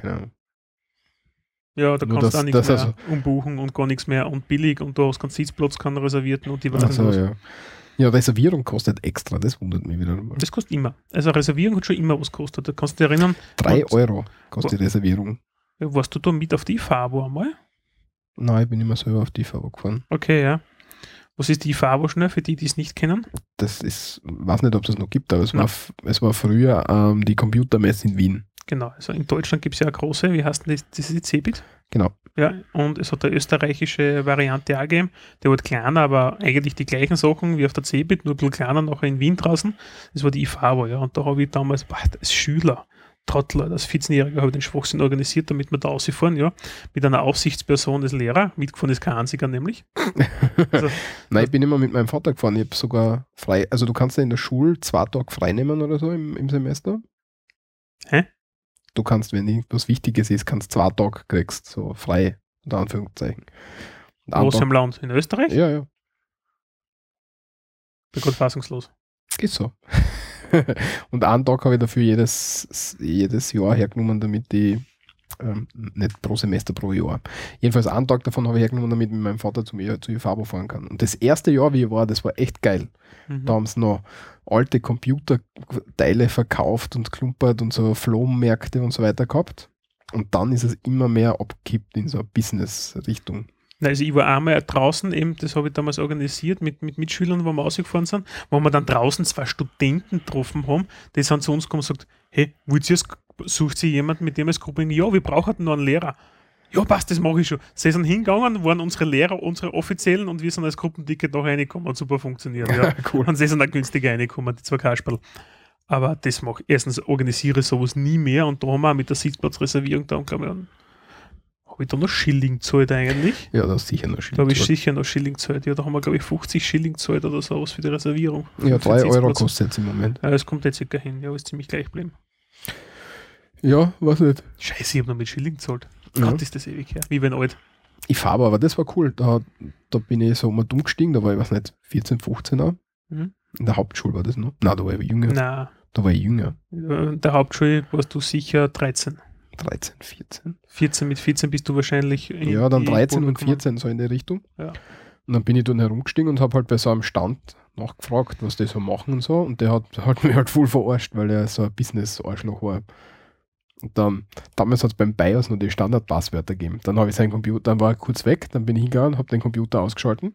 Genau. 0.01 0.27
Ja, 1.77 1.97
da 1.97 2.05
Nur 2.05 2.21
kannst 2.21 2.35
du 2.35 2.39
auch 2.39 2.43
nichts 2.43 2.69
mehr 2.69 2.79
also- 2.79 2.95
umbuchen 3.09 3.59
und 3.59 3.73
gar 3.73 3.87
nichts 3.87 4.07
mehr 4.07 4.31
und 4.31 4.47
billig 4.49 4.81
und 4.83 4.99
du 4.99 5.07
hast 5.09 5.19
keinen 5.21 5.31
Sitzplatz, 5.31 5.79
keinen 5.79 5.97
reservierten 5.97 6.53
und 6.53 6.63
die 6.65 6.73
weiß 6.73 6.85
Also, 6.85 7.11
ja. 7.13 7.33
Ja, 8.01 8.09
Reservierung 8.09 8.65
kostet 8.65 9.05
extra, 9.05 9.39
das 9.39 9.61
wundert 9.61 9.87
mich 9.87 9.99
wieder 9.99 10.17
mal. 10.17 10.37
Das 10.39 10.51
kostet 10.51 10.73
immer. 10.73 10.95
Also 11.13 11.31
Reservierung 11.31 11.77
hat 11.77 11.87
schon 11.87 11.97
immer 11.97 12.19
was 12.19 12.33
gekostet. 12.33 12.67
Da 12.67 12.73
kannst 12.73 12.99
du 12.99 13.05
dich 13.05 13.11
erinnern, 13.11 13.37
Drei 13.57 13.85
Euro 13.91 14.25
kostet 14.49 14.81
die 14.81 14.85
Reservierung. 14.85 15.39
warst 15.79 16.15
du 16.15 16.19
da 16.19 16.33
mit 16.33 16.55
auf 16.55 16.65
die 16.65 16.79
Fabo 16.79 17.25
einmal? 17.25 17.53
Nein, 18.37 18.63
ich 18.63 18.69
bin 18.69 18.81
immer 18.81 18.97
selber 18.97 19.21
auf 19.21 19.31
die 19.31 19.45
Fahrt 19.45 19.73
gefahren. 19.73 20.05
Okay, 20.09 20.43
ja. 20.43 20.61
Was 21.37 21.51
ist 21.51 21.65
die 21.65 21.75
Fabo 21.75 22.09
schnell 22.09 22.31
für 22.31 22.43
die, 22.43 22.57
die 22.57 22.67
es 22.67 22.77
nicht 22.77 22.97
kennen? 22.97 23.27
Das 23.59 23.83
ist, 23.83 24.21
weiß 24.25 24.63
nicht, 24.63 24.75
ob 24.75 24.83
es 24.83 24.89
das 24.89 24.99
noch 24.99 25.11
gibt, 25.11 25.33
aber 25.33 25.43
es, 25.43 25.53
war, 25.55 25.69
es 26.05 26.23
war 26.23 26.33
früher 26.33 26.85
ähm, 26.89 27.25
die 27.25 27.37
Computermesse 27.37 28.09
in 28.09 28.17
Wien. 28.17 28.45
Genau, 28.67 28.89
also 28.89 29.13
in 29.13 29.27
Deutschland 29.27 29.63
gibt 29.63 29.75
es 29.75 29.81
ja 29.81 29.87
eine 29.87 29.93
große, 29.93 30.33
wie 30.33 30.45
heißt 30.45 30.67
denn 30.67 30.75
das? 30.75 30.89
Das 30.91 31.11
ist 31.11 31.15
die 31.15 31.23
Cebit. 31.23 31.63
Genau. 31.91 32.13
Ja, 32.37 32.55
und 32.73 32.99
es 32.99 33.13
hat 33.13 33.25
eine 33.25 33.35
österreichische 33.35 34.25
Variante 34.25 34.77
auch 34.77 34.83
gegeben. 34.83 35.11
Der 35.43 35.51
wird 35.51 35.65
kleiner, 35.65 36.01
aber 36.01 36.39
eigentlich 36.41 36.75
die 36.75 36.87
gleichen 36.87 37.17
Sachen 37.17 37.59
wie 37.59 37.67
auf 37.67 37.73
der 37.73 37.85
Cebit, 37.85 38.25
nur 38.25 38.35
ein 38.35 38.37
bisschen 38.37 38.53
kleiner, 38.53 38.83
nachher 38.83 39.09
in 39.09 39.21
Wien 39.21 39.37
draußen. 39.37 39.75
Das 40.15 40.23
war 40.23 40.31
die 40.31 40.43
IFABO, 40.43 40.87
ja. 40.87 40.99
Und 40.99 41.17
da 41.17 41.25
habe 41.25 41.43
ich 41.43 41.51
damals, 41.51 41.85
boah, 41.85 41.99
als 42.19 42.33
Schüler, 42.33 42.87
Trottel, 43.27 43.63
als 43.63 43.89
14-Jähriger 43.89 44.37
habe 44.37 44.47
ich 44.47 44.53
den 44.53 44.63
Schwachsinn 44.63 45.01
organisiert, 45.01 45.51
damit 45.51 45.71
wir 45.71 45.79
da 45.79 45.89
rausfahren, 45.89 46.37
ja. 46.37 46.53
Mit 46.95 47.05
einer 47.05 47.23
Aufsichtsperson 47.23 48.01
des 48.01 48.13
Lehrer. 48.13 48.53
Mitgefahren 48.57 48.91
ist 48.91 49.01
kein 49.01 49.15
einziger 49.15 49.47
nämlich. 49.47 49.85
Nein, 51.31 51.45
ich 51.45 51.51
bin 51.51 51.63
immer 51.63 51.79
mit 51.79 51.93
meinem 51.93 52.09
Vater 52.09 52.33
gefahren. 52.33 52.57
Ich 52.57 52.67
habe 52.67 52.75
sogar 52.75 53.27
frei, 53.35 53.67
also 53.71 53.87
du 53.87 53.93
kannst 53.93 54.17
ja 54.17 54.23
in 54.23 54.31
der 54.31 54.37
Schule 54.37 54.81
zwei 54.81 55.05
Tage 55.05 55.33
frei 55.33 55.53
nehmen 55.53 55.83
oder 55.83 55.99
so 55.99 56.11
im, 56.11 56.37
im 56.37 56.49
Semester. 56.49 57.01
Hä? 58.07 58.27
Du 58.95 59.03
kannst, 59.03 59.33
wenn 59.33 59.47
irgendwas 59.47 59.89
Wichtiges 59.89 60.31
ist, 60.31 60.47
kannst 60.47 60.73
zwei 60.73 60.91
Tage 60.91 61.23
kriegst, 61.29 61.67
so 61.67 61.95
frei, 61.95 62.39
unter 62.65 62.79
Anführungszeichen. 62.79 63.45
Tag- 64.59 64.63
im 64.63 64.73
Land? 64.73 64.99
In 64.99 65.11
Österreich? 65.11 65.53
Ja, 65.53 65.71
ja, 65.71 65.87
Bin 68.13 68.23
gerade 68.23 68.37
fassungslos. 68.37 68.91
ist 69.41 69.55
so. 69.55 69.73
und 71.11 71.23
einen 71.25 71.45
Tag 71.45 71.65
habe 71.65 71.75
ich 71.75 71.81
dafür 71.81 72.03
jedes, 72.03 72.97
jedes 72.99 73.53
Jahr 73.53 73.75
hergenommen, 73.75 74.21
damit 74.21 74.53
ich, 74.53 74.81
ähm, 75.41 75.69
nicht 75.95 76.21
pro 76.23 76.37
Semester, 76.37 76.73
pro 76.73 76.93
Jahr. 76.93 77.21
Jedenfalls 77.61 77.87
einen 77.87 78.07
Tag 78.07 78.25
davon 78.25 78.47
habe 78.49 78.59
ich 78.59 78.63
hergenommen, 78.63 78.91
damit 78.91 79.09
ich 79.09 79.15
mit 79.15 79.23
meinem 79.23 79.39
Vater 79.39 79.65
zum, 79.65 79.81
zu 80.01 80.13
IFABO 80.13 80.45
fahren 80.45 80.69
kann. 80.69 80.87
Und 80.87 81.03
das 81.03 81.15
erste 81.15 81.51
Jahr, 81.51 81.73
wie 81.73 81.85
ich 81.85 81.91
war, 81.91 82.07
das 82.07 82.25
war 82.25 82.39
echt 82.39 82.63
geil. 82.63 82.89
Mhm. 83.29 83.45
Da 83.45 83.53
haben 83.55 83.67
sie 83.67 83.81
noch 83.81 84.03
alte 84.47 84.81
Computerteile 84.81 86.29
verkauft 86.29 86.97
und 86.97 87.13
klumpert 87.13 87.63
und 87.63 87.73
so 87.73 87.95
Flohmärkte 87.95 88.83
und 88.83 88.93
so 88.93 89.03
weiter 89.03 89.27
gehabt. 89.27 89.71
Und 90.13 90.35
dann 90.35 90.53
ist 90.53 90.65
es 90.65 90.77
immer 90.83 91.09
mehr 91.09 91.41
abgekippt 91.41 91.97
in 91.97 92.09
so 92.09 92.19
eine 92.19 92.29
Business-Richtung. 92.35 93.47
Also 93.83 94.05
ich 94.05 94.15
war 94.15 94.27
einmal 94.27 94.63
draußen, 94.63 95.13
eben, 95.13 95.37
das 95.37 95.57
habe 95.57 95.69
ich 95.69 95.75
damals 95.75 95.99
organisiert 95.99 96.61
mit, 96.61 96.83
mit 96.83 96.99
Mitschülern, 96.99 97.45
wo 97.45 97.53
wir 97.53 97.63
rausgefahren 97.63 98.07
sind, 98.07 98.27
wo 98.51 98.61
wir 98.61 98.71
dann 98.71 98.87
draußen 98.87 99.25
zwei 99.25 99.47
Studenten 99.47 100.19
getroffen 100.19 100.67
haben, 100.67 100.87
die 101.17 101.23
sind 101.23 101.43
zu 101.43 101.53
uns 101.53 101.65
gekommen 101.65 101.81
und 101.81 101.89
gesagt, 101.89 102.07
hey, 102.31 102.55
wollt 102.67 102.89
ihr, 102.91 102.99
sucht 103.47 103.79
sie 103.79 103.91
jemanden, 103.91 104.25
mit 104.25 104.37
dem 104.37 104.49
es 104.49 104.61
Gruppe? 104.61 104.83
Ja, 104.93 105.13
wir 105.13 105.23
brauchen 105.23 105.65
noch 105.65 105.73
einen 105.73 105.85
Lehrer. 105.85 106.17
Ja, 106.73 106.85
passt, 106.85 107.11
das 107.11 107.19
mache 107.19 107.41
ich 107.41 107.49
schon. 107.49 107.59
Sie 107.75 107.91
sind 107.91 108.05
hingegangen, 108.05 108.63
waren 108.63 108.81
unsere 108.81 109.05
Lehrer, 109.05 109.43
unsere 109.43 109.75
offiziellen 109.75 110.29
und 110.29 110.41
wir 110.41 110.51
sind 110.51 110.65
als 110.65 110.77
Gruppenticket 110.77 111.33
noch 111.33 111.45
reingekommen 111.45 111.89
und 111.89 111.97
super 111.97 112.19
funktioniert. 112.19 112.71
Ja. 112.77 112.95
cool. 113.13 113.27
Und 113.27 113.37
sie 113.37 113.49
sind 113.49 113.61
auch 113.61 113.71
günstiger 113.71 114.11
reingekommen, 114.11 114.55
die 114.55 114.63
zwei 114.63 114.77
Kasperl. 114.77 115.19
Aber 115.89 116.15
das 116.15 116.43
mache 116.43 116.63
ich. 116.63 116.69
Erstens 116.69 117.01
organisiere 117.01 117.63
sowas 117.63 117.97
nie 117.97 118.19
mehr 118.19 118.47
und 118.47 118.63
da 118.63 118.69
haben 118.69 118.83
wir 118.83 118.91
auch 118.91 118.95
mit 118.95 119.09
der 119.09 119.17
Sitzplatzreservierung 119.17 120.07
da, 120.07 120.21
glaube 120.21 120.47
ich, 120.47 120.53
habe 121.81 121.85
ich 121.85 121.89
da 121.89 121.97
noch 121.97 122.09
Schilling 122.11 122.59
gezahlt 122.59 122.93
eigentlich? 122.93 123.49
Ja, 123.53 123.67
da 123.67 123.75
ist 123.75 123.89
sicher 123.89 124.07
noch 124.07 124.21
Schilling 124.21 124.37
Da 124.37 124.43
habe 124.43 124.53
ich 124.53 124.63
sicher 124.63 124.93
noch 124.93 125.05
Schilling 125.05 125.33
gezahlt. 125.33 125.65
Ja, 125.65 125.75
da 125.75 125.83
haben 125.83 125.93
wir, 125.93 126.03
glaube 126.03 126.19
ich, 126.19 126.23
50 126.23 126.65
Schilling 126.65 126.93
gezahlt 126.93 127.25
oder 127.25 127.41
sowas 127.41 127.73
für 127.73 127.81
die 127.81 127.89
Reservierung. 127.89 128.47
Ja, 128.63 128.77
3 128.77 129.05
Euro 129.05 129.33
kostet 129.33 129.73
es 129.73 129.79
im 129.79 129.87
Moment. 129.87 130.21
Ja, 130.23 130.31
das 130.31 130.45
kommt 130.45 130.67
jetzt 130.67 130.77
circa 130.77 130.99
hin. 130.99 131.23
Ja, 131.23 131.35
ist 131.35 131.47
ziemlich 131.47 131.69
gleich 131.69 131.87
geblieben. 131.87 132.13
Ja, 133.63 133.95
weiß 134.01 134.21
nicht. 134.21 134.45
Scheiße, 134.59 134.99
ich 134.99 135.03
habe 135.03 135.13
noch 135.13 135.17
mit 135.17 135.29
Schilling 135.29 135.55
gezahlt. 135.55 135.89
Ja. 136.19 136.31
Gott, 136.31 136.43
ist 136.43 136.55
das 136.55 136.67
ewig 136.67 136.95
her. 136.95 137.01
Wie 137.09 137.23
wenn 137.23 137.33
alt. 137.33 137.57
Ich 138.09 138.19
fahre 138.19 138.45
aber, 138.45 138.59
das 138.59 138.77
war 138.77 138.85
cool. 138.97 139.13
Da, 139.17 139.41
da 139.89 139.99
bin 139.99 140.21
ich 140.21 140.39
so 140.39 140.51
mal 140.51 140.65
dumm 140.65 140.83
gestiegen, 140.83 141.15
da 141.15 141.23
war 141.23 141.33
ich, 141.33 141.39
weiß 141.39 141.53
nicht, 141.53 141.75
14, 141.81 142.21
15 142.21 142.59
Jahre. 142.59 142.77
Mhm. 143.09 143.33
In 143.59 143.65
der 143.65 143.77
Hauptschule 143.77 144.13
war 144.13 144.23
das 144.23 144.37
noch. 144.37 144.53
Nein, 144.63 144.77
da 144.77 144.85
war 144.85 144.93
ich 144.93 145.11
jünger. 145.11 145.29
Nein. 145.29 145.69
Da 145.95 146.05
war 146.05 146.13
ich 146.13 146.21
jünger. 146.21 146.57
In 146.71 147.23
der 147.23 147.33
Hauptschule 147.33 147.87
warst 147.91 148.15
du 148.15 148.21
sicher 148.21 148.69
13. 148.69 149.19
13, 149.61 149.97
14. 150.01 150.59
14, 150.67 151.09
mit 151.09 151.19
14 151.19 151.51
bist 151.51 151.69
du 151.69 151.75
wahrscheinlich. 151.75 152.29
ja, 152.31 152.69
dann 152.69 152.85
13 152.85 153.25
und 153.25 153.39
14, 153.39 153.77
so 153.77 153.89
in 153.89 153.99
die 153.99 154.05
Richtung. 154.05 154.43
Ja. 154.59 154.73
Und 155.27 155.35
dann 155.35 155.45
bin 155.45 155.57
ich 155.57 155.65
dann 155.65 155.79
herumgestiegen 155.79 156.29
und 156.29 156.41
habe 156.41 156.57
halt 156.57 156.67
bei 156.67 156.79
so 156.79 156.91
einem 156.91 157.03
Stand 157.03 157.57
nachgefragt, 157.77 158.39
was 158.41 158.57
die 158.57 158.67
so 158.67 158.81
machen 158.81 159.15
und 159.15 159.23
so. 159.23 159.41
Und 159.41 159.61
der 159.61 159.73
hat, 159.73 159.85
hat 160.07 160.25
mich 160.25 160.35
halt 160.35 160.51
voll 160.51 160.67
verarscht, 160.67 161.15
weil 161.15 161.31
er 161.31 161.47
so 161.47 161.63
ein 161.63 161.73
Business-Arschloch 161.73 162.63
war. 162.63 162.83
Und 163.83 163.97
dann, 163.97 164.27
damals 164.57 164.83
hat 164.83 164.91
es 164.91 164.97
beim 164.97 165.15
BIOS 165.15 165.49
nur 165.49 165.59
die 165.59 165.71
Standardpasswörter 165.71 166.55
gegeben. 166.55 166.81
Dann 166.85 166.99
habe 166.99 167.11
ich 167.11 167.17
seinen 167.17 167.31
Computer, 167.31 167.63
dann 167.63 167.81
war 167.81 167.93
er 167.93 167.97
kurz 167.97 168.27
weg, 168.27 168.51
dann 168.51 168.67
bin 168.67 168.77
ich 168.77 168.83
hingegangen, 168.83 169.17
habe 169.17 169.29
den 169.29 169.41
Computer 169.41 169.81
ausgeschalten, 169.81 170.35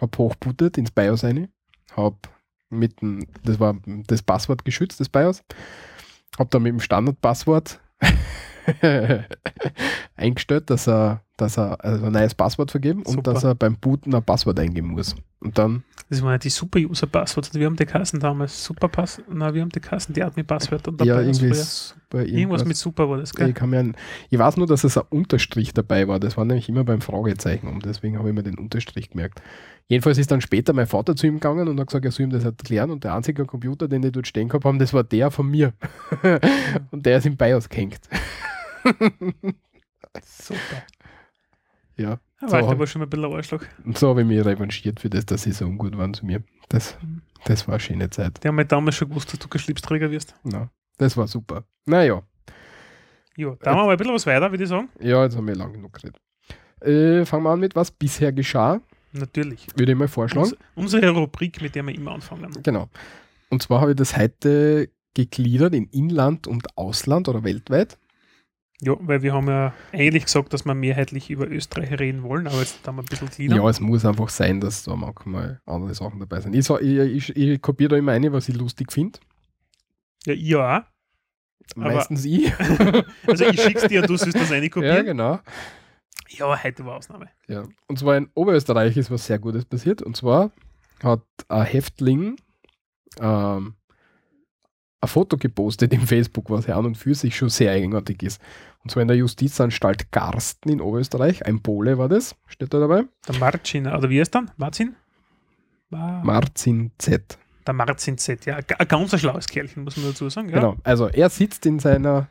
habe 0.00 0.16
hochbootet 0.16 0.78
ins 0.78 0.90
BIOS 0.90 1.24
rein, 1.24 1.48
habe 1.94 2.16
mit 2.70 3.02
dem, 3.02 3.26
das 3.42 3.60
war 3.60 3.76
das 3.84 4.22
Passwort 4.22 4.64
geschützt, 4.64 4.98
das 5.00 5.10
BIOS, 5.10 5.42
habe 6.38 6.48
dann 6.50 6.62
mit 6.62 6.72
dem 6.72 6.80
Standardpasswort 6.80 7.80
eingestellt, 10.16 10.70
dass 10.70 10.88
er, 10.88 11.22
dass 11.36 11.58
er 11.58 11.82
also 11.84 12.06
ein 12.06 12.12
neues 12.12 12.34
Passwort 12.34 12.70
vergeben 12.70 13.02
Super. 13.04 13.18
und 13.18 13.26
dass 13.26 13.44
er 13.44 13.54
beim 13.54 13.76
Booten 13.76 14.14
ein 14.14 14.22
Passwort 14.22 14.58
eingeben 14.58 14.88
muss. 14.88 15.14
Und 15.40 15.58
dann. 15.58 15.84
Das 16.08 16.22
waren 16.22 16.32
ja 16.32 16.38
die 16.38 16.48
Super-User-Passwörter. 16.48 17.58
Wir 17.58 17.66
haben 17.66 17.76
die 17.76 17.84
Kassen 17.84 18.18
damals. 18.18 18.64
Super-Pass. 18.64 19.22
Na, 19.28 19.52
wir 19.52 19.62
haben 19.62 19.70
die 19.70 19.80
Kassen, 19.80 20.14
die 20.14 20.22
Admin-Passwörter 20.22 20.92
dabei. 20.92 21.04
Ja, 21.04 21.20
irgendwie 21.20 21.52
super, 21.52 22.20
irgendwas, 22.20 22.38
irgendwas, 22.38 22.64
mit 22.64 22.76
Super 22.76 23.10
war 23.10 23.18
das, 23.18 23.34
gell? 23.34 23.50
Ich, 23.50 23.60
an, 23.60 23.96
ich 24.30 24.38
weiß 24.38 24.56
nur, 24.56 24.66
dass 24.66 24.84
es 24.84 24.96
ein 24.96 25.04
Unterstrich 25.10 25.74
dabei 25.74 26.08
war. 26.08 26.18
Das 26.18 26.36
war 26.36 26.44
nämlich 26.44 26.68
immer 26.68 26.84
beim 26.84 27.00
Fragezeichen 27.00 27.68
und 27.68 27.84
deswegen 27.84 28.18
habe 28.18 28.28
ich 28.28 28.34
mir 28.34 28.42
den 28.42 28.58
Unterstrich 28.58 29.10
gemerkt. 29.10 29.42
Jedenfalls 29.86 30.16
ist 30.16 30.30
dann 30.30 30.40
später 30.40 30.72
mein 30.72 30.86
Vater 30.86 31.14
zu 31.14 31.26
ihm 31.26 31.34
gegangen 31.34 31.68
und 31.68 31.78
hat 31.78 31.88
gesagt, 31.88 32.06
er 32.06 32.10
soll 32.10 32.24
ihm 32.24 32.30
das 32.30 32.44
erklären. 32.44 32.90
Und 32.90 33.04
der 33.04 33.14
einzige 33.14 33.44
Computer, 33.44 33.86
den 33.86 34.00
die 34.00 34.12
dort 34.12 34.26
stehen 34.26 34.48
gehabt 34.48 34.64
haben, 34.64 34.78
das 34.78 34.94
war 34.94 35.04
der 35.04 35.30
von 35.30 35.50
mir. 35.50 35.74
und 36.90 37.04
der 37.04 37.18
ist 37.18 37.26
im 37.26 37.36
BIOS 37.36 37.68
gehängt. 37.68 38.00
Super. 40.22 40.82
Ja. 41.96 42.20
So 42.40 42.50
war 42.50 42.60
ich 42.60 42.66
aber 42.66 42.86
schon 42.86 43.02
ein 43.02 43.08
bisschen 43.08 43.32
Arschloch. 43.32 43.62
Und 43.84 43.96
so 43.96 44.08
habe 44.08 44.22
ich 44.22 44.26
mich 44.26 44.44
revanchiert 44.44 45.00
für 45.00 45.10
das, 45.10 45.26
dass 45.26 45.42
sie 45.44 45.52
so 45.52 45.66
ungut 45.66 45.96
waren 45.96 46.12
zu 46.14 46.26
mir. 46.26 46.42
Das, 46.68 46.96
das 47.44 47.66
war 47.66 47.74
eine 47.74 47.80
schöne 47.80 48.10
Zeit. 48.10 48.42
Die 48.42 48.48
haben 48.48 48.56
mir 48.56 48.66
damals 48.66 48.96
schon 48.96 49.08
gewusst, 49.08 49.32
dass 49.32 49.38
du 49.38 49.48
kein 49.48 49.60
Schlipsträger 49.60 50.10
wirst. 50.10 50.34
Na, 50.42 50.70
das 50.98 51.16
war 51.16 51.26
super. 51.26 51.64
Naja. 51.86 52.22
Ja, 53.36 53.56
da 53.60 53.70
haben 53.70 53.78
wir 53.78 53.84
mal 53.86 53.92
ein 53.92 53.96
bisschen 53.96 54.14
was 54.14 54.26
weiter, 54.26 54.50
würde 54.50 54.62
ich 54.62 54.68
sagen. 54.68 54.88
Ja, 55.00 55.24
jetzt 55.24 55.36
haben 55.36 55.46
wir 55.46 55.54
lange 55.54 55.72
genug 55.72 55.92
geredet. 55.92 56.20
Äh, 56.80 57.24
fangen 57.24 57.44
wir 57.44 57.50
an 57.50 57.60
mit 57.60 57.74
was 57.74 57.90
bisher 57.90 58.32
geschah. 58.32 58.80
Natürlich. 59.12 59.66
Würde 59.76 59.92
ich 59.92 59.98
mal 59.98 60.08
vorschlagen. 60.08 60.50
Uns, 60.50 60.56
unsere 60.74 61.10
Rubrik, 61.10 61.62
mit 61.62 61.74
der 61.74 61.84
wir 61.84 61.94
immer 61.94 62.12
anfangen. 62.12 62.50
Genau. 62.62 62.88
Und 63.48 63.62
zwar 63.62 63.80
habe 63.80 63.92
ich 63.92 63.96
das 63.96 64.16
heute 64.16 64.90
gegliedert 65.14 65.74
in 65.74 65.86
Inland 65.90 66.46
und 66.46 66.76
Ausland 66.76 67.28
oder 67.28 67.44
weltweit. 67.44 67.98
Ja, 68.80 68.96
weil 69.00 69.22
wir 69.22 69.32
haben 69.32 69.48
ja 69.48 69.72
eigentlich 69.92 70.24
gesagt, 70.24 70.52
dass 70.52 70.64
wir 70.64 70.74
mehrheitlich 70.74 71.30
über 71.30 71.48
Österreich 71.48 71.98
reden 71.98 72.22
wollen, 72.22 72.46
aber 72.48 72.58
jetzt 72.58 72.86
haben 72.86 72.96
wir 72.96 73.02
ein 73.02 73.06
bisschen 73.06 73.30
gliedern. 73.30 73.58
Ja, 73.58 73.68
es 73.68 73.80
muss 73.80 74.04
einfach 74.04 74.28
sein, 74.28 74.60
dass 74.60 74.82
da 74.82 74.96
manchmal 74.96 75.60
andere 75.64 75.94
Sachen 75.94 76.18
dabei 76.18 76.40
sind. 76.40 76.54
Ich, 76.54 76.68
ich, 76.68 77.30
ich, 77.30 77.36
ich 77.36 77.62
kopiere 77.62 77.90
da 77.90 77.96
immer 77.96 78.12
eine, 78.12 78.32
was 78.32 78.48
ich 78.48 78.56
lustig 78.56 78.92
finde. 78.92 79.20
Ja, 80.26 80.34
ich 80.34 80.56
auch. 80.56 80.82
Meistens 81.76 82.24
ich. 82.26 82.52
also 83.26 83.44
ich 83.44 83.60
schick's 83.60 83.86
dir 83.86 84.02
und 84.02 84.10
du 84.10 84.16
sollst 84.16 84.38
das 84.38 84.52
eine 84.52 84.68
kopieren. 84.68 84.96
Ja, 84.96 85.02
genau. 85.02 85.40
Ja, 86.28 86.62
heute 86.62 86.84
war 86.84 86.96
Ausnahme. 86.96 87.28
Ja, 87.48 87.64
und 87.86 87.98
zwar 87.98 88.16
in 88.16 88.28
Oberösterreich 88.34 88.96
ist 88.96 89.10
was 89.10 89.26
sehr 89.26 89.38
Gutes 89.38 89.64
passiert. 89.64 90.02
Und 90.02 90.16
zwar 90.16 90.50
hat 91.02 91.22
ein 91.48 91.64
Häftling 91.64 92.36
ähm, 93.20 93.74
ein 95.04 95.08
Foto 95.08 95.36
gepostet 95.36 95.92
im 95.92 96.00
Facebook, 96.06 96.50
was 96.50 96.66
ja 96.66 96.76
an 96.76 96.86
und 96.86 96.96
für 96.96 97.14
sich 97.14 97.36
schon 97.36 97.48
sehr 97.48 97.72
eigenartig 97.72 98.22
ist. 98.22 98.40
Und 98.82 98.90
zwar 98.90 99.02
in 99.02 99.08
der 99.08 99.16
Justizanstalt 99.16 100.12
Garsten 100.12 100.68
in 100.70 100.80
Oberösterreich. 100.80 101.46
Ein 101.46 101.62
Pole 101.62 101.96
war 101.96 102.08
das, 102.08 102.36
steht 102.46 102.74
da 102.74 102.80
dabei. 102.80 103.04
Der 103.26 103.38
Marcin, 103.38 103.86
oder 103.86 104.10
wie 104.10 104.18
ist 104.18 104.34
dann? 104.34 104.50
Marcin? 104.56 104.94
Marcin 105.90 106.90
Z. 106.98 107.38
Der 107.66 107.74
Marcin 107.74 108.18
Z, 108.18 108.44
ja. 108.46 108.56
Ein 108.56 108.88
ganz 108.88 109.18
schlaues 109.18 109.46
Kerlchen, 109.46 109.84
muss 109.84 109.96
man 109.96 110.06
dazu 110.06 110.28
sagen. 110.28 110.48
Ja? 110.48 110.56
Genau, 110.56 110.76
also 110.82 111.08
er 111.08 111.30
sitzt 111.30 111.64
in 111.66 111.78
seiner 111.78 112.28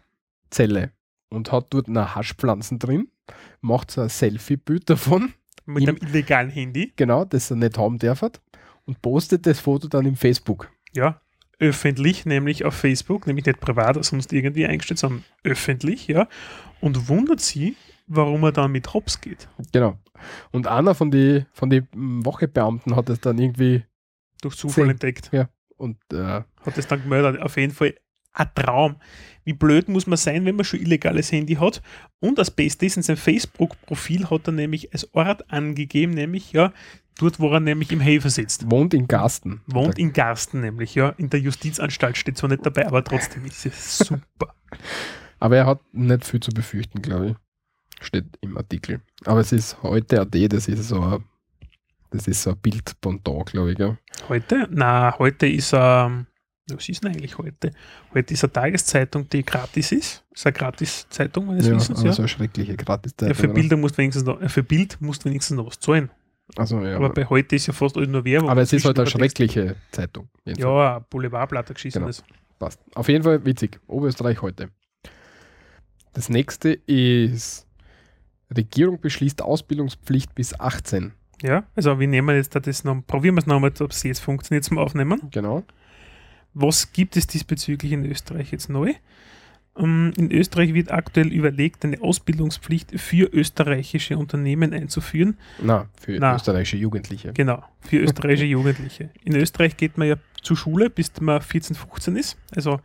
Zelle 0.49 0.91
und 1.29 1.51
hat 1.51 1.67
dort 1.71 1.87
eine 1.87 2.13
Haschpflanzen 2.13 2.77
drin, 2.77 3.09
macht 3.61 3.89
so 3.89 4.01
ein 4.01 4.09
Selfie-Bild 4.09 4.89
davon. 4.89 5.33
Mit 5.65 5.87
einem 5.87 5.97
illegalen 5.97 6.49
Handy. 6.49 6.91
Genau, 6.97 7.23
das 7.25 7.49
er 7.49 7.55
nicht 7.55 7.77
haben 7.77 7.97
darf 7.97 8.21
und 8.85 9.01
postet 9.01 9.47
das 9.47 9.59
Foto 9.59 9.87
dann 9.87 10.05
im 10.05 10.17
Facebook. 10.17 10.69
Ja, 10.93 11.21
öffentlich, 11.63 12.25
nämlich 12.25 12.65
auf 12.65 12.73
Facebook, 12.73 13.25
nämlich 13.25 13.45
nicht 13.45 13.61
privat 13.61 13.95
oder 13.95 14.03
sonst 14.03 14.33
irgendwie 14.33 14.65
eingestellt, 14.65 14.99
sondern 14.99 15.23
öffentlich, 15.43 16.07
ja, 16.07 16.27
und 16.81 17.07
wundert 17.07 17.39
sie, 17.39 17.77
warum 18.07 18.43
er 18.43 18.51
dann 18.51 18.71
mit 18.71 18.93
Hops 18.93 19.21
geht. 19.21 19.47
Genau. 19.71 19.97
Und 20.51 20.67
einer 20.67 20.93
von 20.93 21.09
den 21.09 21.45
von 21.53 21.69
die 21.69 21.83
Wochebeamten 21.93 22.95
hat 22.95 23.09
es 23.09 23.21
dann 23.21 23.39
irgendwie 23.39 23.83
durch 24.41 24.55
Zufall 24.55 24.89
entdeckt. 24.89 25.29
Ja. 25.31 25.49
Und 25.77 25.97
äh, 26.11 26.41
hat 26.65 26.77
es 26.77 26.87
dann 26.87 27.01
gemeldet. 27.01 27.41
Auf 27.41 27.57
jeden 27.57 27.73
Fall 27.73 27.95
ein 28.33 28.49
Traum. 28.55 28.97
Wie 29.45 29.53
blöd 29.53 29.89
muss 29.89 30.07
man 30.07 30.17
sein, 30.17 30.45
wenn 30.45 30.55
man 30.55 30.65
schon 30.65 30.79
illegales 30.79 31.31
Handy 31.31 31.55
hat? 31.55 31.81
Und 32.19 32.37
das 32.37 32.51
Beste 32.51 32.85
ist, 32.85 32.97
in 32.97 33.03
seinem 33.03 33.17
Facebook-Profil 33.17 34.29
hat 34.29 34.47
er 34.47 34.53
nämlich 34.53 34.93
als 34.93 35.13
Ort 35.13 35.49
angegeben, 35.51 36.13
nämlich 36.13 36.51
ja, 36.53 36.73
Dort, 37.19 37.39
wo 37.39 37.51
er 37.51 37.59
nämlich 37.59 37.91
im 37.91 37.99
Häfer 37.99 38.29
sitzt. 38.29 38.69
Wohnt 38.71 38.93
in 38.93 39.07
Garsten. 39.07 39.61
Wohnt 39.67 39.99
in 39.99 40.13
Garsten 40.13 40.61
nämlich, 40.61 40.95
ja. 40.95 41.09
In 41.09 41.29
der 41.29 41.39
Justizanstalt 41.39 42.17
steht 42.17 42.37
zwar 42.37 42.49
nicht 42.49 42.65
dabei, 42.65 42.87
aber 42.87 43.03
trotzdem 43.03 43.45
ist 43.45 43.65
es 43.65 43.97
super. 43.99 44.55
aber 45.39 45.57
er 45.57 45.65
hat 45.67 45.81
nicht 45.93 46.25
viel 46.25 46.39
zu 46.39 46.51
befürchten, 46.51 47.01
glaube 47.01 47.29
ich. 47.29 47.35
Steht 48.05 48.25
im 48.41 48.57
Artikel. 48.57 49.01
Aber 49.25 49.39
es 49.39 49.51
ist 49.51 49.81
heute 49.83 50.21
AD, 50.21 50.47
das 50.47 50.67
ist 50.67 50.87
so 50.87 51.01
ein, 51.01 51.23
das 52.09 52.27
ist 52.27 52.41
so 52.41 52.51
ein 52.51 52.57
Bildbondant, 52.57 53.45
glaube 53.47 53.73
ich. 53.73 53.79
Ja. 53.79 53.97
Heute? 54.27 54.67
Na, 54.71 55.17
heute 55.19 55.47
ist 55.47 55.73
er. 55.73 56.07
Ähm, 56.07 56.27
was 56.69 56.87
ist 56.87 57.03
denn 57.03 57.11
eigentlich 57.11 57.37
heute? 57.37 57.71
Heute 58.13 58.33
ist 58.33 58.43
eine 58.43 58.53
Tageszeitung, 58.53 59.27
die 59.29 59.43
gratis 59.43 59.91
ist. 59.91 60.23
Das 60.31 60.39
ist 60.39 60.45
eine 60.47 60.53
Gratis-Zeitung, 60.53 61.45
meines 61.45 61.67
ja, 61.67 61.75
Wissens. 61.75 62.01
Ja, 62.01 62.13
so 62.13 62.21
eine 62.21 62.29
schreckliche 62.29 62.77
Gratiszeitung. 62.77 63.35
Ja, 63.35 63.39
für 63.39 63.49
Bilder 63.49 63.75
musst 63.75 63.97
wenigstens 63.97 64.23
noch, 64.23 64.39
für 64.49 64.63
Bild 64.63 64.97
musst 65.01 65.23
du 65.23 65.29
wenigstens 65.29 65.57
noch 65.57 65.67
was 65.67 65.79
zahlen. 65.79 66.09
Also, 66.55 66.81
ja, 66.81 66.97
aber 66.97 67.09
bei 67.09 67.25
heute 67.25 67.55
ist 67.55 67.67
ja 67.67 67.73
fast 67.73 67.97
alles 67.97 68.09
nur 68.09 68.25
Werbung. 68.25 68.49
Aber 68.49 68.61
es 68.61 68.73
ist 68.73 68.85
halt 68.85 68.99
eine 68.99 69.09
schreckliche 69.09 69.75
Zeitung. 69.91 70.29
Ja, 70.45 70.97
ein 70.97 71.05
Boulevardblatt 71.09 71.73
geschissen 71.73 72.05
genau. 72.05 72.13
Passt. 72.59 72.79
Auf 72.95 73.07
jeden 73.09 73.23
Fall 73.23 73.43
witzig. 73.45 73.79
Oberösterreich 73.87 74.41
heute. 74.41 74.69
Das 76.13 76.29
nächste 76.29 76.69
ist 76.73 77.65
Regierung 78.55 78.99
beschließt 79.01 79.41
Ausbildungspflicht 79.41 80.35
bis 80.35 80.59
18. 80.59 81.13
Ja, 81.41 81.65
also 81.75 81.99
wir 81.99 82.07
nehmen 82.07 82.35
jetzt 82.35 82.55
das 82.55 82.83
noch, 82.83 83.01
probieren 83.05 83.35
wir 83.35 83.41
es 83.41 83.47
nochmal, 83.47 83.73
ob 83.79 83.91
es 83.91 84.03
jetzt 84.03 84.19
funktioniert 84.19 84.63
zum 84.63 84.77
Aufnehmen. 84.77 85.21
Genau. 85.31 85.63
Was 86.53 86.93
gibt 86.93 87.17
es 87.17 87.27
diesbezüglich 87.27 87.91
in 87.91 88.05
Österreich 88.05 88.51
jetzt 88.51 88.69
neu? 88.69 88.93
Ähm, 89.77 90.13
in 90.17 90.31
Österreich 90.31 90.73
wird 90.73 90.91
aktuell 90.91 91.31
überlegt, 91.31 91.83
eine 91.85 92.01
Ausbildungspflicht 92.01 92.99
für 92.99 93.25
österreichische 93.33 94.17
Unternehmen 94.17 94.73
einzuführen. 94.73 95.37
Na, 95.61 95.87
für 95.99 96.17
Na, 96.19 96.35
österreichische 96.35 96.77
Jugendliche. 96.77 97.33
Genau, 97.33 97.63
für 97.81 97.97
österreichische 97.97 98.45
Jugendliche. 98.45 99.09
In 99.23 99.35
Österreich 99.35 99.77
geht 99.77 99.97
man 99.97 100.07
ja 100.07 100.15
zur 100.41 100.57
Schule, 100.57 100.89
bis 100.89 101.11
man 101.19 101.41
14, 101.41 101.75
15 101.75 102.15
ist. 102.15 102.37
Also 102.55 102.79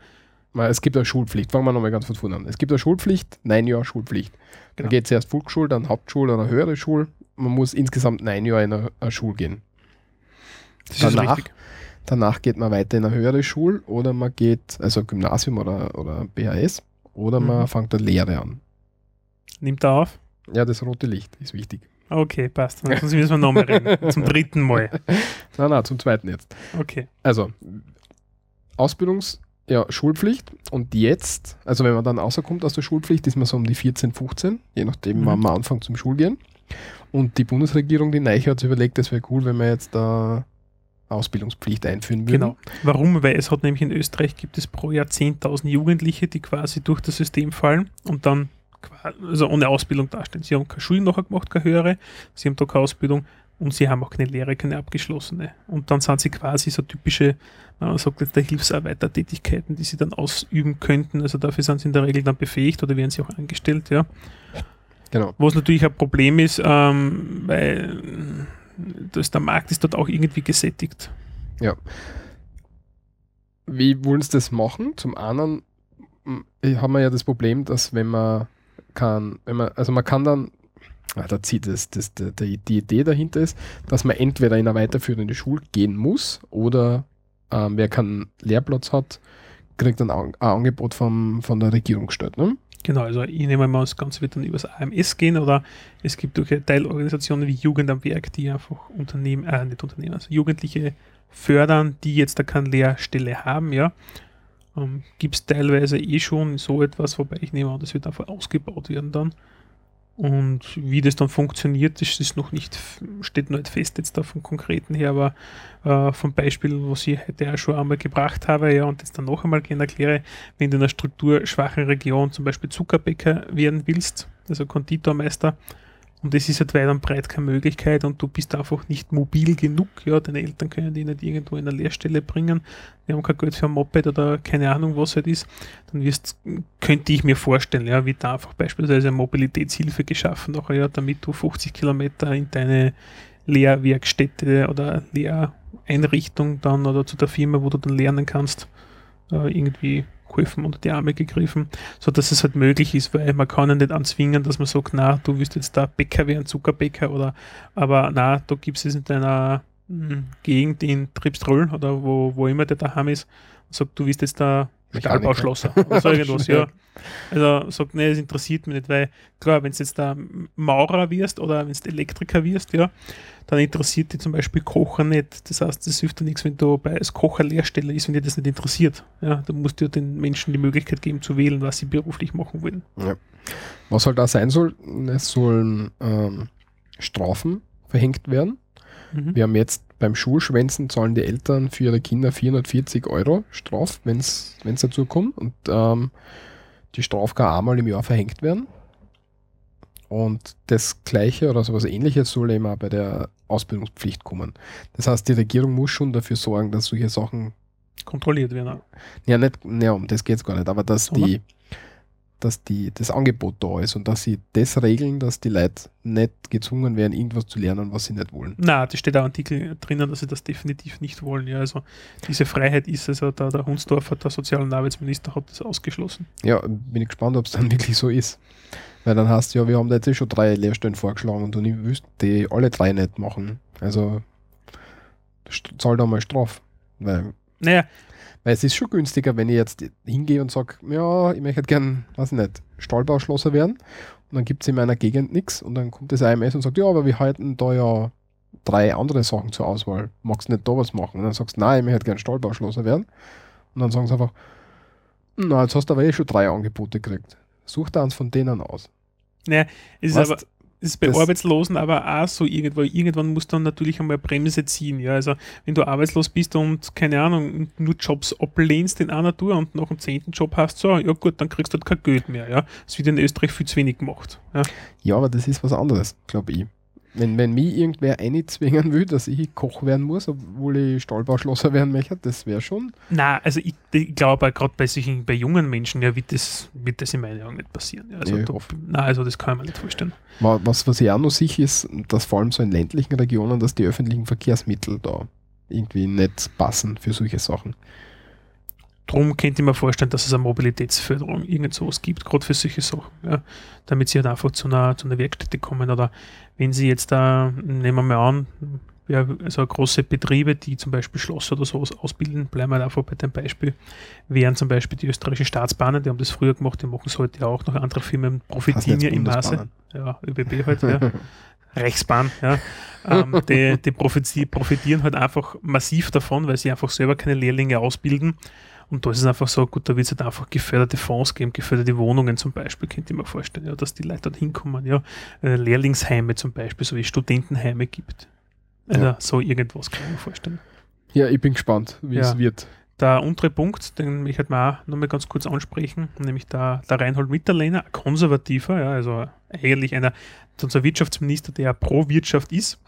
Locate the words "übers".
94.45-94.64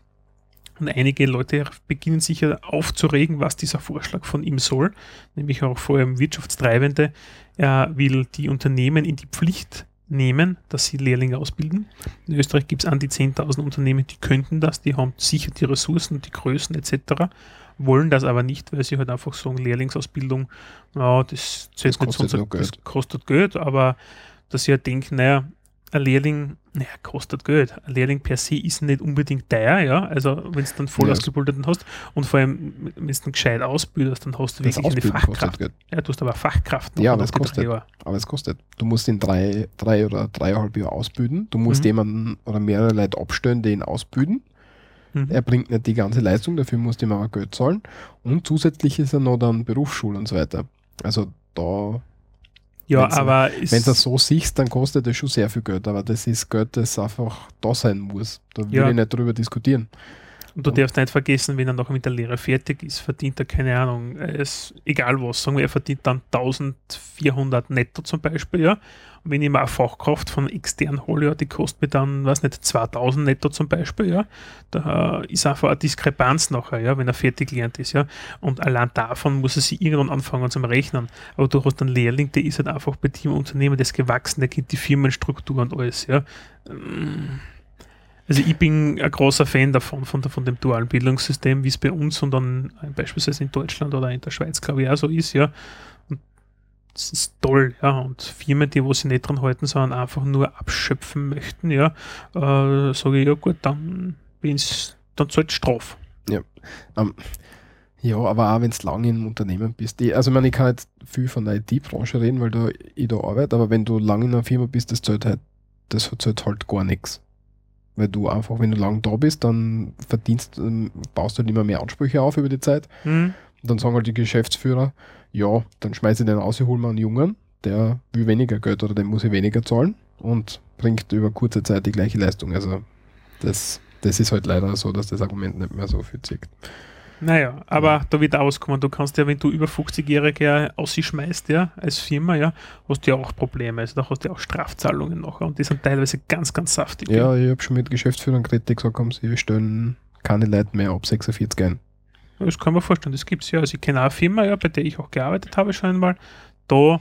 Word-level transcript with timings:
Und 0.80 0.88
einige 0.88 1.26
Leute 1.26 1.64
beginnen 1.86 2.20
sich 2.20 2.40
ja 2.40 2.58
aufzuregen, 2.62 3.38
was 3.40 3.56
dieser 3.56 3.78
Vorschlag 3.78 4.24
von 4.24 4.42
ihm 4.42 4.58
soll, 4.58 4.92
nämlich 5.34 5.62
auch 5.62 5.78
vor 5.78 5.98
allem 5.98 6.18
Wirtschaftstreibende. 6.18 7.12
Er 7.56 7.90
will 7.94 8.26
die 8.34 8.48
Unternehmen 8.48 9.04
in 9.04 9.16
die 9.16 9.26
Pflicht 9.26 9.86
nehmen, 10.08 10.56
dass 10.68 10.86
sie 10.86 10.96
Lehrlinge 10.96 11.38
ausbilden. 11.38 11.86
In 12.26 12.34
Österreich 12.34 12.66
gibt 12.66 12.84
es 12.84 12.90
an 12.90 12.98
die 12.98 13.08
10.000 13.08 13.60
Unternehmen, 13.60 14.06
die 14.06 14.16
könnten 14.16 14.60
das, 14.60 14.80
die 14.80 14.94
haben 14.94 15.12
sicher 15.16 15.52
die 15.52 15.64
Ressourcen, 15.64 16.20
die 16.20 16.30
Größen 16.30 16.74
etc., 16.74 17.28
wollen 17.78 18.10
das 18.10 18.24
aber 18.24 18.42
nicht, 18.42 18.72
weil 18.72 18.84
sie 18.84 18.98
halt 18.98 19.08
einfach 19.08 19.32
sagen, 19.32 19.56
Lehrlingsausbildung, 19.56 20.50
ja, 20.94 21.22
das, 21.22 21.70
das, 21.72 21.82
das, 21.82 21.98
kostet, 21.98 22.34
unser, 22.34 22.46
das 22.46 22.72
kostet 22.84 23.26
Geld, 23.26 23.56
aber 23.56 23.96
dass 24.50 24.64
sie 24.64 24.72
halt 24.72 24.86
denken, 24.86 25.16
naja, 25.16 25.44
ein 25.92 26.02
Lehrling, 26.02 26.56
naja, 26.72 26.88
kostet 27.02 27.44
Geld. 27.44 27.74
Ein 27.84 27.94
Lehrling 27.94 28.20
per 28.20 28.36
se 28.36 28.56
ist 28.56 28.82
nicht 28.82 29.00
unbedingt 29.00 29.50
teuer, 29.50 29.80
ja. 29.80 30.04
Also 30.04 30.36
wenn 30.52 30.64
du 30.64 30.70
dann 30.76 30.88
voll 30.88 31.06
ja. 31.06 31.12
ausgebildeten 31.12 31.66
hast 31.66 31.84
und 32.14 32.26
vor 32.26 32.40
allem, 32.40 32.92
wenn 32.96 33.08
du 33.08 33.12
dann 33.12 33.32
gescheit 33.32 33.60
ausbildest, 33.62 34.26
dann 34.26 34.38
hast 34.38 34.60
du 34.60 34.64
wirklich 34.64 34.86
eine 34.86 35.00
Fachkraft. 35.00 35.60
Ja, 35.60 36.00
du 36.00 36.08
hast 36.08 36.22
aber 36.22 36.32
Fachkraft. 36.32 36.98
Ja, 36.98 37.12
aber 37.12 37.24
es 37.24 37.32
kostet. 37.32 37.66
Aber 37.66 38.16
es 38.16 38.26
kostet. 38.26 38.58
Du 38.78 38.84
musst 38.84 39.08
ihn 39.08 39.18
drei, 39.18 39.68
drei 39.76 40.06
oder 40.06 40.28
dreieinhalb 40.28 40.76
Jahre 40.76 40.92
ausbilden. 40.92 41.48
Du 41.50 41.58
musst 41.58 41.82
mhm. 41.82 41.86
jemanden 41.86 42.38
oder 42.44 42.60
mehrere 42.60 42.92
Leute 42.92 43.18
abstellen, 43.18 43.62
die 43.62 43.72
ihn 43.72 43.82
ausbilden. 43.82 44.42
Mhm. 45.12 45.26
Er 45.28 45.42
bringt 45.42 45.70
nicht 45.70 45.86
die 45.86 45.94
ganze 45.94 46.20
Leistung, 46.20 46.56
dafür 46.56 46.78
musst 46.78 47.02
du 47.02 47.06
ihm 47.06 47.12
aber 47.12 47.28
Geld 47.28 47.54
zahlen. 47.54 47.82
Und 48.22 48.46
zusätzlich 48.46 48.98
ist 49.00 49.12
er 49.12 49.20
noch 49.20 49.38
dann 49.38 49.64
Berufsschule 49.64 50.18
und 50.18 50.28
so 50.28 50.36
weiter. 50.36 50.64
Also 51.02 51.28
da 51.54 52.00
ja, 52.90 53.02
wenn's, 53.02 53.16
aber 53.16 53.50
wenn 53.52 53.78
du 53.78 53.84
das 53.84 54.02
so 54.02 54.18
siehst, 54.18 54.58
dann 54.58 54.68
kostet 54.68 55.06
das 55.06 55.16
schon 55.16 55.28
sehr 55.28 55.48
viel 55.48 55.62
Geld, 55.62 55.86
aber 55.86 56.02
das 56.02 56.26
ist 56.26 56.50
Geld, 56.50 56.76
das 56.76 56.98
einfach 56.98 57.48
da 57.60 57.72
sein 57.72 58.00
muss. 58.00 58.40
Da 58.52 58.64
will 58.64 58.74
ja. 58.78 58.88
ich 58.88 58.94
nicht 58.96 59.14
drüber 59.14 59.32
diskutieren. 59.32 59.88
Und 60.54 60.66
du 60.66 60.70
darfst 60.70 60.96
nicht 60.96 61.10
vergessen, 61.10 61.56
wenn 61.56 61.68
er 61.68 61.74
noch 61.74 61.90
mit 61.90 62.04
der 62.04 62.12
Lehre 62.12 62.36
fertig 62.36 62.82
ist, 62.82 62.98
verdient 62.98 63.38
er 63.38 63.46
keine 63.46 63.78
Ahnung, 63.78 64.16
es, 64.16 64.74
egal 64.84 65.20
was, 65.20 65.42
sagen 65.42 65.56
wir, 65.56 65.64
er 65.64 65.68
verdient 65.68 66.00
dann 66.02 66.22
1400 66.32 67.70
netto 67.70 68.02
zum 68.02 68.20
Beispiel, 68.20 68.60
ja. 68.60 68.78
Und 69.22 69.32
wenn 69.32 69.42
ich 69.42 69.50
mal 69.50 69.58
eine 69.58 69.68
Fachkraft 69.68 70.30
von 70.30 70.48
extern 70.48 71.06
hole, 71.06 71.26
ja, 71.26 71.34
die 71.34 71.46
kostet 71.46 71.82
mir 71.82 71.88
dann, 71.88 72.24
weiß 72.24 72.42
nicht, 72.42 72.64
2000 72.64 73.26
netto 73.26 73.50
zum 73.50 73.68
Beispiel, 73.68 74.08
ja, 74.08 74.24
da 74.70 75.20
ist 75.28 75.46
einfach 75.46 75.68
eine 75.68 75.76
Diskrepanz 75.76 76.50
nachher, 76.50 76.80
ja, 76.80 76.96
wenn 76.96 77.06
er 77.06 77.14
fertig 77.14 77.50
gelernt 77.50 77.78
ist, 77.78 77.92
ja. 77.92 78.06
Und 78.40 78.60
allein 78.60 78.90
davon 78.94 79.40
muss 79.40 79.56
er 79.56 79.62
sich 79.62 79.82
irgendwann 79.82 80.10
anfangen 80.10 80.50
zum 80.50 80.64
Rechnen. 80.64 81.08
Aber 81.36 81.48
du 81.48 81.62
hast 81.64 81.82
einen 81.82 81.94
Lehrling, 81.94 82.32
der 82.32 82.44
ist 82.44 82.58
halt 82.58 82.68
einfach 82.68 82.96
bei 82.96 83.08
dir 83.08 83.30
im 83.30 83.36
Unternehmen, 83.36 83.76
der 83.76 83.86
gewachsen, 83.86 84.40
der 84.40 84.48
kennt 84.48 84.72
die 84.72 84.76
Firmenstruktur 84.76 85.58
und 85.58 85.76
alles, 85.76 86.06
ja. 86.06 86.24
Also 88.30 88.42
ich 88.46 88.56
bin 88.56 88.98
ein 88.98 89.10
großer 89.10 89.44
Fan 89.44 89.72
davon, 89.72 90.06
von, 90.06 90.22
von 90.22 90.44
dem 90.46 90.58
dualen 90.58 90.86
Bildungssystem, 90.86 91.64
wie 91.64 91.68
es 91.68 91.76
bei 91.76 91.92
uns 91.92 92.22
und 92.22 92.30
dann 92.30 92.72
beispielsweise 92.94 93.44
in 93.44 93.52
Deutschland 93.52 93.92
oder 93.92 94.10
in 94.10 94.22
der 94.22 94.30
Schweiz, 94.30 94.60
glaube 94.60 94.84
ich, 94.84 94.88
auch 94.88 94.96
so 94.96 95.08
ist, 95.08 95.34
ja 95.34 95.52
das 96.94 97.12
ist 97.12 97.34
toll, 97.40 97.74
ja. 97.82 97.98
Und 98.00 98.22
Firmen, 98.22 98.70
die 98.70 98.84
wo 98.84 98.92
sie 98.92 99.08
nicht 99.08 99.22
dran 99.22 99.42
halten, 99.42 99.66
sondern 99.66 99.98
einfach 99.98 100.24
nur 100.24 100.58
abschöpfen 100.58 101.28
möchten, 101.28 101.70
ja, 101.70 101.94
äh, 102.34 102.94
sage 102.94 103.20
ich, 103.20 103.26
ja 103.26 103.34
gut, 103.34 103.56
dann 103.62 104.16
bin's, 104.40 104.96
dann 105.16 105.28
zahlt 105.28 105.52
Straf. 105.52 105.96
Ja. 106.28 106.40
Um, 106.96 107.08
ähm, 107.08 107.14
ja, 108.02 108.16
aber 108.16 108.54
auch 108.54 108.60
wenn 108.62 108.70
du 108.70 108.86
lange 108.86 109.08
im 109.10 109.26
Unternehmen 109.26 109.74
bist. 109.74 110.00
Ich, 110.00 110.16
also 110.16 110.30
ich 110.30 110.34
meine, 110.34 110.46
ich 110.46 110.54
kann 110.54 110.74
nicht 110.74 110.88
viel 111.04 111.28
von 111.28 111.44
der 111.44 111.56
IT-Branche 111.56 112.20
reden, 112.20 112.40
weil 112.40 112.50
da 112.50 112.68
ich 112.94 113.08
da 113.08 113.16
arbeite, 113.16 113.56
aber 113.56 113.68
wenn 113.68 113.84
du 113.84 113.98
lange 113.98 114.24
in 114.24 114.32
einer 114.32 114.42
Firma 114.42 114.66
bist, 114.66 114.90
das 114.90 115.02
zahlt 115.02 115.26
halt, 115.26 115.40
das 115.90 116.10
zahlt 116.18 116.46
halt 116.46 116.66
gar 116.66 116.84
nichts. 116.84 117.20
Weil 118.00 118.08
du 118.08 118.28
einfach, 118.28 118.58
wenn 118.58 118.70
du 118.70 118.78
lange 118.78 119.00
da 119.00 119.16
bist, 119.16 119.44
dann 119.44 119.92
verdienst, 120.08 120.56
ähm, 120.56 120.90
baust 121.14 121.36
du 121.36 121.42
halt 121.42 121.50
immer 121.50 121.64
mehr 121.64 121.82
Ansprüche 121.82 122.22
auf 122.22 122.38
über 122.38 122.48
die 122.48 122.60
Zeit. 122.60 122.88
Mhm. 123.04 123.34
dann 123.62 123.78
sagen 123.78 123.94
halt 123.94 124.06
die 124.06 124.14
Geschäftsführer, 124.14 124.94
ja, 125.32 125.62
dann 125.80 125.92
schmeiße 125.92 126.22
ich 126.22 126.26
den 126.26 126.38
aus, 126.38 126.58
ich 126.58 126.66
hole 126.66 126.80
mir 126.80 126.88
einen 126.88 126.96
Jungen, 126.96 127.36
der 127.62 128.00
will 128.12 128.26
weniger 128.26 128.58
Geld 128.58 128.82
oder 128.82 128.94
dem 128.94 129.08
muss 129.08 129.22
ich 129.22 129.32
weniger 129.32 129.62
zahlen 129.62 129.94
und 130.18 130.60
bringt 130.78 131.12
über 131.12 131.30
kurze 131.30 131.62
Zeit 131.62 131.84
die 131.84 131.92
gleiche 131.92 132.18
Leistung. 132.18 132.54
Also 132.54 132.82
das, 133.40 133.80
das 134.00 134.18
ist 134.18 134.32
halt 134.32 134.46
leider 134.46 134.74
so, 134.76 134.92
dass 134.92 135.08
das 135.08 135.20
Argument 135.20 135.58
nicht 135.58 135.74
mehr 135.74 135.86
so 135.86 136.02
viel 136.02 136.22
zieht. 136.22 136.48
Naja, 137.20 137.60
aber 137.66 137.88
ja. 137.88 138.00
da 138.08 138.20
wird 138.20 138.34
auskommen. 138.34 138.80
Du 138.80 138.88
kannst 138.88 139.18
ja, 139.18 139.26
wenn 139.26 139.38
du 139.38 139.50
über 139.50 139.66
50-Jährige 139.66 140.72
ausschmeißt, 140.76 141.48
ja, 141.50 141.70
als 141.76 141.98
Firma, 141.98 142.34
ja, 142.34 142.52
hast 142.88 143.06
du 143.06 143.10
ja 143.10 143.16
auch 143.16 143.34
Probleme. 143.36 143.82
Also 143.82 143.94
da 143.94 144.08
hast 144.08 144.24
du 144.24 144.28
ja 144.28 144.34
auch 144.34 144.38
Strafzahlungen 144.38 145.20
nachher 145.20 145.46
und 145.46 145.58
die 145.58 145.64
sind 145.64 145.82
teilweise 145.82 146.20
ganz, 146.28 146.52
ganz 146.52 146.74
saftig. 146.74 147.10
Ja, 147.10 147.34
ja. 147.34 147.44
ich 147.44 147.50
habe 147.50 147.62
schon 147.62 147.76
mit 147.76 147.90
Geschäftsführern 147.90 148.42
geredet, 148.42 148.68
die 148.68 148.74
gesagt 148.74 148.98
haben, 148.98 149.10
sie 149.10 149.36
stellen 149.36 149.96
keine 150.22 150.46
Leute 150.46 150.76
mehr 150.76 150.90
ab 150.90 151.06
46 151.06 151.64
ein. 151.64 151.78
Das 152.38 152.58
kann 152.58 152.72
man 152.72 152.82
vorstellen, 152.82 153.12
das 153.12 153.26
gibt 153.26 153.44
es 153.44 153.50
ja. 153.50 153.60
Also 153.60 153.74
ich 153.74 153.80
kenne 153.80 154.00
eine 154.00 154.10
Firma, 154.10 154.44
ja, 154.44 154.56
bei 154.56 154.68
der 154.68 154.84
ich 154.84 154.98
auch 154.98 155.10
gearbeitet 155.10 155.56
habe 155.56 155.72
schon 155.74 155.90
einmal. 155.90 156.16
Da 156.68 157.00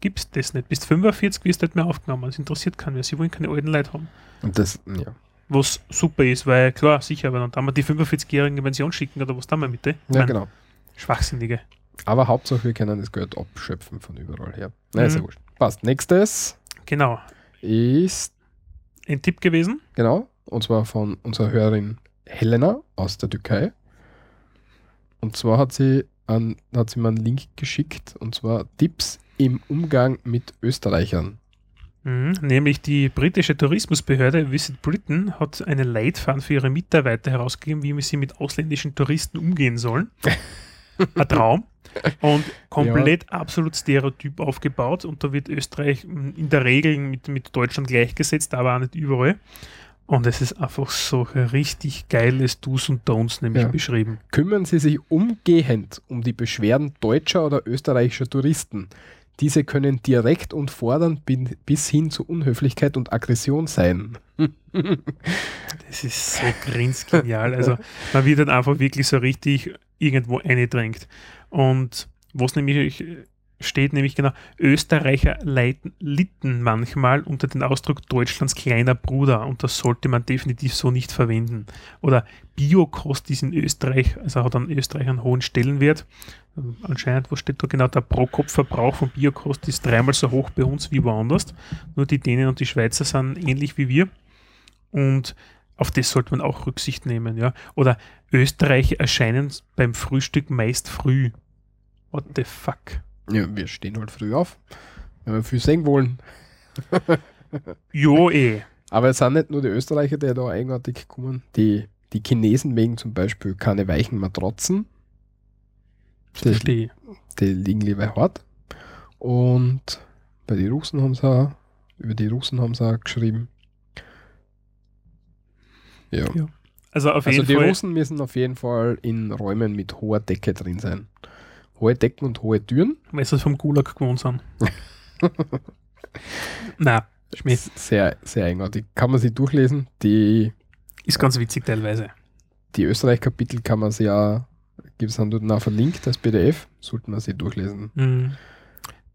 gibt 0.00 0.18
es 0.20 0.30
das 0.30 0.54
nicht. 0.54 0.68
Bis 0.68 0.84
45 0.84 1.44
wirst 1.44 1.62
du 1.62 1.66
nicht 1.66 1.74
mehr 1.74 1.86
aufgenommen. 1.86 2.24
Das 2.24 2.38
interessiert 2.38 2.78
keinen 2.78 2.94
mehr. 2.94 3.02
Sie 3.02 3.18
wollen 3.18 3.30
keine 3.30 3.48
alten 3.48 3.68
Leute 3.68 3.92
haben. 3.92 4.08
Und 4.42 4.58
das, 4.58 4.78
ja. 4.86 5.12
Was 5.48 5.80
super 5.90 6.24
ist, 6.24 6.46
weil 6.46 6.72
klar, 6.72 7.00
sicher, 7.02 7.28
aber 7.28 7.46
dann 7.46 7.74
die 7.74 7.84
45-jährigen 7.84 8.58
in 8.58 8.64
Pension 8.64 8.90
schicken 8.90 9.22
oder 9.22 9.36
was 9.36 9.46
da 9.46 9.56
mal 9.56 9.68
mit? 9.68 9.86
Ja, 9.86 9.94
meine, 10.08 10.26
genau. 10.26 10.48
Schwachsinnige. 10.96 11.60
Aber 12.04 12.26
Hauptsache, 12.26 12.64
wir 12.64 12.72
können 12.72 13.00
das 13.00 13.12
Geld 13.12 13.38
abschöpfen 13.38 14.00
von 14.00 14.16
überall 14.16 14.52
her. 14.54 14.72
Na, 14.92 15.02
mhm. 15.02 15.06
ist 15.06 15.14
ja 15.16 15.22
wurscht. 15.22 15.38
Passt. 15.58 15.82
Nächstes. 15.82 16.58
Genau. 16.84 17.18
Ist. 17.62 18.32
Ein 19.08 19.22
Tipp 19.22 19.40
gewesen. 19.40 19.80
Genau. 19.94 20.28
Und 20.46 20.64
zwar 20.64 20.84
von 20.84 21.16
unserer 21.22 21.50
Hörerin 21.50 21.98
Helena 22.26 22.80
aus 22.96 23.18
der 23.18 23.30
Türkei. 23.30 23.72
Und 25.20 25.36
zwar 25.36 25.58
hat 25.58 25.72
sie, 25.72 26.04
an, 26.26 26.56
hat 26.74 26.90
sie 26.90 27.00
mir 27.00 27.08
einen 27.08 27.16
Link 27.16 27.42
geschickt, 27.56 28.14
und 28.18 28.34
zwar 28.34 28.66
Tipps 28.76 29.18
im 29.38 29.60
Umgang 29.68 30.18
mit 30.24 30.54
Österreichern. 30.62 31.38
Mhm, 32.06 32.34
nämlich 32.40 32.80
die 32.80 33.08
britische 33.08 33.56
Tourismusbehörde 33.56 34.52
Visit 34.52 34.80
Britain 34.80 35.40
hat 35.40 35.66
einen 35.66 35.88
Leitfaden 35.88 36.40
für 36.40 36.54
ihre 36.54 36.70
Mitarbeiter 36.70 37.32
herausgegeben, 37.32 37.82
wie 37.82 38.00
sie 38.00 38.16
mit 38.16 38.40
ausländischen 38.40 38.94
Touristen 38.94 39.38
umgehen 39.38 39.76
sollen. 39.76 40.12
Ein 41.16 41.28
Traum. 41.28 41.64
Und 42.20 42.44
komplett 42.68 43.24
ja. 43.24 43.40
absolut 43.40 43.74
stereotyp 43.74 44.38
aufgebaut. 44.38 45.04
Und 45.04 45.24
da 45.24 45.32
wird 45.32 45.48
Österreich 45.48 46.04
in 46.04 46.48
der 46.48 46.64
Regel 46.64 46.96
mit, 46.96 47.26
mit 47.26 47.56
Deutschland 47.56 47.88
gleichgesetzt, 47.88 48.54
aber 48.54 48.76
auch 48.76 48.78
nicht 48.78 48.94
überall. 48.94 49.40
Und 50.06 50.26
es 50.28 50.40
ist 50.40 50.52
einfach 50.52 50.90
so 50.90 51.22
richtig 51.22 52.08
geiles 52.08 52.60
Do's 52.60 52.88
und 52.88 53.08
Don'ts 53.08 53.42
nämlich 53.42 53.64
ja. 53.64 53.68
beschrieben. 53.68 54.20
Kümmern 54.30 54.64
Sie 54.64 54.78
sich 54.78 55.00
umgehend 55.08 56.00
um 56.06 56.22
die 56.22 56.32
Beschwerden 56.32 56.94
deutscher 57.00 57.44
oder 57.44 57.66
österreichischer 57.66 58.30
Touristen. 58.30 58.88
Diese 59.40 59.64
können 59.64 60.00
direkt 60.02 60.54
und 60.54 60.70
fordernd 60.70 61.22
bis 61.66 61.88
hin 61.88 62.10
zu 62.10 62.24
Unhöflichkeit 62.24 62.96
und 62.96 63.12
Aggression 63.12 63.66
sein. 63.66 64.16
das 64.38 66.04
ist 66.04 66.36
so 66.36 66.46
grinsgenial. 66.64 67.54
Also 67.54 67.76
man 68.12 68.24
wird 68.24 68.38
dann 68.38 68.48
einfach 68.48 68.78
wirklich 68.78 69.06
so 69.06 69.18
richtig 69.18 69.74
irgendwo 69.98 70.38
eingedrängt. 70.38 71.06
Und 71.50 72.08
was 72.32 72.56
nämlich 72.56 73.04
steht 73.60 73.92
nämlich 73.92 74.14
genau, 74.14 74.32
Österreicher 74.58 75.38
leiden, 75.42 75.94
litten 75.98 76.62
manchmal 76.62 77.22
unter 77.22 77.46
den 77.46 77.62
Ausdruck 77.62 78.06
Deutschlands 78.08 78.54
kleiner 78.54 78.94
Bruder 78.94 79.46
und 79.46 79.62
das 79.62 79.78
sollte 79.78 80.08
man 80.08 80.26
definitiv 80.26 80.74
so 80.74 80.90
nicht 80.90 81.12
verwenden. 81.12 81.66
Oder 82.00 82.26
Biokost 82.54 83.30
ist 83.30 83.42
in 83.42 83.54
Österreich, 83.54 84.16
also 84.18 84.44
hat 84.44 84.56
an 84.56 84.70
Österreich 84.70 85.08
einen 85.08 85.22
hohen 85.22 85.40
Stellenwert. 85.40 86.06
Ähm, 86.56 86.76
Anscheinend, 86.82 87.30
wo 87.30 87.36
steht 87.36 87.62
da 87.62 87.66
genau, 87.66 87.88
der 87.88 88.00
Pro-Kopf-Verbrauch 88.00 88.96
von 88.96 89.10
Biokost 89.10 89.68
ist 89.68 89.84
dreimal 89.84 90.14
so 90.14 90.30
hoch 90.30 90.50
bei 90.50 90.64
uns 90.64 90.90
wie 90.90 91.02
woanders. 91.02 91.46
Nur 91.94 92.06
die 92.06 92.18
Dänen 92.18 92.48
und 92.48 92.60
die 92.60 92.66
Schweizer 92.66 93.04
sind 93.04 93.36
ähnlich 93.36 93.76
wie 93.78 93.88
wir. 93.88 94.08
Und 94.90 95.34
auf 95.76 95.90
das 95.90 96.10
sollte 96.10 96.30
man 96.30 96.40
auch 96.40 96.66
Rücksicht 96.66 97.06
nehmen, 97.06 97.36
ja. 97.36 97.52
Oder 97.74 97.98
Österreicher 98.32 98.98
erscheinen 98.98 99.52
beim 99.76 99.94
Frühstück 99.94 100.50
meist 100.50 100.88
früh. 100.88 101.30
What 102.10 102.24
the 102.34 102.44
fuck? 102.44 103.02
Ja, 103.30 103.54
wir 103.54 103.66
stehen 103.66 103.98
halt 103.98 104.10
früh 104.10 104.34
auf, 104.34 104.58
wenn 105.24 105.34
wir 105.34 105.42
viel 105.44 105.60
sehen 105.60 105.84
wollen. 105.84 106.18
Jo, 107.92 108.28
eh. 108.30 108.62
Aber 108.90 109.08
es 109.08 109.18
sind 109.18 109.34
nicht 109.34 109.50
nur 109.50 109.62
die 109.62 109.68
Österreicher, 109.68 110.16
die 110.16 110.32
da 110.34 110.48
eigenartig 110.48 111.08
kommen. 111.08 111.42
Die, 111.56 111.88
die 112.12 112.22
Chinesen 112.24 112.76
wegen 112.76 112.96
zum 112.96 113.14
Beispiel 113.14 113.54
keine 113.54 113.88
weichen 113.88 114.18
Matratzen. 114.18 114.86
Die, 116.44 116.48
Verstehe. 116.50 116.90
die 117.40 117.52
liegen 117.52 117.80
lieber 117.80 118.14
hart. 118.16 118.42
Und 119.18 120.00
bei 120.46 120.54
den 120.56 120.70
Russen 120.72 121.00
haben 121.02 121.14
sie 121.14 121.24
auch, 121.24 121.50
über 121.98 122.14
die 122.14 122.26
Russen 122.28 122.60
haben 122.60 122.74
sie 122.74 122.84
auch 122.86 123.00
geschrieben. 123.00 123.48
Ja. 126.10 126.26
Ja. 126.34 126.46
Also 126.92 127.10
auf 127.10 127.26
Also 127.26 127.30
jeden 127.42 127.46
die 127.48 127.54
Fall. 127.54 127.68
Russen 127.68 127.92
müssen 127.92 128.20
auf 128.20 128.36
jeden 128.36 128.56
Fall 128.56 128.98
in 129.02 129.32
Räumen 129.32 129.72
mit 129.74 130.00
hoher 130.00 130.20
Decke 130.20 130.54
drin 130.54 130.78
sein. 130.78 131.08
Hohe 131.80 131.94
Decken 131.94 132.24
und 132.26 132.42
hohe 132.42 132.64
Türen. 132.64 132.96
weil 133.12 133.24
sie 133.24 133.38
vom 133.38 133.58
Gulag 133.58 133.94
gewohnt 133.94 134.18
sind. 134.20 134.42
Na, 136.78 137.06
Schmied. 137.34 137.58
Sehr, 137.74 138.16
sehr 138.22 138.46
eigenartig. 138.46 138.84
Kann 138.94 139.10
man 139.10 139.20
sich 139.20 139.34
durchlesen. 139.34 139.88
Die, 140.02 140.52
Ist 141.04 141.18
ganz 141.18 141.38
witzig 141.38 141.64
teilweise. 141.66 142.10
die 142.76 142.84
Österreich-Kapitel 142.84 143.60
kann 143.62 143.78
man 143.80 143.90
sich 143.90 144.06
ja, 144.06 144.46
gibt 144.98 145.10
es 145.10 145.16
dann 145.16 145.30
dort 145.30 145.50
auch 145.50 145.62
verlinkt 145.62 146.06
als 146.06 146.18
PDF. 146.18 146.68
Sollte 146.80 147.10
man 147.10 147.20
sich 147.20 147.36
durchlesen. 147.36 147.90
Mhm. 147.94 148.32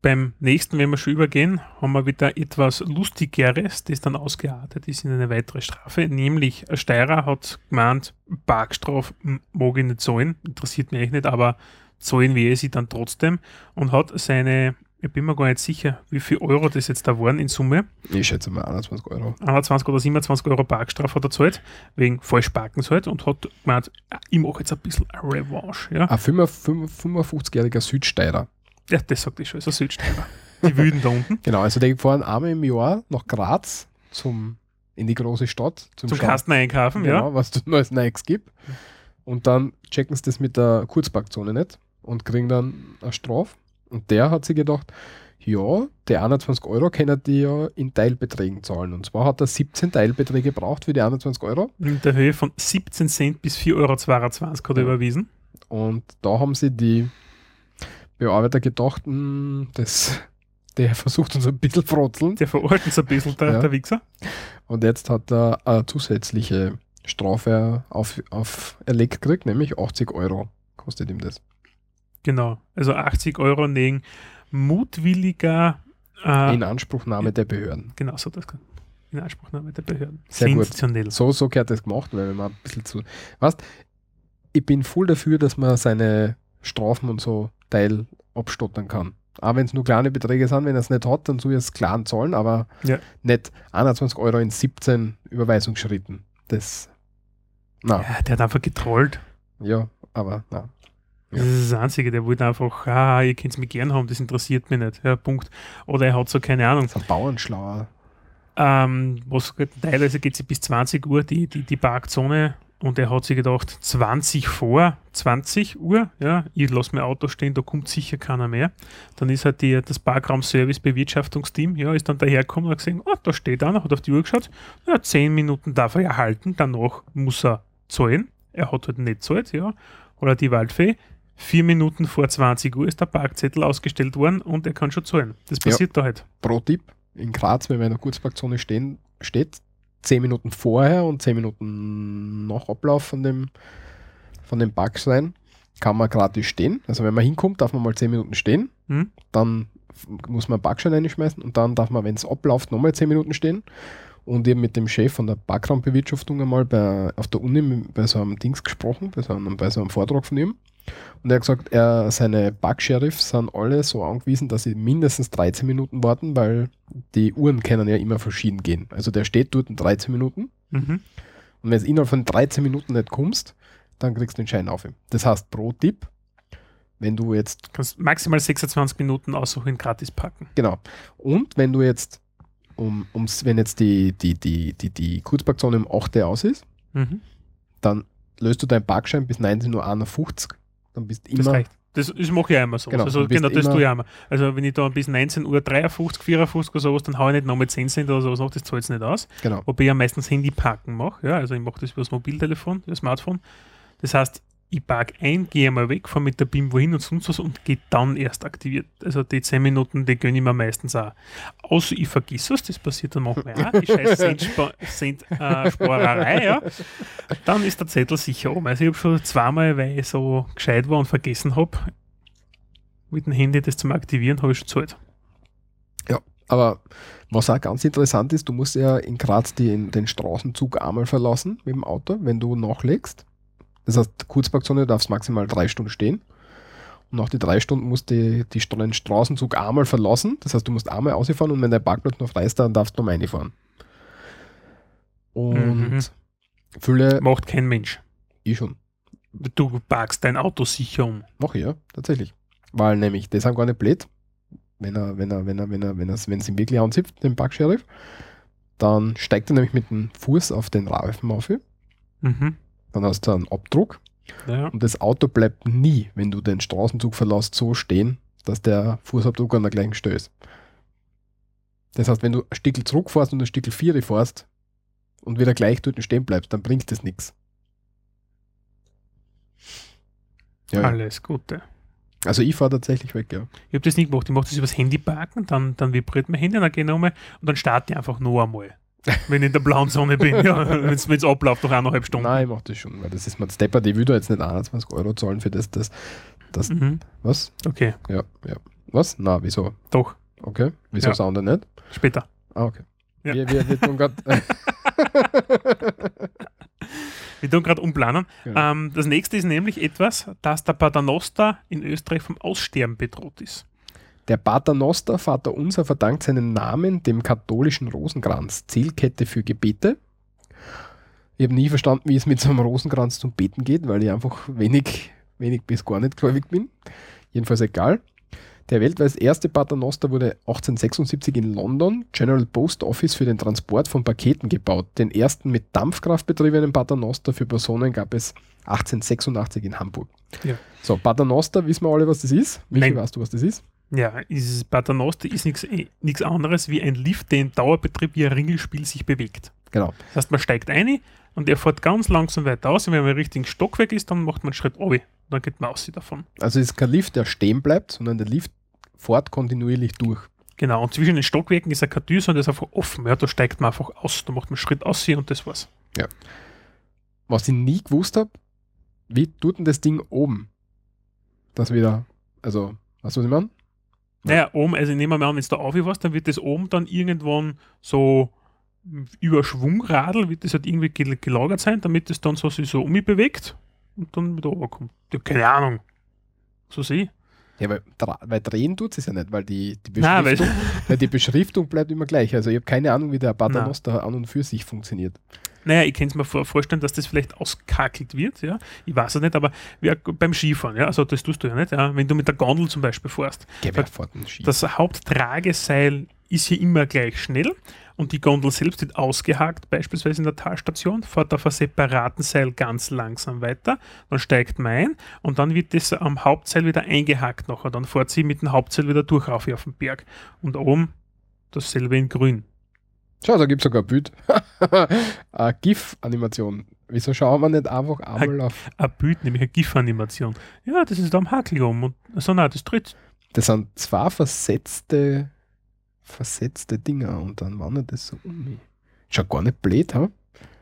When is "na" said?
97.83-98.01, 100.51-100.69, 299.19-299.41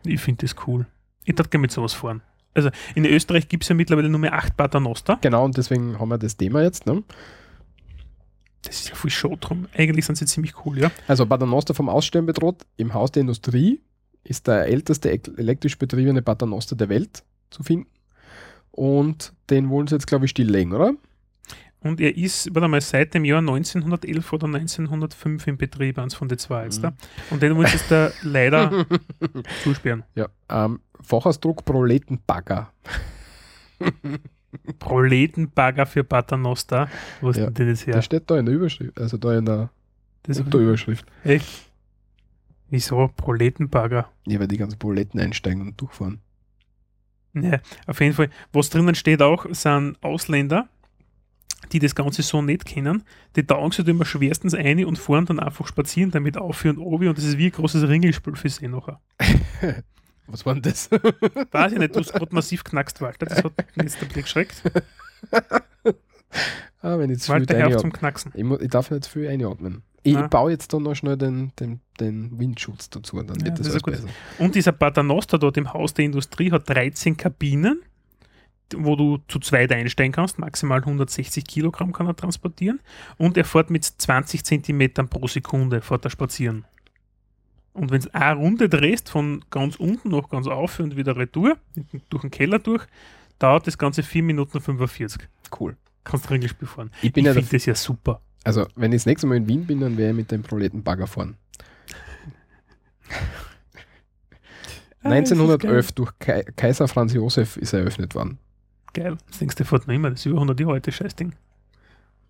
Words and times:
Ich 0.06 0.22
finde 0.22 0.46
das 0.46 0.56
cool. 0.68 0.86
Ich 1.24 1.36
darf 1.36 1.50
gerne 1.50 1.62
mit 1.62 1.72
sowas 1.72 1.94
fahren. 1.94 2.22
Also 2.54 2.70
in 2.96 3.06
Österreich 3.06 3.48
gibt 3.48 3.64
es 3.64 3.70
ja 3.70 3.76
mittlerweile 3.76 4.10
nur 4.10 4.20
mehr 4.20 4.34
acht 4.34 4.58
Paternoster. 4.58 5.18
Genau, 5.22 5.46
und 5.46 5.58
deswegen 5.58 6.00
haben 6.00 6.10
wir 6.10 6.18
das 6.18 6.38
Thema 6.38 6.62
jetzt. 6.62 6.86
Ne? 6.86 7.04
Das 8.64 8.82
ist 8.82 8.90
ja 8.90 8.96
viel 8.96 9.10
Show 9.10 9.38
drum. 9.40 9.68
Eigentlich 9.76 10.06
sind 10.06 10.18
sie 10.18 10.26
ziemlich 10.26 10.54
cool, 10.66 10.78
ja. 10.80 10.92
Also 11.08 11.26
Paternoster 11.26 11.74
vom 11.74 11.88
Aussterben 11.90 12.26
bedroht. 12.26 12.66
Im 12.78 12.94
Haus 12.94 13.12
der 13.12 13.22
Industrie 13.22 13.82
ist 14.24 14.48
der 14.48 14.66
älteste 14.66 15.10
ek- 15.12 15.32
elektrisch 15.38 15.78
betriebene 15.78 16.22
Paternoster 16.22 16.76
der 16.76 16.90
Welt 16.90 17.24
zu 17.52 17.64
finden. 17.64 17.88
Und 18.72 19.34
den 19.50 19.70
wollen 19.70 19.88
sie 19.88 19.96
jetzt, 19.96 20.08
glaube 20.08 20.26
ich, 20.26 20.32
stilllegen, 20.32 20.74
oder? 20.74 20.94
Und 21.82 22.02
er 22.02 22.16
ist, 22.18 22.54
warte 22.54 22.68
mal, 22.68 22.82
seit 22.82 23.14
dem 23.14 23.24
Jahr 23.24 23.40
1911 23.40 24.34
oder 24.34 24.48
1905 24.48 25.48
in 25.48 25.58
Betrieb, 25.58 25.98
eins 25.98 26.14
von 26.14 26.28
den 26.28 26.38
zwei 26.38 26.66
jetzt. 26.66 26.84
da. 26.84 26.94
Und 27.30 27.42
den 27.42 27.56
sie 27.56 27.62
jetzt 27.72 27.90
da 27.90 28.12
leider 28.24 28.86
zusperren. 29.64 30.04
Ja. 30.16 30.28
Ähm, 30.50 30.82
Fachausdruck 31.02 31.64
Proletenbagger. 31.64 32.72
Proletenbagger 34.80 35.86
für 35.86 36.04
Paternoster. 36.04 36.90
Wo 37.22 37.30
ist 37.30 37.38
Ja, 37.38 37.50
denn 37.50 37.70
das 37.70 37.86
her? 37.86 37.96
Das 37.96 38.06
steht 38.06 38.30
da 38.30 38.38
in 38.40 38.46
der 38.46 38.56
Überschrift, 38.56 39.00
also 39.00 39.18
da 39.18 39.38
in 39.38 39.46
der 39.46 39.70
Das 40.24 40.40
Unterüberschrift. 40.40 41.06
echt? 41.24 41.70
Wieso? 42.70 43.10
Proletenbagger. 43.16 44.10
Ja, 44.28 44.40
weil 44.40 44.48
die 44.48 44.58
ganzen 44.58 44.78
Proletten 44.78 45.20
einsteigen 45.20 45.62
und 45.62 45.80
durchfahren. 45.82 46.20
Ja, 47.34 47.60
auf 47.88 48.00
jeden 48.02 48.14
Fall. 48.14 48.30
Was 48.52 48.70
drinnen 48.70 48.96
steht 48.96 49.22
auch, 49.22 49.46
sind 49.52 49.98
Ausländer, 50.04 50.68
die 51.72 51.80
das 51.80 51.96
Ganze 51.96 52.22
so 52.22 52.42
nicht 52.42 52.66
kennen. 52.66 53.04
Die 53.36 53.44
taugen 53.46 53.72
sich 53.72 53.86
da 53.86 53.92
immer 53.92 54.06
schwerstens 54.06 54.54
ein 54.54 54.84
und 54.86 54.98
fahren 54.98 55.26
dann 55.26 55.40
einfach 55.40 55.68
spazieren 55.68 56.12
damit 56.12 56.38
auf 56.38 56.64
und 56.66 56.78
obi 56.80 57.08
und 57.08 57.18
das 57.18 57.26
ist 57.26 57.38
wie 57.38 57.46
ein 57.46 57.52
großes 57.52 57.88
Ringelspiel 57.88 58.36
für 58.36 58.50
sie 58.50 58.68
nachher. 58.68 59.00
Was 60.32 60.46
war 60.46 60.54
denn 60.54 60.64
das? 60.64 60.90
Weiß 61.52 61.72
ich 61.72 61.80
nicht, 61.80 61.96
du 61.96 62.00
hast 62.00 62.14
gerade 62.14 62.34
massiv 62.34 62.64
knackst, 62.64 63.02
Walter. 63.02 63.26
Das 63.26 63.44
hat 63.44 63.58
mich 63.76 63.86
jetzt 63.86 64.02
ein 64.02 64.08
bisschen 64.08 64.22
geschreckt. 64.22 64.62
ah, 66.82 66.98
wenn 66.98 67.10
ich 67.10 67.20
zu 67.20 67.32
viel 67.32 67.42
Walter, 67.42 67.58
hör 67.58 67.68
auf 67.68 67.78
zum 67.78 67.92
Knacksen. 67.92 68.32
Ich, 68.36 68.62
ich 68.62 68.70
darf 68.70 68.92
nicht 68.92 69.04
zu 69.06 69.12
viel 69.12 69.28
einatmen. 69.28 69.84
Ich 70.04 70.14
Nein. 70.14 70.30
baue 70.30 70.52
jetzt 70.52 70.72
da 70.74 70.80
noch 70.80 70.96
schnell 70.96 71.18
den, 71.18 71.52
den, 71.60 71.82
den 72.00 72.40
Windschutz 72.40 72.90
dazu, 72.90 73.18
dann 73.18 73.36
wird 73.36 73.48
Ja, 73.48 73.64
das, 73.64 73.74
das 73.74 73.82
besser. 73.82 74.08
Und 74.38 74.56
dieser 74.56 74.72
Paternoster 74.72 75.38
dort 75.38 75.58
im 75.58 75.74
Haus 75.74 75.94
der 75.94 76.06
Industrie 76.06 76.52
hat 76.52 76.70
13 76.70 77.18
Kabinen, 77.18 77.82
wo 78.76 78.96
du 78.96 79.18
zu 79.28 79.40
zweit 79.40 79.72
einsteigen 79.72 80.14
kannst. 80.14 80.40
Maximal 80.40 80.80
160 80.80 81.46
Kilogramm 81.46 81.92
kann 81.92 82.08
er 82.08 82.16
transportieren. 82.16 82.80
Und 83.18 83.36
er 83.36 83.46
fährt 83.46 83.70
mit 83.72 83.84
20 83.84 84.46
Zentimetern 84.46 85.10
pro 85.10 85.28
Sekunde, 85.28 85.82
fährt 85.82 86.06
er 86.06 86.12
spazieren. 86.12 86.66
Und 87.74 87.92
wenn 87.92 88.02
du 88.02 88.14
eine 88.14 88.40
Runde 88.40 88.70
drehst, 88.70 89.10
von 89.10 89.44
ganz 89.50 89.76
unten 89.76 90.10
nach 90.10 90.30
ganz 90.30 90.48
auf 90.48 90.80
und 90.80 90.96
wieder 90.96 91.16
retour, 91.16 91.58
durch 92.10 92.22
den 92.22 92.32
Keller 92.32 92.60
durch, 92.60 92.86
dauert 93.38 93.68
das 93.68 93.78
Ganze 93.78 94.04
4 94.04 94.24
Minuten 94.24 94.60
45. 94.60 95.28
Cool. 95.58 95.78
Kannst 96.04 96.26
du 96.26 96.30
Ringelspiel 96.32 96.68
fahren. 96.68 96.92
Ich 97.02 97.14
bin 97.14 97.24
ich 97.24 97.28
ja 97.28 97.34
finde 97.34 97.50
das 97.50 97.66
ja 97.66 97.76
super. 97.76 98.22
Also, 98.44 98.66
wenn 98.76 98.92
ich 98.92 99.02
das 99.02 99.06
nächste 99.06 99.28
Mal 99.28 99.38
in 99.38 99.48
Wien 99.48 99.66
bin, 99.66 99.80
dann 99.80 99.98
werde 99.98 100.12
ich 100.12 100.18
mit 100.18 100.32
dem 100.32 100.42
Proletenbagger 100.42 101.08
fahren. 101.08 101.38
Ah, 105.02 105.12
das 105.12 105.32
ist 105.32 105.40
1911 105.40 105.92
durch 105.94 106.12
Kai 106.20 106.44
Kaiser 106.58 106.90
Franz 106.90 107.14
Josef 107.14 107.56
ist 107.56 107.72
er 107.72 107.80
eröffnet 107.80 108.16
worden. 108.16 108.38
Geil. 108.94 109.16
Das 109.30 109.40
denkst 109.40 109.56
du 109.56 109.64
fährt 109.64 109.88
noch 109.88 109.94
immer. 109.94 110.10
Das 110.10 110.20
ist 110.20 110.26
über 110.26 110.36
100 110.36 110.60
Jahre 110.60 110.74
altes 110.74 110.94
Scheißding. 110.94 111.34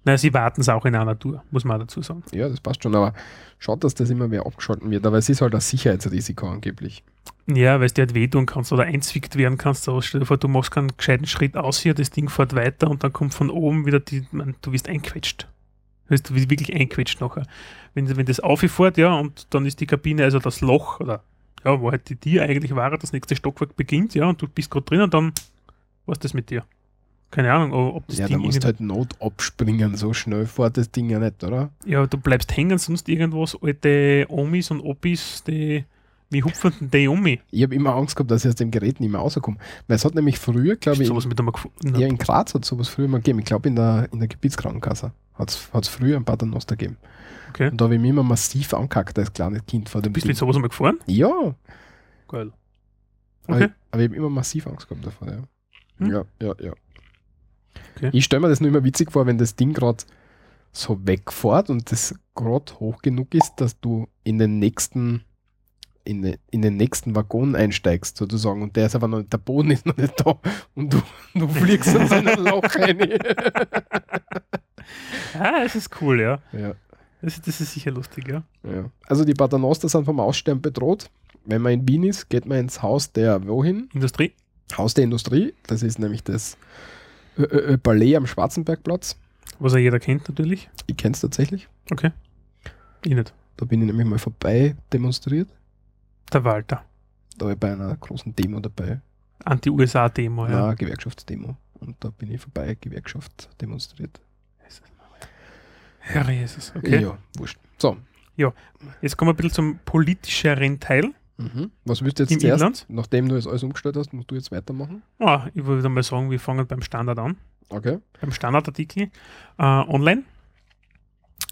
Naja, 0.05 0.17
sie 0.17 0.33
warten 0.33 0.61
es 0.61 0.69
auch 0.69 0.85
in 0.85 0.95
einer 0.95 1.17
Tour, 1.17 1.43
muss 1.51 1.65
man 1.65 1.79
dazu 1.79 2.01
sagen. 2.01 2.23
Ja, 2.31 2.47
das 2.47 2.61
passt 2.61 2.83
schon, 2.83 2.95
aber 2.95 3.13
schaut, 3.57 3.83
dass 3.83 3.95
das 3.95 4.09
immer 4.09 4.27
mehr 4.27 4.45
abgeschalten 4.45 4.89
wird. 4.89 5.05
Aber 5.05 5.17
es 5.17 5.27
ist 5.29 5.41
halt 5.41 5.53
ein 5.53 5.61
Sicherheitsrisiko 5.61 6.47
angeblich. 6.47 7.03
Ja, 7.47 7.79
weil 7.79 7.87
es 7.87 7.93
dir 7.93 8.03
halt 8.03 8.13
wehtun 8.13 8.45
kannst 8.45 8.71
oder 8.71 8.83
einzwickt 8.83 9.35
werden 9.35 9.57
kannst. 9.57 9.89
Aber 9.89 10.01
stell 10.01 10.21
dir 10.21 10.25
vor, 10.25 10.37
du 10.37 10.47
machst 10.47 10.71
keinen 10.71 10.95
gescheiten 10.95 11.25
Schritt 11.25 11.57
aus 11.57 11.79
hier, 11.79 11.93
das 11.93 12.11
Ding 12.11 12.29
fährt 12.29 12.55
weiter 12.55 12.89
und 12.89 13.03
dann 13.03 13.11
kommt 13.11 13.33
von 13.33 13.49
oben 13.49 13.85
wieder 13.85 13.99
die, 13.99 14.25
man, 14.31 14.55
du 14.61 14.71
wirst 14.71 14.87
einquetscht. 14.87 15.47
Du 16.07 16.13
wirst 16.13 16.33
wirklich 16.49 16.73
einquetscht 16.73 17.21
nachher. 17.21 17.45
Wenn, 17.93 18.15
wenn 18.15 18.25
das 18.25 18.39
auffährt, 18.39 18.97
ja, 18.97 19.13
und 19.13 19.53
dann 19.53 19.65
ist 19.65 19.79
die 19.79 19.85
Kabine, 19.85 20.23
also 20.23 20.39
das 20.39 20.61
Loch, 20.61 20.99
oder 20.99 21.23
ja, 21.65 21.79
wo 21.81 21.91
halt 21.91 22.09
die 22.09 22.15
Tier 22.15 22.43
eigentlich 22.43 22.75
war, 22.75 22.97
das 22.97 23.13
nächste 23.13 23.35
Stockwerk 23.35 23.75
beginnt, 23.75 24.15
ja, 24.15 24.27
und 24.27 24.41
du 24.41 24.47
bist 24.47 24.71
gerade 24.71 24.85
drin 24.85 25.01
und 25.01 25.13
dann, 25.13 25.33
was 26.05 26.17
ist 26.17 26.23
das 26.23 26.33
mit 26.33 26.49
dir? 26.49 26.63
Keine 27.31 27.53
Ahnung, 27.53 27.73
ob 27.73 28.07
das 28.07 28.17
ja, 28.17 28.25
da 28.27 28.29
Ding 28.35 28.39
musst 28.43 28.55
irgendwie- 28.57 28.65
halt 28.65 28.79
Not 28.79 29.21
abspringen, 29.21 29.95
so 29.95 30.13
schnell 30.13 30.45
fährt 30.47 30.77
das 30.77 30.89
Ding 30.91 31.09
ja 31.09 31.19
nicht, 31.19 31.43
oder? 31.43 31.69
Ja, 31.85 32.07
du 32.07 32.17
bleibst 32.17 32.55
hängen, 32.57 32.77
sonst 32.79 33.07
irgendwas, 33.07 33.55
alte 33.61 34.25
Omis 34.29 34.71
und 34.71 34.81
Opis, 34.81 35.43
die, 35.45 35.85
wie 36.31 36.41
hupfen 36.43 36.73
denn 36.81 36.89
die 36.91 37.07
um 37.07 37.21
mich? 37.21 37.39
Ich 37.51 37.61
habe 37.61 37.75
immer 37.75 37.93
Angst 37.95 38.15
gehabt, 38.15 38.31
dass 38.31 38.45
ich 38.45 38.49
aus 38.49 38.55
dem 38.55 38.71
Gerät 38.71 38.99
nicht 38.99 39.11
mehr 39.11 39.21
rauskomme. 39.21 39.57
Weil 39.87 39.95
es 39.97 40.05
hat 40.05 40.15
nämlich 40.15 40.39
früher, 40.39 40.75
glaube 40.75 41.03
ich, 41.03 41.07
sowas 41.07 41.27
mit 41.27 41.37
einmal 41.39 41.51
gefunden. 41.53 41.95
ja, 41.99 42.07
in 42.07 42.17
Graz 42.17 42.55
hat 42.55 42.65
sowas 42.65 42.87
früher 42.89 43.07
mal 43.07 43.17
gegeben. 43.17 43.39
Ich 43.39 43.45
glaube, 43.45 43.67
in 43.69 43.75
der, 43.75 44.07
in 44.11 44.17
der 44.19 44.27
Gebietskrankenkasse 44.27 45.11
hat 45.37 45.49
es 45.49 45.87
früher 45.87 46.17
ein 46.17 46.25
Paternoster 46.25 46.75
gegeben. 46.75 46.97
Okay. 47.49 47.69
Und 47.69 47.79
da 47.79 47.85
habe 47.85 47.95
ich 47.95 48.01
mich 48.01 48.09
immer 48.09 48.23
massiv 48.23 48.73
angekackt 48.73 49.17
als 49.19 49.31
kleines 49.33 49.65
Kind 49.67 49.87
vor 49.89 50.01
dem 50.01 50.13
Bist 50.13 50.23
du 50.23 50.27
Ding. 50.27 50.31
mit 50.31 50.37
sowas 50.37 50.55
einmal 50.55 50.69
gefahren? 50.69 50.97
Ja, 51.05 51.55
Geil. 52.27 52.51
aber, 53.47 53.55
Okay. 53.55 53.65
ich, 53.65 53.71
aber 53.91 54.01
ich 54.01 54.07
habe 54.09 54.15
immer 54.15 54.29
massiv 54.29 54.65
Angst 54.67 54.87
gehabt 54.89 55.05
davor. 55.05 55.27
Ja, 55.27 55.43
Hm. 55.99 56.11
ja, 56.11 56.23
ja. 56.41 56.53
ja. 56.61 56.73
Okay. 57.95 58.09
Ich 58.13 58.25
stelle 58.25 58.41
mir 58.41 58.49
das 58.49 58.61
nur 58.61 58.69
immer 58.69 58.83
witzig 58.83 59.11
vor, 59.11 59.25
wenn 59.25 59.37
das 59.37 59.55
Ding 59.55 59.73
gerade 59.73 60.03
so 60.71 60.99
wegfährt 61.05 61.69
und 61.69 61.91
das 61.91 62.15
gerade 62.35 62.73
hoch 62.79 63.01
genug 63.01 63.33
ist, 63.33 63.53
dass 63.57 63.79
du 63.79 64.07
in 64.23 64.37
den 64.39 64.59
nächsten 64.59 65.23
in, 66.05 66.21
den- 66.23 66.37
in 66.49 66.61
den 66.63 66.77
nächsten 66.77 67.13
Waggon 67.15 67.55
einsteigst, 67.55 68.17
sozusagen, 68.17 68.63
und 68.63 68.75
der 68.75 68.87
ist 68.87 68.95
aber 68.95 69.07
noch 69.07 69.19
nicht, 69.19 69.31
der 69.31 69.37
Boden 69.37 69.69
ist 69.69 69.85
noch 69.85 69.97
nicht 69.97 70.13
da 70.25 70.39
und 70.73 70.91
du, 70.93 71.01
du 71.35 71.47
fliegst 71.47 71.93
in 71.93 72.07
sein 72.07 72.25
Loch 72.25 72.63
rein. 72.75 73.19
Ah, 75.37 75.61
das 75.63 75.75
ist 75.75 76.01
cool, 76.01 76.19
ja. 76.21 76.39
ja. 76.53 76.73
Das, 77.21 77.39
das 77.41 77.61
ist 77.61 77.73
sicher 77.73 77.91
lustig, 77.91 78.27
ja. 78.27 78.43
Ja. 78.63 78.89
Also 79.07 79.25
die 79.25 79.33
Paternoster 79.33 79.89
sind 79.89 80.05
vom 80.05 80.19
Aussterben 80.19 80.61
bedroht. 80.61 81.09
Wenn 81.45 81.61
man 81.61 81.73
in 81.73 81.87
Wien 81.87 82.03
ist, 82.03 82.29
geht 82.29 82.45
man 82.45 82.59
ins 82.59 82.81
Haus 82.81 83.11
der 83.11 83.45
wohin? 83.47 83.89
Industrie? 83.93 84.33
Haus 84.77 84.93
der 84.93 85.03
Industrie. 85.03 85.53
Das 85.67 85.83
ist 85.83 85.99
nämlich 85.99 86.23
das 86.23 86.57
Ö 87.39 87.73
Ö 87.73 87.77
Palais 87.77 88.15
am 88.15 88.27
Schwarzenbergplatz. 88.27 89.17
Was 89.59 89.73
ja 89.73 89.79
jeder 89.79 89.99
kennt 89.99 90.27
natürlich. 90.29 90.69
Ich 90.87 90.97
kenne 90.97 91.13
es 91.13 91.21
tatsächlich. 91.21 91.67
Okay. 91.91 92.11
Ich 93.03 93.13
nicht. 93.13 93.33
Da 93.57 93.65
bin 93.65 93.81
ich 93.81 93.87
nämlich 93.87 94.05
mal 94.05 94.19
vorbei 94.19 94.75
demonstriert. 94.93 95.49
Der 96.31 96.43
Walter. 96.43 96.83
Da 97.37 97.45
war 97.45 97.53
ich 97.53 97.59
bei 97.59 97.71
einer 97.71 97.95
großen 97.95 98.35
Demo 98.35 98.59
dabei. 98.59 99.01
Anti-USA-Demo, 99.45 100.47
ja. 100.47 100.67
Ja, 100.67 100.73
Gewerkschaftsdemo. 100.73 101.55
Und 101.79 101.95
da 102.01 102.09
bin 102.09 102.31
ich 102.31 102.41
vorbei, 102.41 102.77
Gewerkschaft 102.79 103.49
demonstriert. 103.61 104.19
Herr 105.99 106.29
Jesus, 106.31 106.73
okay. 106.75 107.01
Ja, 107.01 107.17
wurscht. 107.37 107.59
So. 107.77 107.97
Jetzt 109.01 109.15
kommen 109.17 109.29
wir 109.29 109.33
ein 109.33 109.35
bisschen 109.35 109.51
zum 109.51 109.79
politischeren 109.85 110.79
Teil 110.79 111.13
Mhm. 111.39 111.71
Was 111.85 112.03
willst 112.03 112.19
du 112.19 112.23
jetzt 112.23 112.31
im 112.31 112.39
zuerst? 112.39 112.61
Inland. 112.61 112.85
Nachdem 112.89 113.29
du 113.29 113.35
jetzt 113.35 113.47
alles 113.47 113.63
umgestellt 113.63 113.95
hast, 113.95 114.11
musst 114.13 114.29
du 114.29 114.35
jetzt 114.35 114.51
weitermachen. 114.51 115.01
Ah, 115.19 115.47
ich 115.53 115.65
würde 115.65 115.87
mal 115.87 116.03
sagen, 116.03 116.29
wir 116.29 116.39
fangen 116.39 116.67
beim 116.67 116.81
Standard 116.81 117.17
an. 117.17 117.37
Okay. 117.69 117.99
Beim 118.19 118.31
Standardartikel 118.31 119.09
äh, 119.57 119.63
online. 119.63 120.23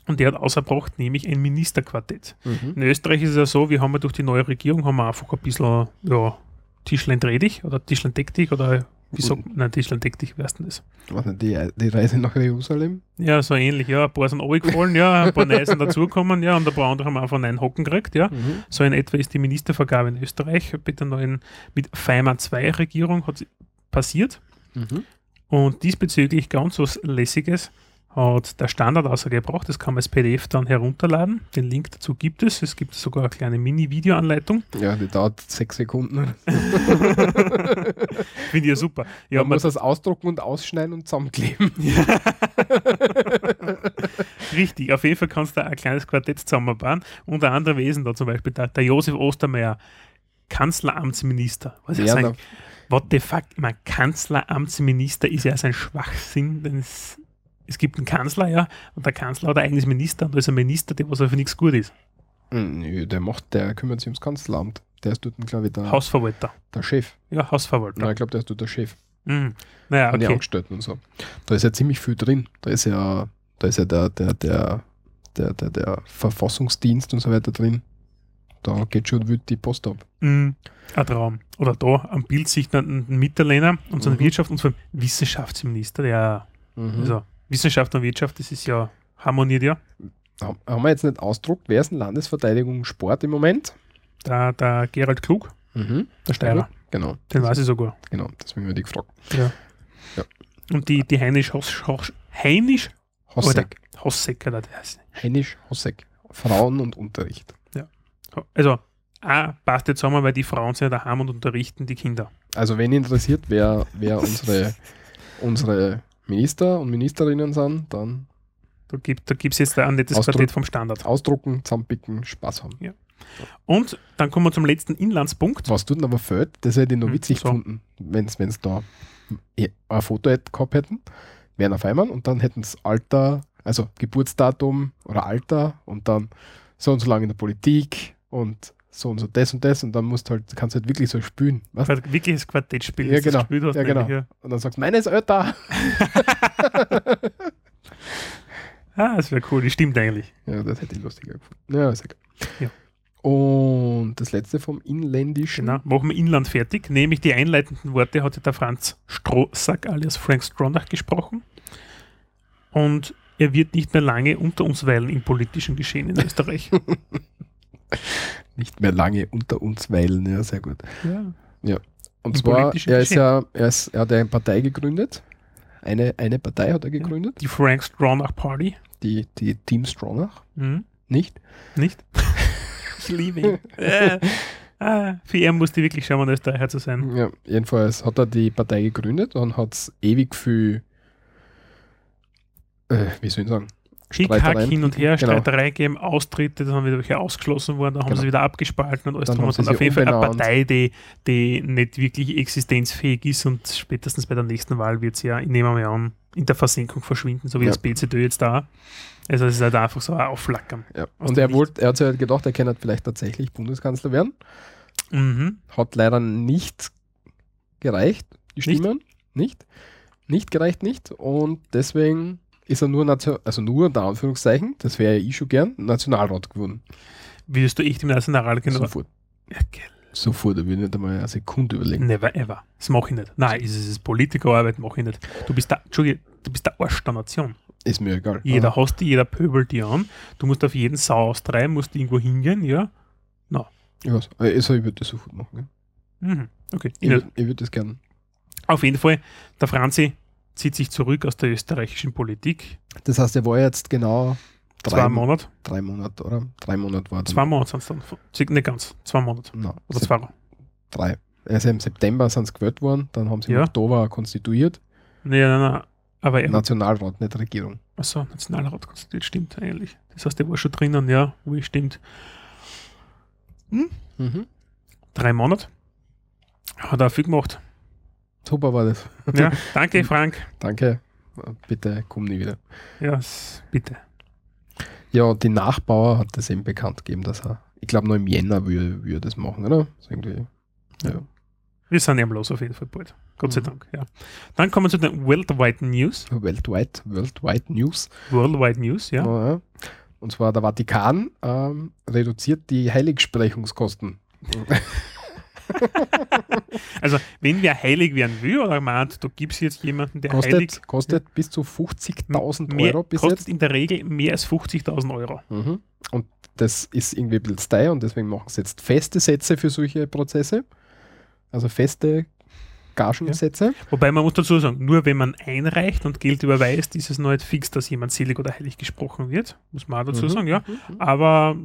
Und 0.08 0.20
der 0.20 0.28
hat 0.28 0.36
ausgebracht, 0.36 1.00
nämlich 1.00 1.28
ein 1.28 1.42
Ministerquartett. 1.42 2.36
Mhm. 2.44 2.74
In 2.76 2.82
Österreich 2.84 3.22
ist 3.22 3.32
es 3.32 3.36
ja 3.36 3.46
so, 3.46 3.70
wir 3.70 3.82
haben 3.82 3.94
ja 3.94 4.00
durch 4.00 4.14
die 4.14 4.24
neue 4.24 4.48
Regierung 4.48 4.86
haben 4.86 4.96
wir 4.98 5.08
einfach 5.08 5.32
ein 5.32 5.40
bisschen 5.40 5.88
ja, 6.04 6.38
Tischlein 6.86 7.20
dreh 7.20 7.40
dich 7.40 7.64
oder 7.64 7.86
Tischlein 7.86 8.14
deck 8.14 8.34
dich 8.34 8.52
oder 8.52 8.86
wie 9.12 9.22
sagt 9.22 9.46
man, 9.46 9.56
nein, 9.56 9.72
Tischlein 9.72 10.00
deck 10.00 10.18
dich, 10.20 10.38
wie 10.38 10.44
heißt 10.44 10.60
denn 10.60 10.66
das? 10.66 10.84
Was 11.10 11.26
die, 11.38 11.58
die 11.76 11.88
Reise 11.88 12.18
nach 12.20 12.36
Jerusalem? 12.36 13.02
Ja, 13.18 13.42
so 13.42 13.56
ähnlich, 13.56 13.88
ja, 13.88 14.06
ein 14.06 14.12
paar 14.12 14.28
sind 14.30 14.42
runtergefallen, 14.42 14.96
ja, 14.96 15.24
ein 15.24 15.34
paar 15.34 15.46
neue 15.46 15.66
sind 15.66 15.80
dazugekommen, 15.80 16.44
ja, 16.44 16.58
und 16.58 16.68
ein 16.68 16.74
paar 16.74 16.92
andere 16.92 17.08
haben 17.08 17.18
einfach 17.18 17.38
einen 17.42 17.62
Hocken 17.62 17.84
gekriegt, 17.86 18.16
ja. 18.16 18.28
Mhm. 18.28 18.64
So 18.70 18.84
in 18.84 18.94
etwa 18.94 19.18
ist 19.18 19.34
die 19.34 19.40
Ministervergabe 19.40 20.10
in 20.10 20.22
Österreich 20.22 20.74
mit 20.86 21.00
der 21.00 21.08
neuen, 21.08 21.40
mit 21.74 21.90
Feimann 21.96 22.38
2 22.38 22.72
Regierung 22.72 23.26
hat 23.28 23.38
sie- 23.40 23.48
passiert. 23.92 24.42
Mhm. 24.74 25.04
Und 25.50 25.84
diesbezüglich 25.84 26.50
ganz 26.50 26.78
was 26.78 27.00
Lässiges 27.04 27.72
hat 28.10 28.60
der 28.60 28.68
Standard 28.68 29.06
ausgebracht. 29.06 29.70
Das 29.70 29.78
kann 29.78 29.94
man 29.94 30.00
als 30.00 30.10
PDF 30.10 30.48
dann 30.48 30.66
herunterladen. 30.66 31.42
Den 31.56 31.70
Link 31.70 31.92
dazu 31.92 32.16
gibt 32.16 32.42
es. 32.42 32.64
Es 32.64 32.76
gibt 32.76 32.96
sogar 32.96 33.24
eine 33.24 33.30
kleine 33.30 33.60
Mini-Videoanleitung. 33.60 34.64
Ja, 34.80 34.96
die 34.96 35.08
dauert 35.08 35.40
sechs 35.42 35.78
Sekunden. 35.78 36.34
Finde 36.46 37.96
ich 38.54 38.66
ja 38.66 38.76
super. 38.76 39.06
Ja, 39.30 39.42
man 39.42 39.50
man, 39.50 39.56
muss 39.58 39.64
das 39.64 39.78
ausdrucken 39.78 40.28
und 40.28 40.40
ausschneiden 40.40 40.94
und 40.94 41.08
zusammenkleben. 41.08 41.72
richtig. 44.54 44.92
Auf 44.92 45.04
jeden 45.04 45.16
Fall 45.16 45.28
kannst 45.28 45.56
du 45.56 45.62
da 45.62 45.68
ein 45.68 45.76
kleines 45.76 46.08
Quartett 46.08 46.40
zusammenbauen. 46.40 47.04
Unter 47.26 47.52
anderem 47.52 47.78
Wesen 47.78 48.04
da 48.04 48.16
zum 48.16 48.26
Beispiel 48.28 48.54
der, 48.54 48.68
der 48.68 48.84
Josef 48.84 49.14
Ostermeier, 49.14 49.78
Kanzleramtsminister. 50.50 51.78
Was 51.86 52.00
ist 52.00 52.08
Ja, 52.08 52.16
ein, 52.16 52.24
na, 52.24 52.34
what 52.90 53.06
the 53.12 53.20
fuck? 53.20 53.44
Mein 53.58 53.76
Kanzleramtsminister 53.86 55.30
ist 55.30 55.44
ja 55.44 55.56
so 55.58 55.68
ein 55.68 55.74
Schwachsinn, 55.74 56.64
denn 56.64 56.80
es, 56.80 57.20
es 57.68 57.78
gibt 57.78 57.98
einen 57.98 58.06
Kanzler, 58.06 58.48
ja, 58.48 58.68
und 58.96 59.06
der 59.06 59.14
Kanzler 59.14 59.50
hat 59.50 59.58
ein 59.58 59.66
eigenes 59.66 59.86
Minister 59.86 60.26
und 60.26 60.34
da 60.36 60.40
ist 60.40 60.48
ein 60.50 60.56
Minister, 60.56 60.96
der 60.96 61.10
was 61.10 61.20
für 61.20 61.36
nichts 61.36 61.56
gut 61.58 61.74
ist. 61.74 61.94
Nö, 62.52 63.06
der 63.06 63.20
macht, 63.20 63.54
der 63.54 63.74
kümmert 63.76 64.00
sich 64.00 64.08
ums 64.08 64.22
Kanzleramt. 64.22 64.82
Der 65.04 65.12
ist 65.12 65.24
dort, 65.26 65.36
glaube 65.46 65.68
ich, 65.68 65.74
der, 65.74 65.92
Hausverwalter. 65.92 66.52
der 66.74 66.82
Chef. 66.82 67.14
Ja, 67.30 67.52
Hausverwalter. 67.52 68.00
Nein, 68.02 68.12
ich 68.12 68.16
glaube, 68.16 68.32
der 68.32 68.40
ist 68.40 68.50
dort 68.50 68.62
der 68.62 68.68
Chef. 68.68 68.96
Mhm. 69.26 69.54
Naja, 69.90 70.12
den 70.12 70.22
okay. 70.24 70.34
Angestellten 70.34 70.74
und 70.76 70.82
so. 70.82 70.98
Da 71.46 71.56
ist 71.56 71.64
ja 71.64 71.72
ziemlich 71.74 72.00
viel 72.00 72.16
drin. 72.16 72.48
Da 72.62 72.70
ist 72.72 72.86
ja, 72.86 73.28
da 73.60 73.68
ist 73.68 73.78
ja 73.78 73.86
der, 73.86 74.10
der, 74.10 74.34
der, 74.34 74.84
der, 75.36 75.54
der, 75.54 75.70
der 75.70 76.02
Verfassungsdienst 76.06 77.14
und 77.14 77.20
so 77.20 77.30
weiter 77.30 77.52
drin. 77.52 77.82
Da 78.64 78.86
geht 78.90 79.08
schon 79.10 79.28
wild 79.28 79.42
die 79.50 79.58
Post 79.58 79.86
ab. 79.88 79.98
Mhm. 80.22 80.56
Ein 80.96 81.06
Traum. 81.06 81.40
Oder 81.58 81.74
da 81.76 82.08
am 82.10 82.24
Bild 82.24 82.48
sieht 82.48 82.72
man 82.74 82.86
einen 82.86 83.20
Mitterlehner, 83.20 83.78
unseren 83.92 84.14
Mhm. 84.14 84.20
Wirtschaft, 84.20 84.50
unseren 84.50 84.74
Wissenschaftsminister, 84.94 86.04
der, 86.04 86.48
Mhm. 86.76 87.02
also 87.02 87.24
Wissenschaft 87.50 87.94
und 87.96 88.02
Wirtschaft, 88.02 88.40
das 88.40 88.52
ist 88.52 88.66
ja 88.68 88.90
harmoniert 89.18 89.64
ja. 89.64 89.78
Haben 90.42 90.84
wir 90.84 90.90
jetzt 90.90 91.04
nicht 91.04 91.20
ausdruckt, 91.20 91.64
wer 91.68 91.82
ist 91.82 91.92
in 91.92 91.98
Landesverteidigung 91.98 92.84
Sport 92.86 93.24
im 93.24 93.32
Moment? 93.32 93.74
Der, 94.26 94.54
der 94.54 94.88
Gerald 94.92 95.22
Klug, 95.22 95.50
Mhm. 95.74 96.08
der 96.28 96.34
Steirer, 96.34 96.70
Genau. 96.92 97.16
den 97.34 97.44
weiß 97.44 97.58
ich 97.60 97.66
sogar. 97.66 97.96
Genau, 98.12 98.30
deswegen 98.42 98.68
habe 98.68 98.80
ich 98.80 98.86
gefragt. 98.86 99.10
Und 100.72 100.90
die, 100.90 101.04
die 101.08 101.20
Heinisch 101.20 101.54
Hoss, 101.54 101.88
Hoss, 101.88 102.12
Heinisch 102.44 102.90
Hossek. 103.36 103.78
Hossek, 104.04 104.46
oder 104.48 104.62
der 104.62 104.78
heißt. 104.78 105.00
Heinisch 105.24 105.58
Hossek. 105.70 106.06
Frauen 106.32 106.80
und 106.80 106.98
Unterricht. 106.98 107.54
Also, 108.54 108.78
A, 109.22 109.54
passt 109.66 109.88
jetzt 109.88 110.00
zusammen, 110.00 110.22
weil 110.22 110.34
die 110.34 110.44
Frauen 110.44 110.76
sind 110.76 110.92
ja 110.92 111.00
daheim 111.00 111.22
und 111.22 111.30
unterrichten 111.32 111.88
die 111.88 111.96
Kinder. 111.96 112.30
Also 112.56 112.78
wenn 112.78 112.92
interessiert, 112.92 113.46
wer, 113.48 113.88
wer 113.94 114.20
unsere, 114.22 114.76
unsere 115.42 116.04
Minister 116.30 116.80
und 116.80 116.90
Ministerinnen 116.90 117.54
sind, 117.54 117.94
dann 117.94 118.28
Da 118.88 118.98
gibt 118.98 119.30
es 119.30 119.58
da 119.58 119.64
jetzt 119.64 119.78
ein 119.80 119.96
nettes 119.96 120.18
Ausdruck. 120.18 120.36
Quartett 120.36 120.52
vom 120.52 120.64
Standard. 120.64 121.06
ausdrucken, 121.06 121.62
zusammenpicken, 121.64 122.24
Spaß 122.24 122.64
haben. 122.64 122.78
Und 123.66 123.98
dann 124.18 124.30
kommen 124.32 124.46
wir 124.46 124.52
zum 124.52 124.66
letzten 124.66 124.96
Inlandspunkt. 124.96 125.70
Was 125.70 125.86
tut 125.86 125.98
denn 125.98 126.06
aber 126.06 126.20
fehlt, 126.20 126.52
das 126.62 126.78
hätte 126.78 126.94
ich 126.94 127.00
noch 127.00 127.08
Hm, 127.08 127.14
witzig 127.16 127.40
so. 127.40 127.46
gefunden, 127.46 127.82
wenn 128.00 128.26
es 128.26 128.60
da 128.62 128.84
ein 129.90 130.02
Foto 130.02 130.30
hätte, 130.30 130.52
gehabt 130.52 130.74
hätten, 130.76 131.02
wären 131.58 131.74
auf 131.74 131.84
einmal 131.84 132.10
und 132.10 132.28
dann 132.28 132.40
hätten 132.40 132.62
es 132.62 132.78
Alter, 132.84 133.42
also 133.64 133.88
Geburtsdatum 134.00 134.92
oder 135.06 135.26
Alter 135.26 135.82
und 135.86 136.08
dann 136.08 136.30
so 136.78 136.94
und 136.94 137.00
so 137.00 137.10
lange 137.10 137.24
in 137.24 137.30
der 137.30 137.36
Politik 137.36 138.16
und 138.30 138.74
so 139.00 139.10
und 139.10 139.20
so, 139.20 139.28
das 139.28 139.54
und 139.54 139.64
das 139.64 139.84
und 139.84 139.92
dann 139.94 140.06
musst 140.06 140.30
du 140.30 140.32
halt, 140.32 140.44
kannst 140.56 140.76
du 140.76 140.80
halt 140.80 140.90
wirklich 140.90 141.10
so 141.10 141.22
spielen. 141.22 141.62
Was? 141.74 141.88
Wirkliches 141.88 142.48
Quartettspiel, 142.48 143.08
Ja, 143.08 143.14
das 143.20 143.24
du 143.24 143.48
genau. 143.48 143.68
hast. 143.70 143.76
Ja, 143.76 143.84
genau. 143.84 144.08
ja. 144.08 144.26
Und 144.42 144.50
dann 144.50 144.60
sagst 144.60 144.78
du, 144.78 144.82
meine 144.82 144.98
ist 144.98 145.08
älter. 145.08 145.56
Ah, 149.00 149.16
das 149.16 149.32
wäre 149.32 149.44
cool, 149.52 149.62
das 149.64 149.74
stimmt 149.74 149.96
eigentlich. 149.96 150.34
Ja, 150.48 150.64
das 150.64 150.82
hätte 150.82 150.96
ich 150.96 151.04
lustiger 151.04 151.34
gefunden. 151.34 151.56
Ja, 151.72 151.92
ist 151.92 152.04
egal. 152.04 152.18
Ja. 152.60 152.72
Und 153.22 154.16
das 154.18 154.32
letzte 154.32 154.60
vom 154.60 154.82
Inländischen. 154.82 155.68
Genau. 155.68 155.80
Machen 155.84 156.10
wir 156.10 156.18
Inland 156.18 156.48
fertig. 156.48 156.90
Nämlich 156.90 157.22
die 157.22 157.32
einleitenden 157.34 157.94
Worte 157.94 158.24
hatte 158.24 158.42
der 158.42 158.54
Franz 158.54 158.98
Strohsack 159.06 159.88
alias 159.88 160.18
Frank 160.18 160.44
Stronach 160.44 160.86
gesprochen. 160.88 161.44
Und 162.72 163.14
er 163.38 163.54
wird 163.54 163.76
nicht 163.76 163.94
mehr 163.94 164.02
lange 164.02 164.38
unter 164.40 164.64
uns 164.64 164.86
weilen 164.88 165.10
im 165.10 165.22
politischen 165.22 165.76
Geschehen 165.76 166.10
in 166.10 166.20
Österreich. 166.20 166.72
Nicht 168.56 168.80
mehr 168.82 168.92
lange 168.92 169.28
unter 169.28 169.62
uns 169.62 169.92
weilen, 169.92 170.26
ja, 170.32 170.44
sehr 170.44 170.60
gut. 170.62 170.78
ja. 171.64 171.78
Und 172.24 172.36
Im 172.36 172.42
zwar, 172.44 172.74
er 172.88 173.00
ist 173.00 173.12
ja, 173.14 173.44
er, 173.54 173.68
ist, 173.68 173.88
er 173.90 174.02
hat 174.02 174.12
ja 174.12 174.18
eine 174.18 174.26
Partei 174.26 174.62
gegründet. 174.62 175.22
Eine, 175.82 176.14
eine 176.18 176.40
Partei 176.40 176.74
hat 176.74 176.84
er 176.84 176.90
gegründet, 176.90 177.40
Die 177.40 177.48
Frank 177.48 177.84
Stronach 177.84 178.36
Party. 178.36 178.76
die, 179.04 179.26
die 179.38 179.56
Team 179.56 179.86
Stronach, 179.86 180.44
Mhm. 180.56 180.84
nicht? 181.08 181.40
Nicht? 181.76 182.04
ich 183.00 183.08
liebe 183.10 183.40
ihn. 183.40 183.60
Äh, 183.78 184.20
ah, 184.80 185.16
für 185.24 185.38
ihn 185.38 185.56
musste 185.58 185.82
wirklich 185.82 186.06
schauen, 186.06 186.28
Österreicher 186.28 186.68
zu 186.68 186.80
sein. 186.80 187.16
Ja, 187.16 187.30
jedenfalls 187.46 188.04
hat 188.04 188.18
er 188.18 188.26
die 188.26 188.50
Partei 188.52 188.82
gegründet 188.82 189.36
und 189.36 189.56
hat 189.56 189.74
es 189.76 189.94
ewig 190.02 190.36
viel, 190.36 190.82
äh, 192.90 193.06
wie 193.22 193.30
soll 193.30 193.44
ich 193.44 193.50
sagen, 193.50 193.68
Hickhack 194.12 194.40
Streitereien. 194.40 194.70
hin 194.70 194.84
und 194.86 194.98
her, 194.98 195.18
Genau. 195.18 195.34
Streiterei 195.34 195.70
gegeben, 195.72 195.98
Austritte, 195.98 196.64
dann 196.64 196.76
haben 196.76 196.86
wieder 196.86 196.96
welche 196.98 197.18
ausgeschlossen 197.18 197.78
worden, 197.78 197.96
dann 197.96 198.04
haben 198.04 198.10
Genau. 198.12 198.22
sie 198.22 198.28
wieder 198.28 198.42
abgespalten 198.42 199.10
und 199.10 199.16
alles 199.18 199.28
Dann 199.28 199.36
drum 199.38 199.46
haben 199.48 199.56
und 199.58 199.66
dran. 199.66 199.76
Auf 199.76 199.82
jeden 199.82 199.94
Fall 199.96 200.08
eine. 200.08 200.20
Partei, 200.20 200.64
die, 200.64 200.92
die 201.28 201.62
nicht 201.62 201.98
wirklich 201.98 202.38
existenzfähig 202.38 203.26
ist 203.26 203.46
und 203.46 203.68
spätestens 203.68 204.26
bei 204.26 204.36
der 204.36 204.46
nächsten 204.46 204.78
Wahl 204.78 205.02
wird 205.02 205.18
sie 205.18 205.28
ja, 205.28 205.40
ich 205.40 205.48
nehme 205.48 205.70
mal 205.72 205.84
an, 205.86 206.14
in 206.36 206.46
der 206.46 206.56
Versenkung 206.56 207.04
verschwinden, 207.04 207.48
so 207.50 207.60
wie 207.60 207.66
Ja. 207.66 207.72
das 207.72 207.80
BZÖ 207.80 208.22
jetzt 208.22 208.42
da. 208.42 208.68
Also 209.28 209.46
es 209.46 209.56
ist 209.56 209.62
halt 209.62 209.76
einfach 209.76 210.00
so 210.00 210.14
ein 210.14 210.22
Aufflackern. 210.22 210.86
Ja. 210.96 211.08
Und 211.20 211.38
er, 211.38 211.52
wollte, 211.52 211.82
er 211.82 211.90
hat 211.90 211.98
sich 211.98 212.06
halt 212.08 212.18
gedacht, 212.20 212.46
er 212.46 212.54
kann 212.54 212.68
halt 212.68 212.78
vielleicht 212.80 213.04
tatsächlich 213.04 213.52
Bundeskanzler 213.52 214.14
werden. 214.14 214.34
Mhm. 215.12 215.58
Hat 215.76 215.96
leider 215.96 216.22
nicht 216.22 216.92
gereicht, 217.82 218.26
die 218.56 218.68
Nicht? 218.70 218.80
Stimmen. 218.80 219.02
Nicht? 219.34 219.66
Nicht 220.28 220.50
gereicht, 220.52 220.82
nicht. 220.84 221.12
Und 221.12 221.60
deswegen 221.74 222.40
ist 222.68 222.82
er 222.82 222.88
nur, 222.88 223.06
Nation 223.06 223.38
also 223.44 223.62
nur 223.62 223.86
unter 223.86 224.04
Anführungszeichen, 224.04 224.76
das 224.80 225.00
wäre 225.00 225.18
ja 225.18 225.24
ich 225.24 225.38
schon 225.38 225.50
gern, 225.50 225.74
Nationalrat 225.78 226.50
geworden. 226.50 226.82
Würdest 227.48 227.80
du 227.80 227.84
echt 227.84 228.04
im 228.04 228.10
Nationalrat 228.10 228.62
gehen? 228.62 228.74
Sofort. 228.74 229.08
Ja, 229.50 229.60
geil. 229.72 229.90
Sofort, 230.12 230.58
da 230.58 230.62
würde 230.62 230.74
ich 230.74 230.80
nicht 230.80 230.96
einmal 230.96 231.18
eine 231.18 231.28
Sekunde 231.28 231.76
überlegen. 231.76 232.08
Never 232.08 232.36
ever. 232.36 232.64
Das 232.78 232.90
mache 232.90 233.10
ich 233.10 233.16
nicht. 233.16 233.32
Nein, 233.38 233.62
es 233.64 233.76
ist 233.76 234.04
Politikerarbeit, 234.04 234.80
mache 234.80 235.00
ich 235.02 235.06
nicht. 235.06 235.20
Du 235.48 235.54
bist 235.54 235.70
der, 235.70 235.82
Entschuldige, 235.86 236.20
du 236.44 236.52
bist 236.52 236.66
der 236.66 236.80
Arsch 236.80 237.04
der 237.04 237.14
Nation. 237.14 237.56
Ist 237.84 238.02
mir 238.02 238.16
egal. 238.16 238.42
Jeder 238.44 238.70
Aber 238.70 238.82
hasst 238.82 239.00
dich, 239.00 239.08
jeder 239.08 239.26
pöbelt 239.26 239.72
dich 239.72 239.84
an. 239.84 240.10
Du 240.40 240.48
musst 240.48 240.64
auf 240.64 240.76
jeden 240.76 240.98
Sau 240.98 241.30
austreiben, 241.30 241.74
musst 241.74 241.96
irgendwo 241.96 242.20
hingehen, 242.20 242.64
ja. 242.64 242.90
ich, 244.04 244.12
weiß, 244.12 244.30
äh, 244.40 244.56
also 244.56 244.74
ich 244.74 244.84
würde 244.84 244.94
das 245.00 245.08
sofort 245.08 245.34
machen. 245.34 245.70
Ja. 246.22 246.28
Mhm. 246.28 246.50
Okay. 246.74 246.92
Ich, 247.00 247.10
ich 247.10 247.46
würde 247.46 247.56
das 247.56 247.72
gern. 247.72 248.00
Auf 248.66 248.84
jeden 248.84 248.98
Fall, 248.98 249.22
der 249.62 249.68
Franzi 249.68 250.14
zieht 250.58 250.76
sich 250.76 250.90
zurück 250.92 251.26
aus 251.26 251.38
der 251.38 251.50
österreichischen 251.52 252.14
Politik. 252.14 252.80
Das 253.04 253.20
heißt, 253.20 253.36
er 253.36 253.46
war 253.46 253.60
jetzt 253.60 253.90
genau 253.90 254.36
drei, 254.84 254.92
Zwei 255.02 255.10
Monate. 255.10 255.46
drei 255.64 255.82
Monate, 255.82 256.24
oder? 256.24 256.44
Drei 256.60 256.78
Monate 256.78 257.12
war. 257.12 257.24
Zwei 257.26 257.46
Monate 257.46 257.70
sind 257.72 257.80
es 257.80 257.88
dann. 257.88 258.54
Nicht 258.56 258.64
ganz. 258.66 258.96
Zwei 259.04 259.22
Monate. 259.22 259.52
Nein, 259.58 259.74
Oder 259.88 260.00
zwei. 260.02 260.20
drei. 260.92 261.18
Also 261.46 261.70
im 261.70 261.80
September 261.80 262.30
sind 262.30 262.46
sie 262.48 262.54
gewählt 262.54 262.82
worden, 262.82 263.08
dann 263.14 263.30
haben 263.30 263.42
sie 263.42 263.52
im 263.52 263.58
Ja. 263.60 263.64
Oktober 263.64 264.10
konstituiert. 264.10 264.82
Nee, 265.24 265.42
nein, 265.42 265.60
nein. 265.72 265.82
Aber 266.20 266.42
er 266.42 266.50
Nationalrat, 266.50 267.22
nicht 267.22 267.38
Regierung. 267.40 267.80
Achso, 267.96 268.26
Nationalrat 268.30 268.86
konstituiert, 268.86 269.24
stimmt 269.24 269.58
eigentlich. 269.62 269.98
Das 270.14 270.26
heißt, 270.26 270.38
der 270.40 270.50
war 270.50 270.58
schon 270.58 270.72
drinnen, 270.72 271.08
ja, 271.10 271.34
wo 271.46 271.60
stimmt. 271.62 272.00
Mhm. 273.70 274.48
Drei 275.14 275.32
Monate. 275.34 275.68
Hat 276.78 277.00
er 277.02 277.10
viel 277.10 277.24
gemacht. 277.26 277.60
Super 278.48 278.74
war 278.74 278.86
das. 278.86 279.06
Ja, 279.36 279.52
danke, 279.74 280.04
Frank. 280.04 280.36
Danke. 280.60 281.00
Bitte 281.68 282.04
komm 282.08 282.26
nie 282.26 282.40
wieder. 282.40 282.58
Ja, 283.00 283.14
s- 283.16 283.62
bitte. 283.72 283.96
Ja, 285.12 285.24
und 285.24 285.44
die 285.44 285.50
Nachbauer 285.50 286.20
hat 286.20 286.30
das 286.34 286.50
eben 286.50 286.64
bekannt 286.64 287.06
gegeben, 287.06 287.24
dass 287.24 287.42
er, 287.46 287.62
ich 287.80 287.88
glaube, 287.88 288.08
noch 288.08 288.16
im 288.16 288.28
Jänner 288.28 288.66
würde, 288.66 289.00
er 289.12 289.20
das 289.20 289.38
machen, 289.38 289.66
oder? 289.66 289.88
So 290.00 290.12
irgendwie. 290.12 290.46
Ja. 291.04 291.22
Wir 291.90 292.00
sind 292.00 292.20
ihm 292.20 292.32
los 292.32 292.52
auf 292.52 292.60
jeden 292.62 292.74
Fall 292.74 292.88
bald. 292.92 293.16
Gott 293.38 293.54
sei 293.54 293.62
Mhm. 293.62 293.66
Dank, 293.66 293.88
ja. 293.94 294.04
Dann 294.56 294.72
kommen 294.72 294.86
wir 294.86 294.90
zu 294.90 294.98
den 294.98 295.26
Worldwide 295.26 295.86
News. 295.86 296.26
Weltweit, 296.32 297.02
Worldwide 297.06 297.72
News. 297.72 298.10
Worldwide 298.32 298.80
News, 298.82 299.12
ja. 299.12 299.24
Ja. 299.26 299.62
Und 300.20 300.32
zwar 300.32 300.52
der 300.52 300.64
Vatikan 300.64 301.30
ähm, 301.44 301.92
reduziert 302.10 302.70
die 302.72 302.92
Heiligsprechungskosten. 302.92 304.18
Also, 307.02 307.18
wenn 307.42 307.62
wer 307.62 307.82
heilig 307.82 308.14
werden 308.16 308.38
will 308.42 308.60
oder 308.60 308.80
meint, 308.82 309.24
da 309.24 309.30
gibt 309.36 309.54
es 309.54 309.60
jetzt 309.60 309.84
jemanden, 309.84 310.22
der 310.22 310.32
heilig 310.34 310.68
Kostet, 310.68 310.88
kostet 310.88 311.34
bis 311.34 311.50
zu 311.50 311.62
50.000 311.62 312.74
mehr, 312.74 312.94
Euro 312.96 313.04
bis 313.04 313.22
kostet 313.22 313.40
jetzt. 313.40 313.50
in 313.50 313.60
der 313.60 313.72
Regel 313.72 314.04
mehr 314.04 314.32
als 314.34 314.48
50.000 314.48 315.14
Euro. 315.14 315.42
Mhm. 315.50 315.80
Und 316.12 316.26
das 316.56 316.86
ist 316.92 317.14
irgendwie 317.14 317.38
ein 317.38 317.42
bisschen 317.44 317.60
steil 317.60 317.90
und 317.90 318.02
deswegen 318.04 318.28
machen 318.28 318.46
sie 318.48 318.62
jetzt 318.62 318.82
feste 318.82 319.20
Sätze 319.20 319.58
für 319.58 319.70
solche 319.70 320.08
Prozesse. 320.08 320.66
Also 321.52 321.70
feste 321.70 322.26
Gagensätze. 322.96 323.74
Wobei 323.92 324.12
man 324.12 324.24
muss 324.24 324.34
dazu 324.34 324.58
sagen, 324.60 324.84
nur 324.84 325.06
wenn 325.06 325.18
man 325.18 325.36
einreicht 325.46 326.06
und 326.06 326.20
Geld 326.20 326.42
überweist, 326.44 326.96
ist 326.96 327.10
es 327.12 327.20
noch 327.20 327.30
nicht 327.32 327.44
fix, 327.44 327.70
dass 327.70 327.90
jemand 327.90 328.12
selig 328.12 328.40
oder 328.40 328.52
heilig 328.54 328.78
gesprochen 328.78 329.30
wird. 329.30 329.58
Muss 329.72 329.88
man 329.88 330.02
auch 330.02 330.12
dazu 330.12 330.26
Mhm. 330.26 330.30
sagen, 330.30 330.48
ja. 330.48 330.64
Aber 330.98 331.56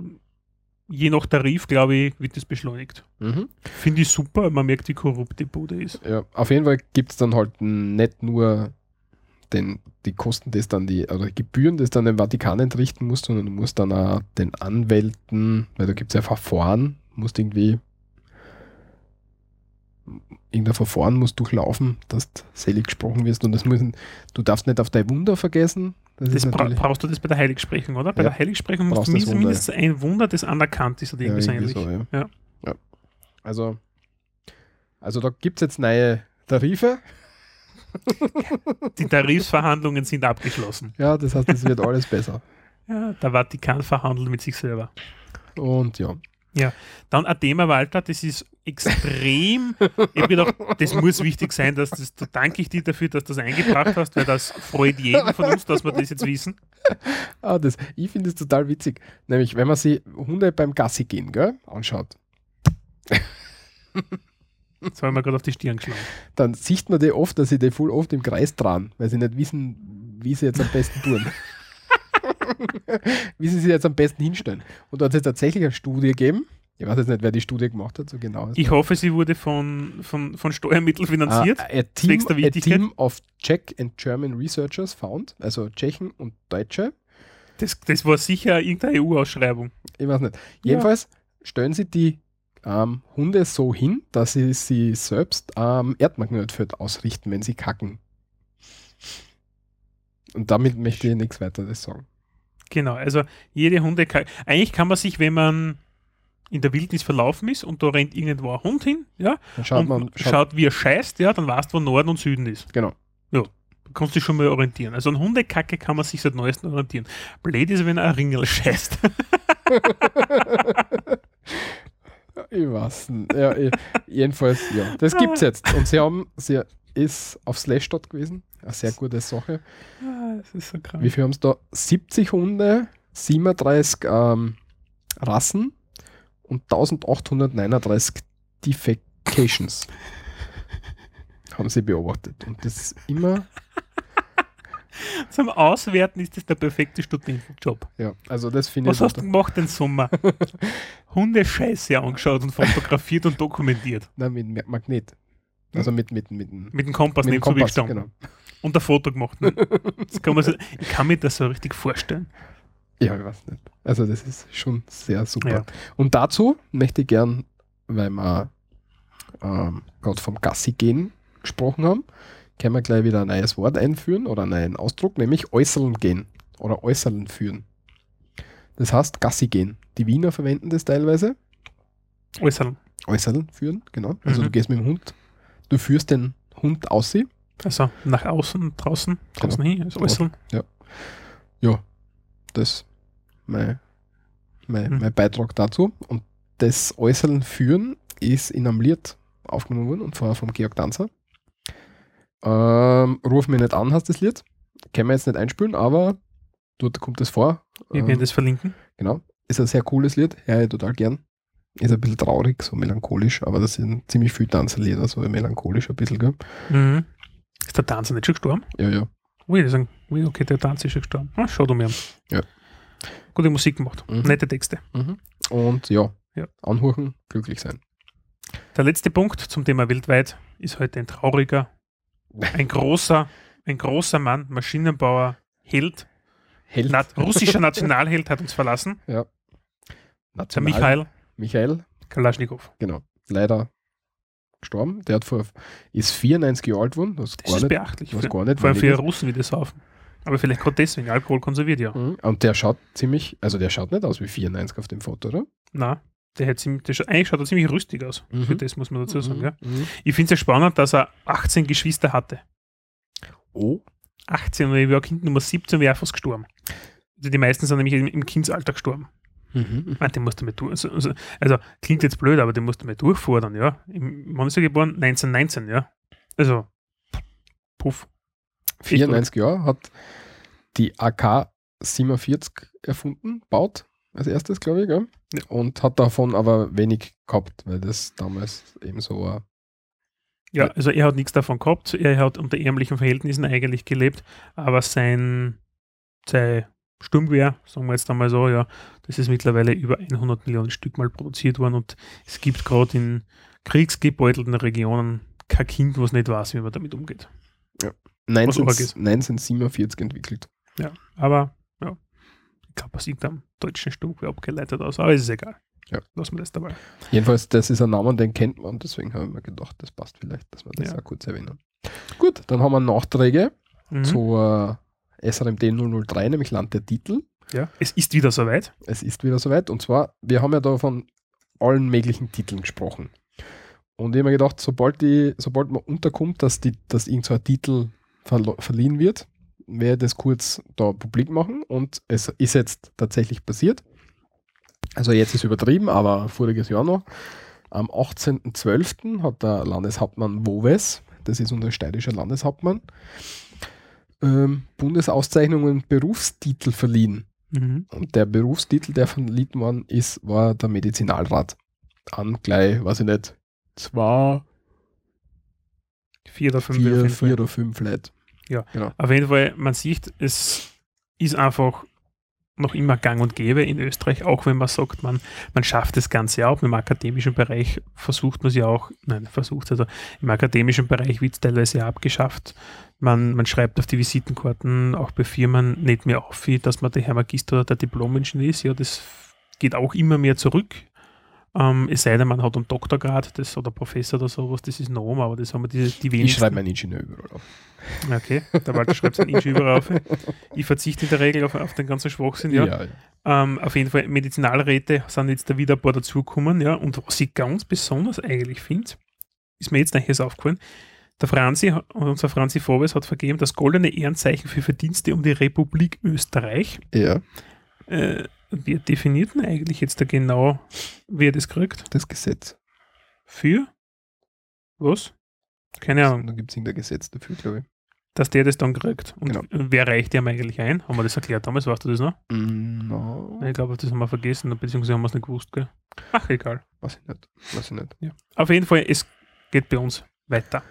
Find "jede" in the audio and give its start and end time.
103.52-103.80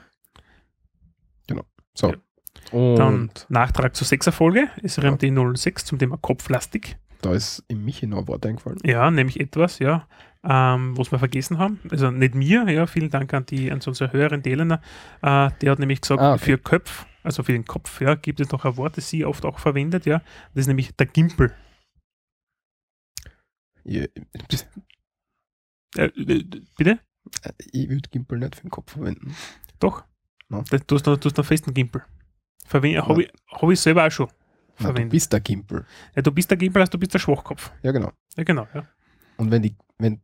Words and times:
So. 1.94 2.12
Ja. 2.12 2.18
Und 2.72 2.96
Dann 2.98 3.32
Nachtrag 3.50 3.96
zur 3.96 4.08
6er 4.08 4.32
Folge, 4.32 4.70
ist 4.82 4.98
RMD 5.00 5.24
06 5.58 5.84
zum 5.86 6.00
Thema 6.00 6.18
Kopflastik. 6.18 6.98
Da 7.22 7.34
ist 7.34 7.64
im 7.68 7.84
Michi 7.86 8.08
noch 8.08 8.20
ein 8.20 8.28
Wort 8.28 8.46
eingefallen. 8.46 8.80
Ja, 8.84 9.10
nämlich 9.12 9.40
etwas, 9.40 9.80
ja, 9.80 10.08
ähm, 10.44 10.98
was 10.98 11.12
wir 11.12 11.20
vergessen 11.20 11.58
haben. 11.58 11.80
Also 11.90 12.12
nicht 12.12 12.36
mir, 12.36 12.70
ja, 12.70 12.88
vielen 12.88 13.10
Dank 13.10 13.34
an 13.34 13.46
die, 13.46 13.72
an 13.72 13.80
unsere 13.86 14.12
Hörerin 14.12 14.42
Delena. 14.42 14.82
Äh, 15.22 15.50
der 15.62 15.72
hat 15.72 15.80
nämlich 15.80 16.02
gesagt, 16.02 16.22
Ah, 16.22 16.34
okay. 16.34 16.44
für 16.46 16.58
Köpf, 16.58 17.06
also 17.24 17.44
für 17.44 17.52
den 17.54 17.66
Kopf, 17.66 18.02
ja, 18.02 18.16
gibt 18.16 18.40
es 18.40 18.52
noch 18.52 18.66
ein 18.66 18.78
Wort, 18.78 18.98
das 18.98 19.10
sie 19.10 19.26
oft 19.26 19.46
auch 19.46 19.60
verwendet, 19.60 20.06
ja. 20.06 20.20
Das 20.54 20.62
ist 20.62 20.68
nämlich 20.68 20.96
der 20.96 21.06
Gimpel. 21.08 21.54
Ich, 23.84 24.10
Äh, 25.98 26.06
äh, 26.06 26.44
bitte? 26.78 27.00
ich 27.72 27.90
würde 27.90 28.10
Gimpel 28.10 28.40
nicht 28.40 28.56
für 28.56 28.62
den 28.62 28.72
Kopf 28.72 28.94
verwenden. 28.94 29.36
Doch. 29.80 30.04
No. 30.50 30.64
Das, 30.70 30.86
du, 30.86 30.96
hast 30.96 31.06
noch, 31.06 31.18
du 31.18 31.30
hast 31.30 31.38
noch 31.38 31.46
festen 31.46 31.74
Gimpel. 31.74 32.04
Habe 32.74 32.88
Ja. 32.88 33.08
ich, 33.18 33.32
hab 33.52 33.70
ich 33.70 33.80
selber 33.80 34.06
auch 34.08 34.12
schon 34.12 34.28
Na, 34.82 34.90
du 34.90 34.94
verwendet. 34.94 35.12
bist 35.12 35.32
der 35.34 35.40
Gimpel. 35.40 35.86
ja, 36.16 36.22
du 36.22 36.32
bist 36.32 36.50
der 36.50 36.58
Gimpel, 36.58 36.82
also 36.82 36.92
du 36.92 36.98
bist 36.98 37.14
der 37.14 37.20
Schwachkopf. 37.20 37.72
Ja, 37.84 37.92
genau. 37.92 38.12
Ja, 38.36 38.44
genau. 38.44 38.68
Ja. 38.74 38.86
Und 39.38 39.52
wenn 39.52 39.62
die, 39.64 39.76
wenn, 39.98 40.20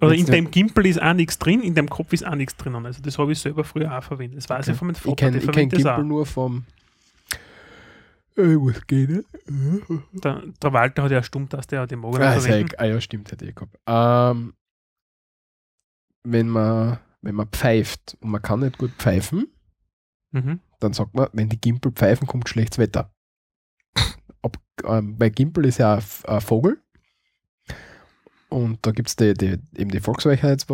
Oder 0.00 0.14
in 0.14 0.26
deinem 0.26 0.50
Gimpel 0.50 0.86
ist 0.86 1.00
auch 1.00 1.12
nichts 1.14 1.38
drin, 1.38 1.60
in 1.62 1.74
deinem 1.74 1.88
Kopf 1.90 2.12
ist 2.12 2.26
auch 2.26 2.34
nichts 2.34 2.56
drinnen. 2.56 2.84
Also 2.86 3.00
das 3.02 3.18
habe 3.18 3.32
ich 3.32 3.38
selber 3.38 3.62
früher 3.64 3.96
auch 3.96 4.02
verwendet. 4.02 4.38
Das 4.38 4.48
weiß 4.50 4.64
Okay. 4.66 4.72
ich 4.72 4.78
von 4.78 4.86
meinem 4.88 4.94
ich 4.96 5.00
Vater, 5.02 5.16
kenne 5.16 5.36
ich 5.38 5.42
kenn 5.44 5.52
verwendet 5.52 5.78
das 5.78 5.84
Gimpel 5.84 6.02
auch. 6.04 6.08
nur 6.08 6.26
vom 6.26 6.64
äh, 8.36 8.42
was 8.56 8.86
geht 8.86 9.10
ne? 9.10 9.24
Der, 10.14 10.42
der 10.62 10.72
Walter 10.72 11.02
hat 11.02 11.10
ja 11.10 11.18
eine 11.18 11.24
Stummtaste, 11.24 11.76
der 11.76 11.86
die 11.86 11.96
Morgen 11.96 12.22
Ah, 12.22 12.32
verwenden. 12.40 12.74
ah 12.78 12.84
ja, 12.86 13.00
stimmt, 13.00 13.30
hätte 13.30 13.44
ich 13.44 13.54
gehabt. 13.54 13.76
Ähm, 13.86 14.54
wenn 16.24 16.48
man, 16.48 16.98
wenn 17.20 17.34
man 17.34 17.48
pfeift 17.48 18.16
und 18.20 18.30
man 18.30 18.40
kann 18.42 18.60
nicht 18.60 18.78
gut 18.78 18.92
pfeifen, 18.98 19.48
Mhm. 20.34 20.60
dann 20.80 20.94
sagt 20.94 21.12
man, 21.14 21.28
wenn 21.34 21.50
die 21.50 21.60
Gimpel 21.60 21.92
pfeifen, 21.92 22.26
kommt 22.26 22.48
schlechtes 22.48 22.78
Wetter. 22.78 23.12
Ähm, 24.84 25.16
bei 25.16 25.28
Gimpel 25.28 25.66
ist 25.66 25.78
ja 25.78 25.98
ein, 26.26 26.40
Vogel. 26.40 26.78
Und 28.48 28.84
da 28.84 28.90
gibt 28.90 29.08
es 29.08 29.16
die, 29.16 29.32
die, 29.32 29.56
eben 29.76 29.90
die 29.90 30.00
Volksweisheit, 30.00 30.66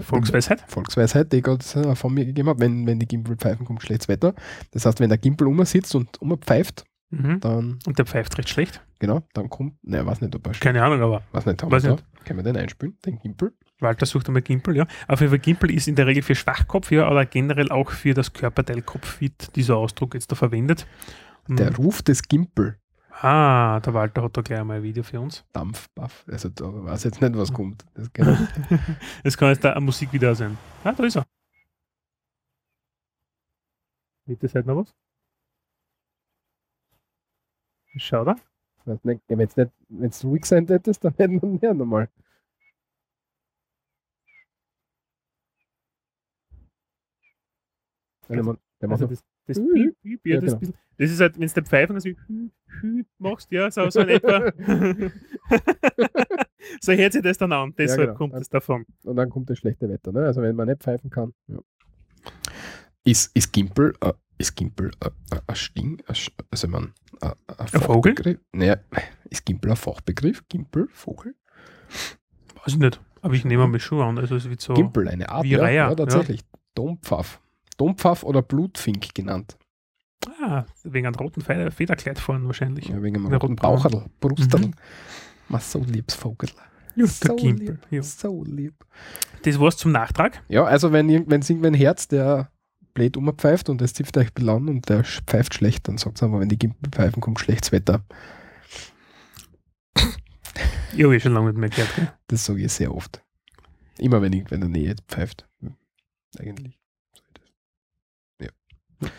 Volksweisheit. 0.00 0.64
Volksweisheit, 0.66 1.30
die 1.32 1.42
Gott 1.42 1.76
äh, 1.76 1.94
von 1.94 2.14
mir 2.14 2.24
gegeben 2.24 2.48
hat, 2.48 2.58
wenn, 2.58 2.86
wenn 2.86 2.98
die 2.98 3.06
Gimpel 3.06 3.36
pfeifen, 3.36 3.66
kommt 3.66 3.82
schlechtes 3.82 4.08
Wetter. 4.08 4.34
Das 4.70 4.86
heißt, 4.86 4.98
wenn 5.00 5.10
der 5.10 5.18
Gimpel 5.18 5.46
umsitzt 5.46 5.94
und 5.94 6.20
umpfeift, 6.22 6.84
Mhm. 7.10 7.40
dann, 7.40 7.78
Und 7.86 7.98
der 7.98 8.04
pfeift 8.04 8.36
recht 8.36 8.50
schlecht. 8.50 8.82
genau, 8.98 9.22
dann 9.32 9.48
kommt, 9.48 9.82
ne, 9.82 10.04
weiß 10.04 10.20
nicht, 10.20 10.34
ob 10.34 10.46
er 10.46 10.52
Keine 10.52 10.82
Ahnung, 10.82 11.00
aber 11.00 11.22
weiß 11.32 11.46
nicht, 11.46 11.62
haben 11.62 11.70
Weiß 11.70 11.84
nicht. 11.84 12.04
Können 12.26 12.38
wir 12.40 12.44
den 12.44 12.58
einspielen, 12.58 12.98
den 13.06 13.18
Gimpel? 13.18 13.54
Walter 13.80 14.04
sucht 14.04 14.26
einmal 14.26 14.42
Gimpel, 14.42 14.76
ja. 14.76 14.86
Auf 15.06 15.20
jeden 15.20 15.30
Fall 15.30 15.38
Gimpel 15.38 15.70
ist 15.70 15.88
in 15.88 15.94
der 15.94 16.06
Regel 16.06 16.22
für 16.22 16.34
Schwachkopf, 16.34 16.90
ja, 16.90 17.06
aber 17.06 17.24
generell 17.24 17.70
auch 17.70 17.90
für 17.92 18.12
das 18.12 18.34
Körperteil 18.34 18.82
Kopf 18.82 19.22
wird 19.22 19.56
dieser 19.56 19.76
Ausdruck 19.76 20.12
jetzt 20.12 20.30
da 20.30 20.36
verwendet. 20.36 20.86
Der 21.48 21.70
Mhm. 21.70 21.76
Ruf 21.76 22.02
des 22.02 22.22
Gimpel. 22.22 22.78
Ah, 23.10 23.80
der 23.80 23.94
Walter 23.94 24.22
hat 24.22 24.36
da 24.36 24.42
gleich 24.42 24.60
einmal 24.60 24.76
ein 24.78 24.82
Video 24.82 25.02
für 25.02 25.20
uns. 25.20 25.44
Dampfbuff. 25.52 26.24
Also 26.28 26.50
da 26.50 26.64
weiß 26.84 27.04
jetzt 27.04 27.20
nicht, 27.20 27.36
was 27.36 27.52
kommt. 27.52 27.84
Das 27.94 28.12
genau. 28.12 28.36
Es 29.24 29.36
kann 29.38 29.48
jetzt 29.48 29.64
da 29.64 29.72
eine 29.72 29.80
Musik 29.80 30.12
wieder 30.12 30.34
sein. 30.34 30.56
Ah, 30.84 30.92
da 30.92 31.04
ist 31.04 31.16
er. 31.16 31.24
Das 34.26 34.54
halt 34.54 34.66
noch 34.66 34.76
was? 34.76 34.94
Schau 37.96 38.24
da. 38.24 38.36
weiß 38.84 39.02
nicht, 39.04 39.22
wenn 39.28 39.40
es 39.40 39.56
nicht, 39.56 39.72
wenn's 39.88 40.24
ruhig 40.24 40.44
sein 40.44 40.66
hättest, 40.66 41.02
dann 41.02 41.14
hätten 41.14 41.40
wir 41.42 41.48
mehr 41.48 41.74
nochmal. 41.74 42.08
Der 48.28 48.42
macht, 48.42 48.60
der 48.80 48.88
macht 48.88 49.00
Also 49.02 49.06
das, 49.14 49.24
das. 49.48 49.58
Piep, 49.58 49.96
Piep, 50.02 50.20
ja, 50.26 50.34
Ja, 50.36 50.40
das, 50.40 50.50
genau. 50.50 50.60
bisschen- 50.60 50.74
das 50.98 51.10
ist 51.12 51.20
halt, 51.20 51.38
wenn 51.38 51.46
du 51.46 51.54
der 51.54 51.62
Pfeifen 51.64 51.94
also 51.94 52.08
hü, 52.08 52.50
hü 52.80 53.04
machst, 53.18 53.50
ja, 53.52 53.70
so, 53.70 53.88
so 53.88 54.00
in 54.00 54.08
etwa. 54.08 54.52
so 56.80 56.92
hört 56.92 57.12
sich 57.12 57.22
das 57.22 57.38
dann 57.38 57.52
an, 57.52 57.74
deshalb 57.78 58.00
genau. 58.08 58.14
kommt 58.14 58.34
es 58.34 58.48
davon. 58.48 58.84
und 59.04 59.16
dann 59.16 59.30
kommt 59.30 59.48
das 59.50 59.58
schlechte 59.58 59.88
Wetter. 59.88 60.12
Ne? 60.12 60.26
Also 60.26 60.42
wenn 60.42 60.56
man 60.56 60.68
nicht 60.68 60.82
pfeifen 60.82 61.10
kann. 61.10 61.32
Ja. 61.46 61.58
Ist, 63.04 63.34
ist 63.36 63.52
Gimpel, 63.52 63.94
äh, 64.00 64.12
ist 64.38 64.54
Gimpel 64.56 64.90
äh, 65.00 65.06
äh, 65.34 65.40
ein 65.46 65.56
Sting, 65.56 66.02
ein 66.06 66.14
Sch- 66.14 66.30
also 66.50 66.68
man, 66.68 66.92
äh, 67.22 67.30
ein 67.56 67.66
Vogel? 67.68 68.38
Naja, 68.52 68.76
ist 69.30 69.46
Gimpel 69.46 69.70
ein 69.70 69.76
Fachbegriff? 69.76 70.46
Gimpel, 70.48 70.88
Vogel? 70.92 71.34
Weiß 72.56 72.74
ich 72.74 72.76
nicht, 72.78 73.00
aber 73.22 73.34
ich 73.34 73.44
nehme 73.44 73.66
mal 73.66 73.78
schon 73.80 74.00
an, 74.02 74.18
also 74.18 74.36
es 74.36 74.48
wird 74.48 74.60
so. 74.60 74.74
Gimpel, 74.74 75.08
eine 75.08 75.28
Art. 75.28 75.44
Wie 75.44 75.50
ja, 75.50 75.60
Reiher, 75.60 75.74
ja, 75.84 75.88
ja. 75.90 75.94
tatsächlich. 75.94 76.40
Dompfaff. 76.74 77.40
Dompfaff 77.78 78.22
oder 78.22 78.42
Blutfink 78.42 79.14
genannt. 79.14 79.56
Ah, 80.42 80.66
wegen 80.84 81.06
einem 81.06 81.14
roten 81.16 81.40
Feder, 81.40 81.70
Federkleid 81.70 82.18
vorne 82.18 82.44
wahrscheinlich. 82.46 82.88
Ja, 82.88 83.00
wegen 83.02 83.16
einem 83.16 83.26
roten 83.26 83.40
roten 83.40 83.56
Baucherl, 83.56 84.04
Brustel. 84.20 84.66
Mhm. 84.66 84.74
Man 85.48 85.60
so 85.62 85.78
liebs 85.82 86.14
Vogel. 86.14 86.50
Ja, 86.96 87.06
so 87.06 87.36
lieb. 87.36 87.78
Ja. 87.90 88.02
So 88.02 88.44
lieb. 88.44 88.74
Das 89.44 89.58
war's 89.58 89.76
zum 89.76 89.92
Nachtrag. 89.92 90.42
Ja, 90.48 90.64
also 90.64 90.92
wenn 90.92 91.08
irgend- 91.08 91.30
wenn 91.30 91.40
es 91.40 91.48
irgendwann 91.48 91.72
Herz, 91.74 92.08
der 92.08 92.50
blöd 92.92 93.16
umpfeift 93.16 93.68
und 93.70 93.80
das 93.80 93.94
zipft 93.94 94.16
euch 94.18 94.34
belan 94.34 94.68
und 94.68 94.88
der 94.88 95.04
pfeift 95.04 95.54
schlecht, 95.54 95.86
dann 95.86 95.96
sagt 95.96 96.20
aber, 96.22 96.40
wenn 96.40 96.48
die 96.48 96.58
Gimpel 96.58 96.90
pfeifen, 96.90 97.20
kommt 97.22 97.38
schlechtes 97.38 97.70
Wetter. 97.72 98.04
Ich 100.92 101.04
habe 101.04 101.14
eh 101.16 101.20
schon 101.20 101.32
lange 101.34 101.48
nicht 101.52 101.58
mehr 101.58 101.68
gehört. 101.68 101.94
Gell? 101.94 102.12
Das 102.26 102.44
sage 102.44 102.64
ich 102.64 102.72
sehr 102.72 102.92
oft. 102.94 103.22
Immer 103.98 104.20
wenn 104.22 104.32
irgendwer 104.32 104.54
in 104.56 104.60
der 104.62 104.70
Nähe 104.70 104.96
pfeift. 105.06 105.46
Eigentlich. 106.38 106.78
Ist. 109.00 109.12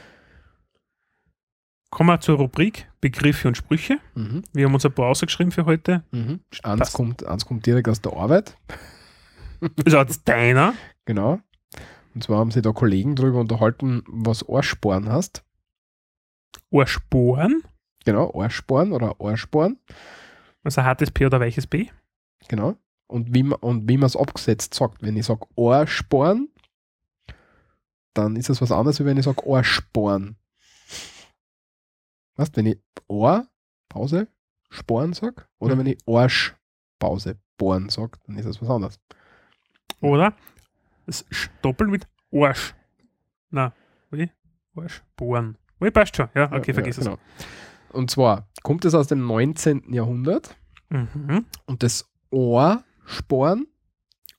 Kommen 1.89 2.09
wir 2.09 2.21
zur 2.21 2.37
Rubrik 2.37 2.87
Begriffe 3.01 3.47
und 3.47 3.55
Sprüche. 3.55 3.97
Mhm. 4.13 4.43
Wir 4.53 4.65
haben 4.65 4.73
uns 4.73 4.85
ein 4.85 4.93
paar 4.93 5.07
ausgeschrieben 5.07 5.51
für 5.51 5.65
heute. 5.65 6.03
Mhm. 6.11 6.41
Eins, 6.63 6.93
kommt, 6.93 7.25
eins 7.25 7.45
kommt 7.45 7.65
direkt 7.65 7.87
aus 7.89 8.01
der 8.01 8.13
Arbeit. 8.13 8.55
Also 9.83 9.97
jetzt 9.97 10.25
deiner. 10.25 10.73
Genau. 11.03 11.41
Und 12.15 12.23
zwar 12.23 12.37
haben 12.37 12.49
sich 12.49 12.61
da 12.61 12.71
Kollegen 12.71 13.17
drüber 13.17 13.41
unterhalten, 13.41 14.03
was 14.07 14.47
Ohrsporen 14.47 15.09
hast. 15.09 15.43
Ohrsporen. 16.69 17.63
Genau, 18.05 18.31
Ohrsporen 18.31 18.93
oder 18.93 19.19
Ohrsporen. 19.19 19.77
Also 20.63 20.83
hartes 20.83 21.11
P 21.11 21.25
oder 21.25 21.41
weiches 21.41 21.67
B. 21.67 21.87
Genau. 22.47 22.77
Und 23.07 23.33
wie 23.33 23.43
man 23.43 24.03
es 24.03 24.15
abgesetzt 24.15 24.75
sagt. 24.75 25.01
Wenn 25.01 25.17
ich 25.17 25.25
sage 25.25 25.45
Ohrsporen, 25.55 26.47
dann 28.19 28.35
ist 28.35 28.49
das 28.49 28.61
was 28.61 28.71
anderes, 28.71 28.99
als 28.99 29.05
wenn 29.05 29.17
ich 29.17 29.25
sage 29.25 29.45
Ohrsporen. 29.45 30.37
Weißt 32.35 32.55
wenn 32.57 32.65
ich 32.67 32.79
Ohr, 33.07 33.47
Pause, 33.89 34.27
Sporen 34.69 35.13
sage, 35.13 35.45
oder 35.59 35.75
Mhm. 35.75 35.79
wenn 35.79 35.85
ich 35.87 35.97
Arsch, 36.07 36.55
Pause, 36.99 37.37
Bohren 37.57 37.89
sage, 37.89 38.11
dann 38.25 38.37
ist 38.37 38.45
das 38.47 38.61
was 38.61 38.69
anderes. 38.69 38.99
Oder 40.01 40.33
das 41.05 41.25
Stoppeln 41.31 41.89
mit 41.89 42.07
Arsch. 42.31 42.73
Na, 43.49 43.73
wie? 44.11 44.29
Arsch. 44.75 45.01
Bohren. 45.17 45.57
Oh, 45.81 45.89
passt 45.91 46.15
schon. 46.15 46.29
Ja, 46.35 46.51
okay, 46.51 46.71
Ja, 46.71 46.73
vergiss 46.75 46.97
ja, 46.97 47.03
genau. 47.03 47.17
Und 47.89 48.11
zwar 48.11 48.47
kommt 48.63 48.85
es 48.85 48.93
aus 48.93 49.07
dem 49.07 49.25
19. 49.25 49.91
Jahrhundert. 49.93 50.55
Mhm. 50.91 51.45
und 51.67 51.83
das 51.83 52.09
Ohrsporen, 52.31 53.67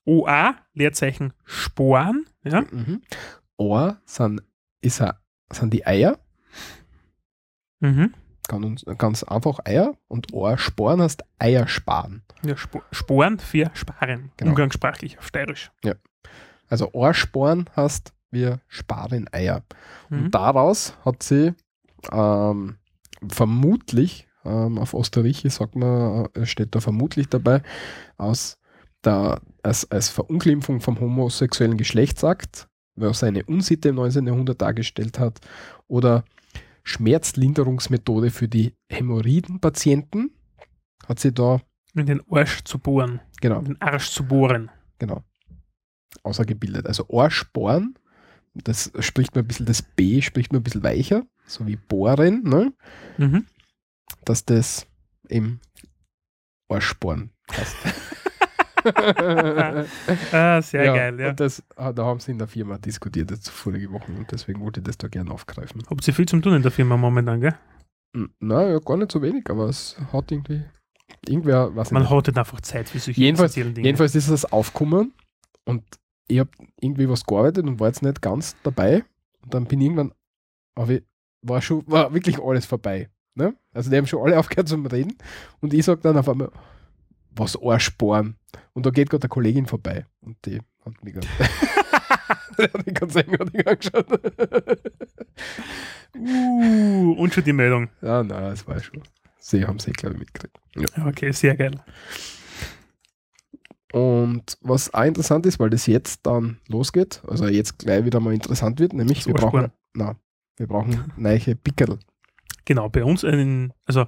OA, 0.04 0.56
Leerzeichen 0.74 1.32
Sporen. 1.44 2.26
Ja. 2.42 2.62
mhm. 2.62 3.02
Ohr 3.60 3.98
sind, 4.06 4.42
ist 4.80 5.00
a, 5.02 5.20
sind 5.52 5.72
die 5.74 5.86
Eier, 5.86 6.18
Mhm. 7.80 8.12
ganz, 8.48 8.84
ganz 8.98 9.22
einfach 9.22 9.58
Eier 9.64 9.96
und 10.08 10.32
Ohrsporen 10.32 11.00
heißt 11.02 11.22
Eiersparen. 11.38 12.22
ja 12.44 12.54
Sp 12.56 12.82
Sporen 12.92 13.38
für 13.38 13.70
Sparen. 13.74 14.32
Genau. 14.36 14.50
Umgangssprachlich 14.50 15.18
auf 15.18 15.26
Steirisch. 15.26 15.70
Also 16.68 16.90
Ohrsporen 16.92 17.68
heißt 17.76 18.12
wir 18.30 18.60
sparen 18.68 19.28
Eier. 19.32 19.62
Mhm. 20.08 20.18
Und 20.26 20.34
daraus 20.34 20.94
hat 21.04 21.22
sie 21.22 21.54
ähm, 22.12 22.76
vermutlich, 23.28 24.28
ähm, 24.44 24.78
auf 24.78 24.94
Österreichisch 24.94 25.54
sagt 25.54 25.74
man, 25.74 26.28
äh, 26.34 26.46
steht 26.46 26.74
da 26.74 26.80
vermutlich 26.80 27.28
dabei, 27.28 27.62
aus 28.18 28.58
der, 29.04 29.40
als, 29.62 29.90
als 29.90 30.10
Verunglimpfung 30.10 30.80
vom 30.80 31.00
homosexuellen 31.00 31.76
Geschlechtsakt, 31.76 32.68
was 33.08 33.22
eine 33.22 33.44
Unsitte 33.44 33.88
im 33.90 33.96
19. 33.96 34.26
Jahrhundert 34.26 34.60
dargestellt 34.60 35.18
hat, 35.18 35.40
oder 35.88 36.24
Schmerzlinderungsmethode 36.84 38.30
für 38.30 38.48
die 38.48 38.74
Hämorrhoidenpatienten, 38.90 40.30
hat 41.06 41.18
sie 41.20 41.32
da, 41.32 41.60
In 41.94 42.06
den 42.06 42.22
Arsch 42.30 42.62
zu 42.64 42.78
bohren. 42.78 43.20
genau, 43.40 43.58
In 43.60 43.64
den 43.66 43.80
Arsch 43.82 44.10
zu 44.10 44.24
bohren. 44.24 44.70
genau, 44.98 45.22
außergebildet. 46.22 46.86
Also 46.86 47.06
Ohrsporen, 47.08 47.98
das 48.54 48.92
spricht 49.00 49.34
mir 49.34 49.42
ein 49.42 49.46
bisschen, 49.48 49.66
das 49.66 49.82
B 49.82 50.20
spricht 50.22 50.52
mir 50.52 50.58
ein 50.60 50.62
bisschen 50.62 50.82
weicher, 50.82 51.24
so 51.46 51.66
wie 51.66 51.76
Bohren, 51.76 52.42
ne? 52.44 52.72
Mhm. 53.18 53.46
dass 54.24 54.44
das 54.44 54.86
eben 55.28 55.60
Ohrsporen 56.68 57.30
heißt. 57.52 57.76
Ah, 60.32 60.62
sehr 60.62 60.84
ja, 60.84 60.94
geil, 60.94 61.20
ja. 61.20 61.32
Das, 61.32 61.62
da 61.76 61.94
haben 62.04 62.20
sie 62.20 62.32
in 62.32 62.38
der 62.38 62.48
Firma 62.48 62.78
diskutiert 62.78 63.30
jetzt 63.30 63.48
vorige 63.50 63.90
Woche 63.92 64.12
und 64.12 64.30
deswegen 64.30 64.60
wollte 64.60 64.80
ich 64.80 64.84
das 64.84 64.98
da 64.98 65.08
gerne 65.08 65.30
aufgreifen. 65.30 65.82
Habt 65.88 66.06
ihr 66.06 66.14
viel 66.14 66.26
zum 66.26 66.42
tun 66.42 66.54
in 66.54 66.62
der 66.62 66.70
Firma 66.70 66.96
momentan, 66.96 67.40
gell? 67.40 67.54
N- 68.14 68.30
Na, 68.40 68.68
ja, 68.68 68.78
gar 68.78 68.96
nicht 68.96 69.12
so 69.12 69.22
wenig, 69.22 69.48
aber 69.48 69.68
es 69.68 69.96
hat 70.12 70.30
irgendwie, 70.32 70.62
irgendwer, 71.28 71.74
was 71.76 71.90
Man 71.90 72.08
hat 72.08 72.26
halt 72.26 72.38
einfach 72.38 72.60
Zeit 72.60 72.88
für 72.88 72.98
solche 72.98 73.20
Jedenfalls- 73.20 73.54
Dinge. 73.54 73.80
Jedenfalls 73.80 74.14
ist 74.14 74.30
das 74.30 74.50
aufgekommen 74.52 75.12
und 75.64 75.82
ich 76.28 76.38
habe 76.38 76.50
irgendwie 76.80 77.08
was 77.08 77.24
gearbeitet 77.24 77.66
und 77.66 77.80
war 77.80 77.88
jetzt 77.88 78.02
nicht 78.02 78.22
ganz 78.22 78.56
dabei. 78.62 79.04
Und 79.42 79.54
dann 79.54 79.66
bin 79.66 79.80
ich 79.80 79.86
irgendwann, 79.86 80.12
aber 80.76 80.92
ich, 80.92 81.02
war 81.42 81.60
schon, 81.62 81.82
war 81.86 82.12
wirklich 82.12 82.38
alles 82.40 82.66
vorbei. 82.66 83.08
Ne? 83.34 83.54
Also 83.72 83.90
die 83.90 83.96
haben 83.96 84.06
schon 84.06 84.22
alle 84.24 84.38
aufgehört 84.38 84.68
zum 84.68 84.86
Reden 84.86 85.16
und 85.60 85.72
ich 85.74 85.84
sage 85.84 86.00
dann 86.02 86.16
auf 86.18 86.28
einmal, 86.28 86.50
was 87.40 87.60
Ohrsporen. 87.60 88.36
Und 88.72 88.86
da 88.86 88.90
geht 88.90 89.10
gerade 89.10 89.24
eine 89.24 89.28
Kollegin 89.28 89.66
vorbei 89.66 90.06
und 90.20 90.36
die 90.46 90.60
hat 90.84 91.04
mich 91.04 91.14
gerade 91.14 91.26
die 92.58 92.62
hat 92.62 92.86
mich 92.86 92.94
ganz 92.94 93.16
eigenartig 93.16 93.66
angeschaut. 93.66 94.06
Uh, 96.16 97.12
und 97.18 97.32
schon 97.32 97.44
die 97.44 97.52
Meldung. 97.52 97.88
ja, 98.02 98.22
nein, 98.22 98.50
das 98.50 98.66
war 98.66 98.80
schon. 98.80 99.02
Sie 99.38 99.64
haben 99.64 99.78
sie, 99.78 99.92
glaube 99.92 100.14
ich, 100.14 100.20
mitgekriegt. 100.20 100.58
Ja. 100.76 101.06
Okay, 101.06 101.32
sehr 101.32 101.56
geil. 101.56 101.82
Und 103.92 104.58
was 104.60 104.92
auch 104.94 105.04
interessant 105.04 105.46
ist, 105.46 105.58
weil 105.58 105.70
das 105.70 105.86
jetzt 105.86 106.26
dann 106.26 106.60
losgeht, 106.68 107.22
also 107.26 107.48
jetzt 107.48 107.78
gleich 107.78 108.04
wieder 108.04 108.20
mal 108.20 108.34
interessant 108.34 108.78
wird, 108.78 108.92
nämlich 108.92 109.18
Das 109.18 109.26
wir 109.26 109.34
brauchen, 109.34 109.72
na, 109.94 110.16
wir 110.56 110.66
brauchen 110.66 111.12
neue 111.16 111.56
Pickel. 111.56 111.98
Genau, 112.64 112.88
bei 112.88 113.02
uns 113.02 113.24
einen, 113.24 113.72
also 113.86 114.06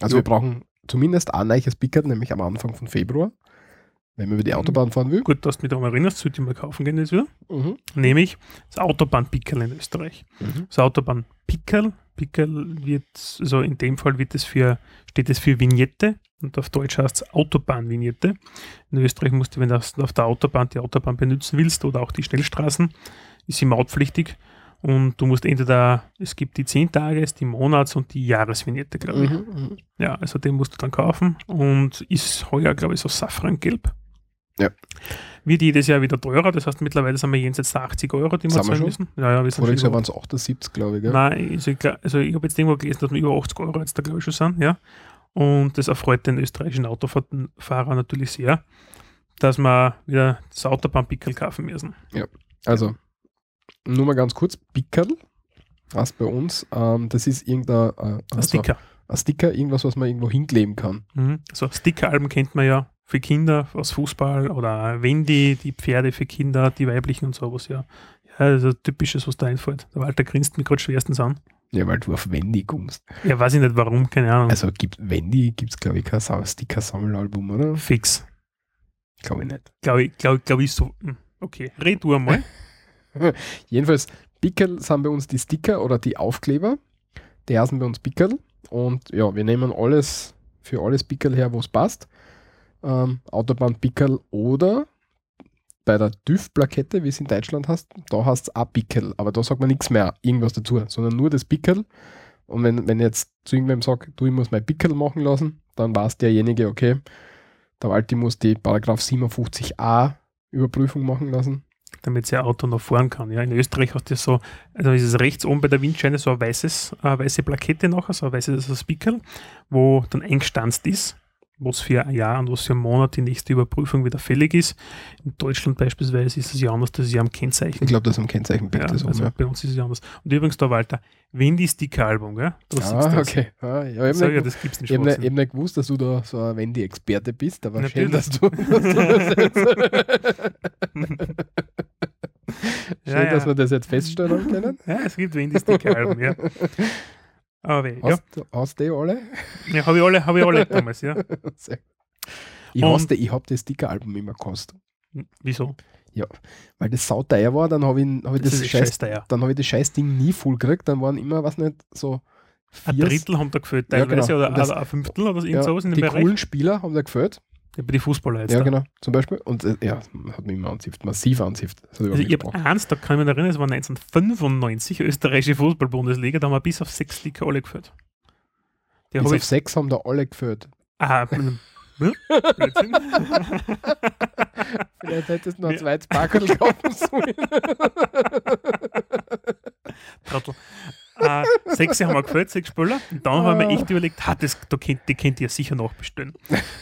Also 0.00 0.16
wir 0.16 0.24
brauchen 0.24 0.64
zumindest 0.88 1.32
ein 1.34 1.46
neues 1.46 1.76
Pickel, 1.76 2.02
nämlich 2.06 2.32
am 2.32 2.40
Anfang 2.40 2.74
von 2.74 2.88
Februar, 2.88 3.30
wenn 4.16 4.28
man 4.28 4.38
über 4.38 4.44
die 4.44 4.50
Mhm. 4.52 4.58
Autobahn 4.58 4.90
fahren 4.90 5.10
will. 5.10 5.22
gut, 5.22 5.46
dass 5.46 5.58
du 5.58 5.62
mich 5.62 5.70
daran 5.70 5.84
erinnerst, 5.84 6.18
sollte 6.18 6.40
ich 6.40 6.46
mal 6.46 6.54
kaufen 6.54 6.84
gehen 6.84 6.98
jetzt 6.98 7.12
wieder. 7.12 7.26
Mhm. 7.48 7.76
Nämlich 7.94 8.36
das 8.68 8.78
Autobahnpickel 8.78 9.62
in 9.62 9.72
Österreich. 9.76 10.24
Mhm. 10.40 10.66
Das 10.68 10.78
Autobahnpickel, 10.80 11.92
Pickel 12.16 12.84
wird, 12.84 13.04
also 13.40 13.60
in 13.60 13.78
dem 13.78 13.96
Fall 13.96 14.18
wird 14.18 14.34
es 14.34 14.42
für, 14.42 14.78
steht 15.08 15.30
es 15.30 15.38
für 15.38 15.60
Vignette 15.60 16.16
und 16.42 16.58
auf 16.58 16.68
Deutsch 16.68 16.98
heißt 16.98 17.22
es 17.22 17.32
Autobahnvignette. 17.32 18.34
In 18.90 18.98
Österreich 18.98 19.30
musst 19.32 19.54
du, 19.54 19.60
wenn 19.60 19.68
du 19.68 19.76
auf 19.76 20.12
der 20.12 20.24
Autobahn 20.24 20.68
die 20.68 20.80
Autobahn 20.80 21.16
benutzen 21.16 21.58
willst 21.58 21.84
oder 21.84 22.00
auch 22.00 22.10
die 22.10 22.24
Schnellstraßen, 22.24 22.92
ist 23.46 23.58
sie 23.58 23.66
mautpflichtig. 23.66 24.36
Und 24.80 25.20
du 25.20 25.26
musst 25.26 25.44
entweder, 25.44 26.04
es 26.18 26.36
gibt 26.36 26.56
die 26.56 26.64
10 26.64 26.92
Tages, 26.92 27.34
die 27.34 27.44
Monats- 27.44 27.96
und 27.96 28.14
die 28.14 28.26
Jahresvignette, 28.26 28.98
glaube 28.98 29.24
ich. 29.24 29.30
Mhm. 29.30 29.36
Mhm. 29.36 29.76
Ja, 29.98 30.14
also 30.14 30.38
den 30.38 30.54
musst 30.54 30.72
du 30.72 30.76
dann 30.76 30.92
kaufen 30.92 31.36
und 31.46 32.02
ist 32.02 32.50
heuer, 32.52 32.74
glaube 32.74 32.94
ich, 32.94 33.00
so 33.00 33.08
safrangelb. 33.08 33.92
Ja. 34.58 34.70
Wird 35.44 35.62
jedes 35.62 35.86
Jahr 35.86 36.02
wieder 36.02 36.20
teurer, 36.20 36.52
das 36.52 36.66
heißt 36.66 36.80
mittlerweile 36.80 37.16
sind 37.16 37.32
wir 37.32 37.40
jenseits 37.40 37.72
der 37.72 37.82
80 37.82 38.12
Euro, 38.14 38.36
die 38.36 38.44
wir 38.44 38.62
zahlen 38.62 38.82
müssen. 38.82 39.08
Ja, 39.16 39.32
ja, 39.32 39.44
wir 39.44 39.50
sind 39.50 39.64
Voriges 39.64 39.82
Jahr 39.82 39.92
waren 39.92 40.02
es 40.02 40.10
78, 40.10 40.72
glaube 40.72 40.96
ich. 40.96 41.02
Gell? 41.02 41.12
Nein, 41.12 41.50
also 41.52 41.70
ich, 41.70 41.78
also 41.84 42.18
ich 42.18 42.34
habe 42.34 42.46
jetzt 42.46 42.58
irgendwo 42.58 42.76
gelesen, 42.76 42.98
dass 43.00 43.10
wir 43.10 43.18
über 43.18 43.36
80 43.36 43.60
Euro 43.60 43.78
jetzt 43.80 43.96
da 43.96 44.02
glaube 44.02 44.18
ich 44.18 44.24
schon 44.24 44.32
sind, 44.32 44.60
ja. 44.62 44.78
Und 45.32 45.78
das 45.78 45.88
erfreut 45.88 46.26
den 46.26 46.38
österreichischen 46.38 46.86
Autofahrer 46.86 47.94
natürlich 47.94 48.32
sehr, 48.32 48.64
dass 49.38 49.58
wir 49.58 49.94
wieder 50.06 50.40
das 50.50 50.66
Autobahnpickel 50.66 51.34
kaufen 51.34 51.66
müssen. 51.66 51.94
Also, 52.66 52.96
nur 53.86 54.06
mal 54.06 54.14
ganz 54.14 54.34
kurz, 54.34 54.56
Pickel, 54.56 55.08
was 55.92 56.12
bei 56.12 56.24
uns, 56.24 56.66
ähm, 56.72 57.08
das 57.08 57.26
ist 57.26 57.46
irgendein 57.48 57.90
äh, 57.96 58.22
also 58.32 58.42
Sticker. 58.42 58.78
ein 59.08 59.16
Sticker, 59.16 59.52
irgendwas, 59.54 59.84
was 59.84 59.96
man 59.96 60.08
irgendwo 60.08 60.30
hinkleben 60.30 60.76
kann. 60.76 61.04
Mhm. 61.14 61.40
So 61.52 61.68
Stickeralben 61.70 62.28
kennt 62.28 62.54
man 62.54 62.66
ja 62.66 62.90
für 63.04 63.20
Kinder 63.20 63.68
aus 63.72 63.92
Fußball 63.92 64.50
oder 64.50 65.00
Wendy, 65.02 65.56
die 65.62 65.72
Pferde 65.72 66.12
für 66.12 66.26
Kinder, 66.26 66.70
die 66.70 66.86
weiblichen 66.86 67.24
und 67.26 67.34
sowas, 67.34 67.68
ja. 67.68 67.86
Ja, 68.38 68.46
also 68.46 68.72
typisches, 68.72 69.26
was 69.26 69.36
da 69.38 69.46
einfällt. 69.46 69.88
Der 69.94 70.02
Walter 70.02 70.24
grinst 70.24 70.58
mich 70.58 70.66
gerade 70.66 70.82
schwerstens 70.82 71.18
an. 71.18 71.40
Ja, 71.70 71.86
weil 71.86 71.98
du 71.98 72.12
auf 72.14 72.30
Wendy 72.30 72.64
kommst. 72.64 73.02
Ja, 73.24 73.38
weiß 73.38 73.54
ich 73.54 73.60
nicht 73.60 73.76
warum, 73.76 74.08
keine 74.10 74.32
Ahnung. 74.32 74.50
Also 74.50 74.70
gibt 74.72 74.96
Wendy, 74.98 75.52
gibt 75.52 75.72
es 75.72 75.76
glaube 75.78 75.98
ich 75.98 76.04
kein 76.04 76.20
Sticker-Sammelalbum, 76.20 77.50
oder? 77.50 77.76
Fix. 77.76 78.26
Glaube 79.22 79.42
ich 79.44 79.50
nicht. 79.52 79.72
Glaube 79.82 80.04
ich, 80.04 80.16
glaube 80.18 80.40
glaub 80.44 80.60
ich 80.60 80.72
so. 80.72 80.94
Hm, 81.02 81.16
Okay, 81.40 81.70
red 81.80 82.02
du 82.02 82.14
einmal. 82.14 82.42
Jedenfalls, 83.68 84.06
Pickel 84.40 84.80
sind 84.80 85.02
bei 85.02 85.08
uns 85.08 85.26
die 85.26 85.38
Sticker 85.38 85.82
oder 85.82 85.98
die 85.98 86.16
Aufkleber. 86.16 86.78
Die 87.48 87.58
heißen 87.58 87.78
bei 87.78 87.86
uns 87.86 87.98
Pickel. 87.98 88.38
Und 88.70 89.10
ja, 89.10 89.34
wir 89.34 89.44
nehmen 89.44 89.72
alles 89.72 90.34
für 90.62 90.82
alles 90.82 91.02
Pickel 91.02 91.34
her, 91.34 91.52
wo 91.52 91.60
es 91.60 91.68
passt. 91.68 92.08
Ähm, 92.82 93.20
Autobahnpickel 93.30 94.20
oder 94.30 94.86
bei 95.84 95.96
der 95.96 96.12
TÜV-Plakette, 96.26 97.02
wie 97.02 97.08
es 97.08 97.18
in 97.18 97.26
Deutschland 97.26 97.66
heißt, 97.66 97.88
da 98.10 98.24
heißt 98.24 98.48
es 98.48 98.54
auch 98.54 98.70
Pickel, 98.70 99.14
aber 99.16 99.32
da 99.32 99.42
sagt 99.42 99.58
man 99.58 99.70
nichts 99.70 99.88
mehr, 99.88 100.12
irgendwas 100.20 100.52
dazu, 100.52 100.82
sondern 100.86 101.16
nur 101.16 101.30
das 101.30 101.46
Pickel. 101.46 101.86
Und 102.46 102.62
wenn, 102.62 102.86
wenn 102.86 103.00
jetzt 103.00 103.30
zu 103.44 103.56
irgendwem 103.56 103.80
sage, 103.80 104.12
du, 104.14 104.26
ich 104.26 104.32
muss 104.32 104.50
mein 104.50 104.66
Pickel 104.66 104.94
machen 104.94 105.22
lassen, 105.22 105.62
dann 105.76 105.96
weiß 105.96 106.18
derjenige, 106.18 106.68
okay, 106.68 107.00
der 107.80 107.88
Walti 107.88 108.16
muss 108.16 108.38
die 108.38 108.54
Paragraph 108.54 109.00
57a 109.00 110.14
Überprüfung 110.50 111.06
machen 111.06 111.30
lassen. 111.30 111.64
Damit 112.02 112.26
sein 112.26 112.40
Auto 112.40 112.66
noch 112.66 112.80
fahren 112.80 113.10
kann. 113.10 113.30
Ja, 113.30 113.42
in 113.42 113.52
Österreich 113.52 113.94
hast 113.94 114.10
du 114.10 114.16
so, 114.16 114.40
also 114.74 114.92
ist 114.92 115.02
es 115.02 115.18
rechts 115.20 115.44
oben 115.44 115.60
bei 115.60 115.68
der 115.68 115.82
Windscheine 115.82 116.18
so 116.18 116.30
eine 116.30 116.40
weißes, 116.40 116.96
eine 117.02 117.18
weiße 117.18 117.42
Plakette 117.42 117.88
nachher, 117.88 118.12
so 118.12 118.26
ein 118.26 118.32
weißes 118.32 118.66
so 118.66 118.72
ein 118.72 118.76
Speaker, 118.76 119.18
wo 119.70 120.04
dann 120.10 120.22
eingestanzt 120.22 120.86
ist, 120.86 121.16
was 121.60 121.80
für 121.80 122.06
ein 122.06 122.14
Jahr 122.14 122.38
und 122.38 122.52
was 122.52 122.62
für 122.62 122.72
einen 122.72 122.82
Monat 122.82 123.16
die 123.16 123.20
nächste 123.22 123.52
Überprüfung 123.52 124.04
wieder 124.04 124.20
fällig 124.20 124.54
ist. 124.54 124.76
In 125.24 125.34
Deutschland 125.38 125.76
beispielsweise 125.76 126.38
ist 126.38 126.54
es 126.54 126.60
ja 126.60 126.70
anders, 126.70 126.92
das 126.92 127.06
ist 127.06 127.12
ja 127.14 127.20
am 127.20 127.30
Kennzeichen. 127.30 127.82
Ich 127.82 127.88
glaube, 127.88 128.04
das 128.04 128.14
ist 128.14 128.20
am 128.20 128.28
Kennzeichenbild. 128.28 128.84
ja, 128.84 128.88
das 128.88 129.02
oben, 129.02 129.08
also 129.08 129.24
ja. 129.24 129.32
bei 129.36 129.44
uns 129.44 129.64
ist 129.64 129.70
es 129.70 129.76
ja 129.76 129.82
anders. 129.82 130.00
Und 130.22 130.32
übrigens 130.32 130.56
da, 130.56 130.70
Walter, 130.70 131.00
Wendy 131.32 131.66
Sticker-Album, 131.66 132.36
gell? 132.36 132.54
Du 132.68 132.78
Ah, 132.80 133.08
das. 133.08 133.28
okay. 133.28 133.48
Ah, 133.60 133.82
ja, 133.82 134.08
ich 134.08 134.16
habe 134.22 134.26
ja, 134.26 134.28
nicht, 134.40 134.46
das 134.46 134.62
gibt's 134.62 134.80
nicht. 134.80 134.90
ich 134.92 134.96
hab 134.96 135.04
nicht, 135.04 135.18
hab 135.18 135.32
nicht 135.32 135.50
gewusst, 135.52 135.76
dass 135.76 135.88
du 135.88 135.96
da 135.96 136.22
so 136.24 136.40
ein 136.40 136.56
Wendy-Experte 136.56 137.32
bist, 137.32 137.66
aber 137.66 137.86
schön, 137.88 138.08
Natürlich. 138.12 138.12
dass 138.12 138.40
du, 138.40 138.48
dass 138.50 138.82
du 138.82 138.94
das 138.94 139.36
jetzt, 139.36 139.58
schön, 140.94 141.26
Ja, 143.04 143.24
ja. 143.24 143.30
dass 143.30 143.46
wir 143.46 143.47
das 143.58 143.70
jetzt 143.70 143.88
feststellen 143.88 144.46
können. 144.50 144.78
Ja, 144.86 145.00
es 145.04 145.16
gibt 145.16 145.34
Wendy 145.34 145.58
Sticker-Alben, 145.58 146.20
ja. 146.20 146.34
Aber 147.62 147.92
ja, 147.92 148.02
Hast, 148.02 148.22
du- 148.36 148.44
hast 148.52 148.78
du 148.80 148.84
die 148.84 148.90
alle? 148.90 149.20
ja 149.72 149.84
habe 149.84 149.98
ich 149.98 150.04
alle, 150.04 150.24
habe 150.24 150.40
ich 150.40 150.46
alle 150.46 150.66
damals, 150.66 151.00
ja. 151.00 151.16
Ich, 152.74 152.82
hasse, 152.82 153.14
ich 153.14 153.32
habe 153.32 153.44
das 153.48 153.60
Sticker-Album 153.60 154.14
immer 154.16 154.32
gekostet. 154.32 154.76
Wieso? 155.42 155.74
Weil 156.78 156.90
das 156.90 157.06
sauteuer 157.06 157.54
war, 157.54 157.68
dann 157.68 157.84
habe 157.84 158.00
ich, 158.00 158.06
hab 158.24 158.34
ich 158.34 158.42
Das, 158.42 158.50
das, 158.58 158.66
scheiß, 158.66 158.96
scheiß 158.98 159.22
dann 159.28 159.40
habe 159.40 159.52
ich 159.52 159.56
das 159.56 159.66
scheiß 159.66 159.92
Ding 159.92 160.16
nie 160.16 160.32
voll 160.32 160.56
gekriegt. 160.58 160.88
Dann 160.88 161.00
waren 161.00 161.16
immer, 161.16 161.44
was 161.44 161.58
nicht, 161.58 161.76
so 161.94 162.20
Ein 162.84 162.96
vier, 162.96 163.04
Drittel 163.06 163.38
haben 163.38 163.50
da 163.52 163.60
gefällt, 163.60 163.92
Ja, 163.92 164.04
teilweise, 164.04 164.32
genau. 164.32 164.38
oder, 164.46 164.50
das- 164.50 164.70
oder 164.70 164.78
ein 164.80 164.86
Fünftel 164.86 165.28
oder 165.28 165.44
irgend 165.44 165.64
ja, 165.66 165.72
in 165.72 165.80
dem 165.80 165.92
die 165.94 166.00
Bereich. 166.00 166.22
coolen 166.22 166.36
Spieler 166.36 166.82
haben 166.82 166.94
da 166.94 167.02
gefällt. 167.02 167.40
Ja, 167.78 167.84
bei 167.84 167.92
den 167.92 168.00
Fußballer 168.00 168.40
jetzt. 168.40 168.50
Ja, 168.50 168.58
da. 168.58 168.64
genau, 168.64 168.82
zum 169.00 169.12
Beispiel. 169.12 169.38
Und 169.44 169.62
äh, 169.62 169.76
ja, 169.80 170.00
hat 170.32 170.44
mich 170.44 170.56
immer 170.56 170.70
anzipft, 170.70 171.04
massiv 171.04 171.40
anzipft. 171.40 171.80
Also 171.92 172.12
ich 172.14 172.32
habe 172.32 172.52
eins, 172.52 172.88
da 172.88 172.96
kann 172.96 173.20
ich 173.20 173.24
mich 173.24 173.32
erinnern, 173.32 173.50
es 173.52 173.58
war 173.58 173.70
1995, 173.70 174.98
österreichische 175.00 175.54
Fußball-Bundesliga, 175.54 176.40
da 176.40 176.48
haben 176.48 176.54
wir 176.54 176.60
bis 176.60 176.82
auf 176.82 176.90
sechs 176.90 177.18
Sticker 177.20 177.46
alle 177.46 177.62
geführt. 177.62 177.92
Die 179.12 179.20
Bis 179.20 179.32
auf 179.32 179.44
sechs 179.44 179.76
haben 179.76 179.88
da 179.88 180.00
alle 180.04 180.26
gefällt. 180.26 180.68
Ah. 180.98 181.24
Vielleicht 185.00 185.28
hättest 185.28 185.58
du 185.58 185.62
noch 185.62 185.68
ein 185.70 185.74
Ja. 185.76 185.80
zweites 185.80 186.06
Packerl 186.08 186.46
kaufen 186.58 186.92
sollen. 186.92 187.34
Trottel. 190.24 190.54
Äh, 191.20 191.44
Sechs 191.74 192.00
haben 192.00 192.14
wir 192.14 192.22
gefällt, 192.22 192.50
sechs 192.50 192.68
Spöller. 192.68 193.00
Und 193.10 193.24
dann 193.24 193.42
haben 193.42 193.58
wir 193.60 193.68
echt 193.68 193.88
überlegt, 193.90 194.26
ha, 194.26 194.34
das, 194.34 194.58
da 194.68 194.76
könnt, 194.76 195.00
die 195.08 195.14
könnt 195.14 195.40
ihr 195.40 195.48
sicher 195.48 195.74
nachbestellen. 195.74 196.34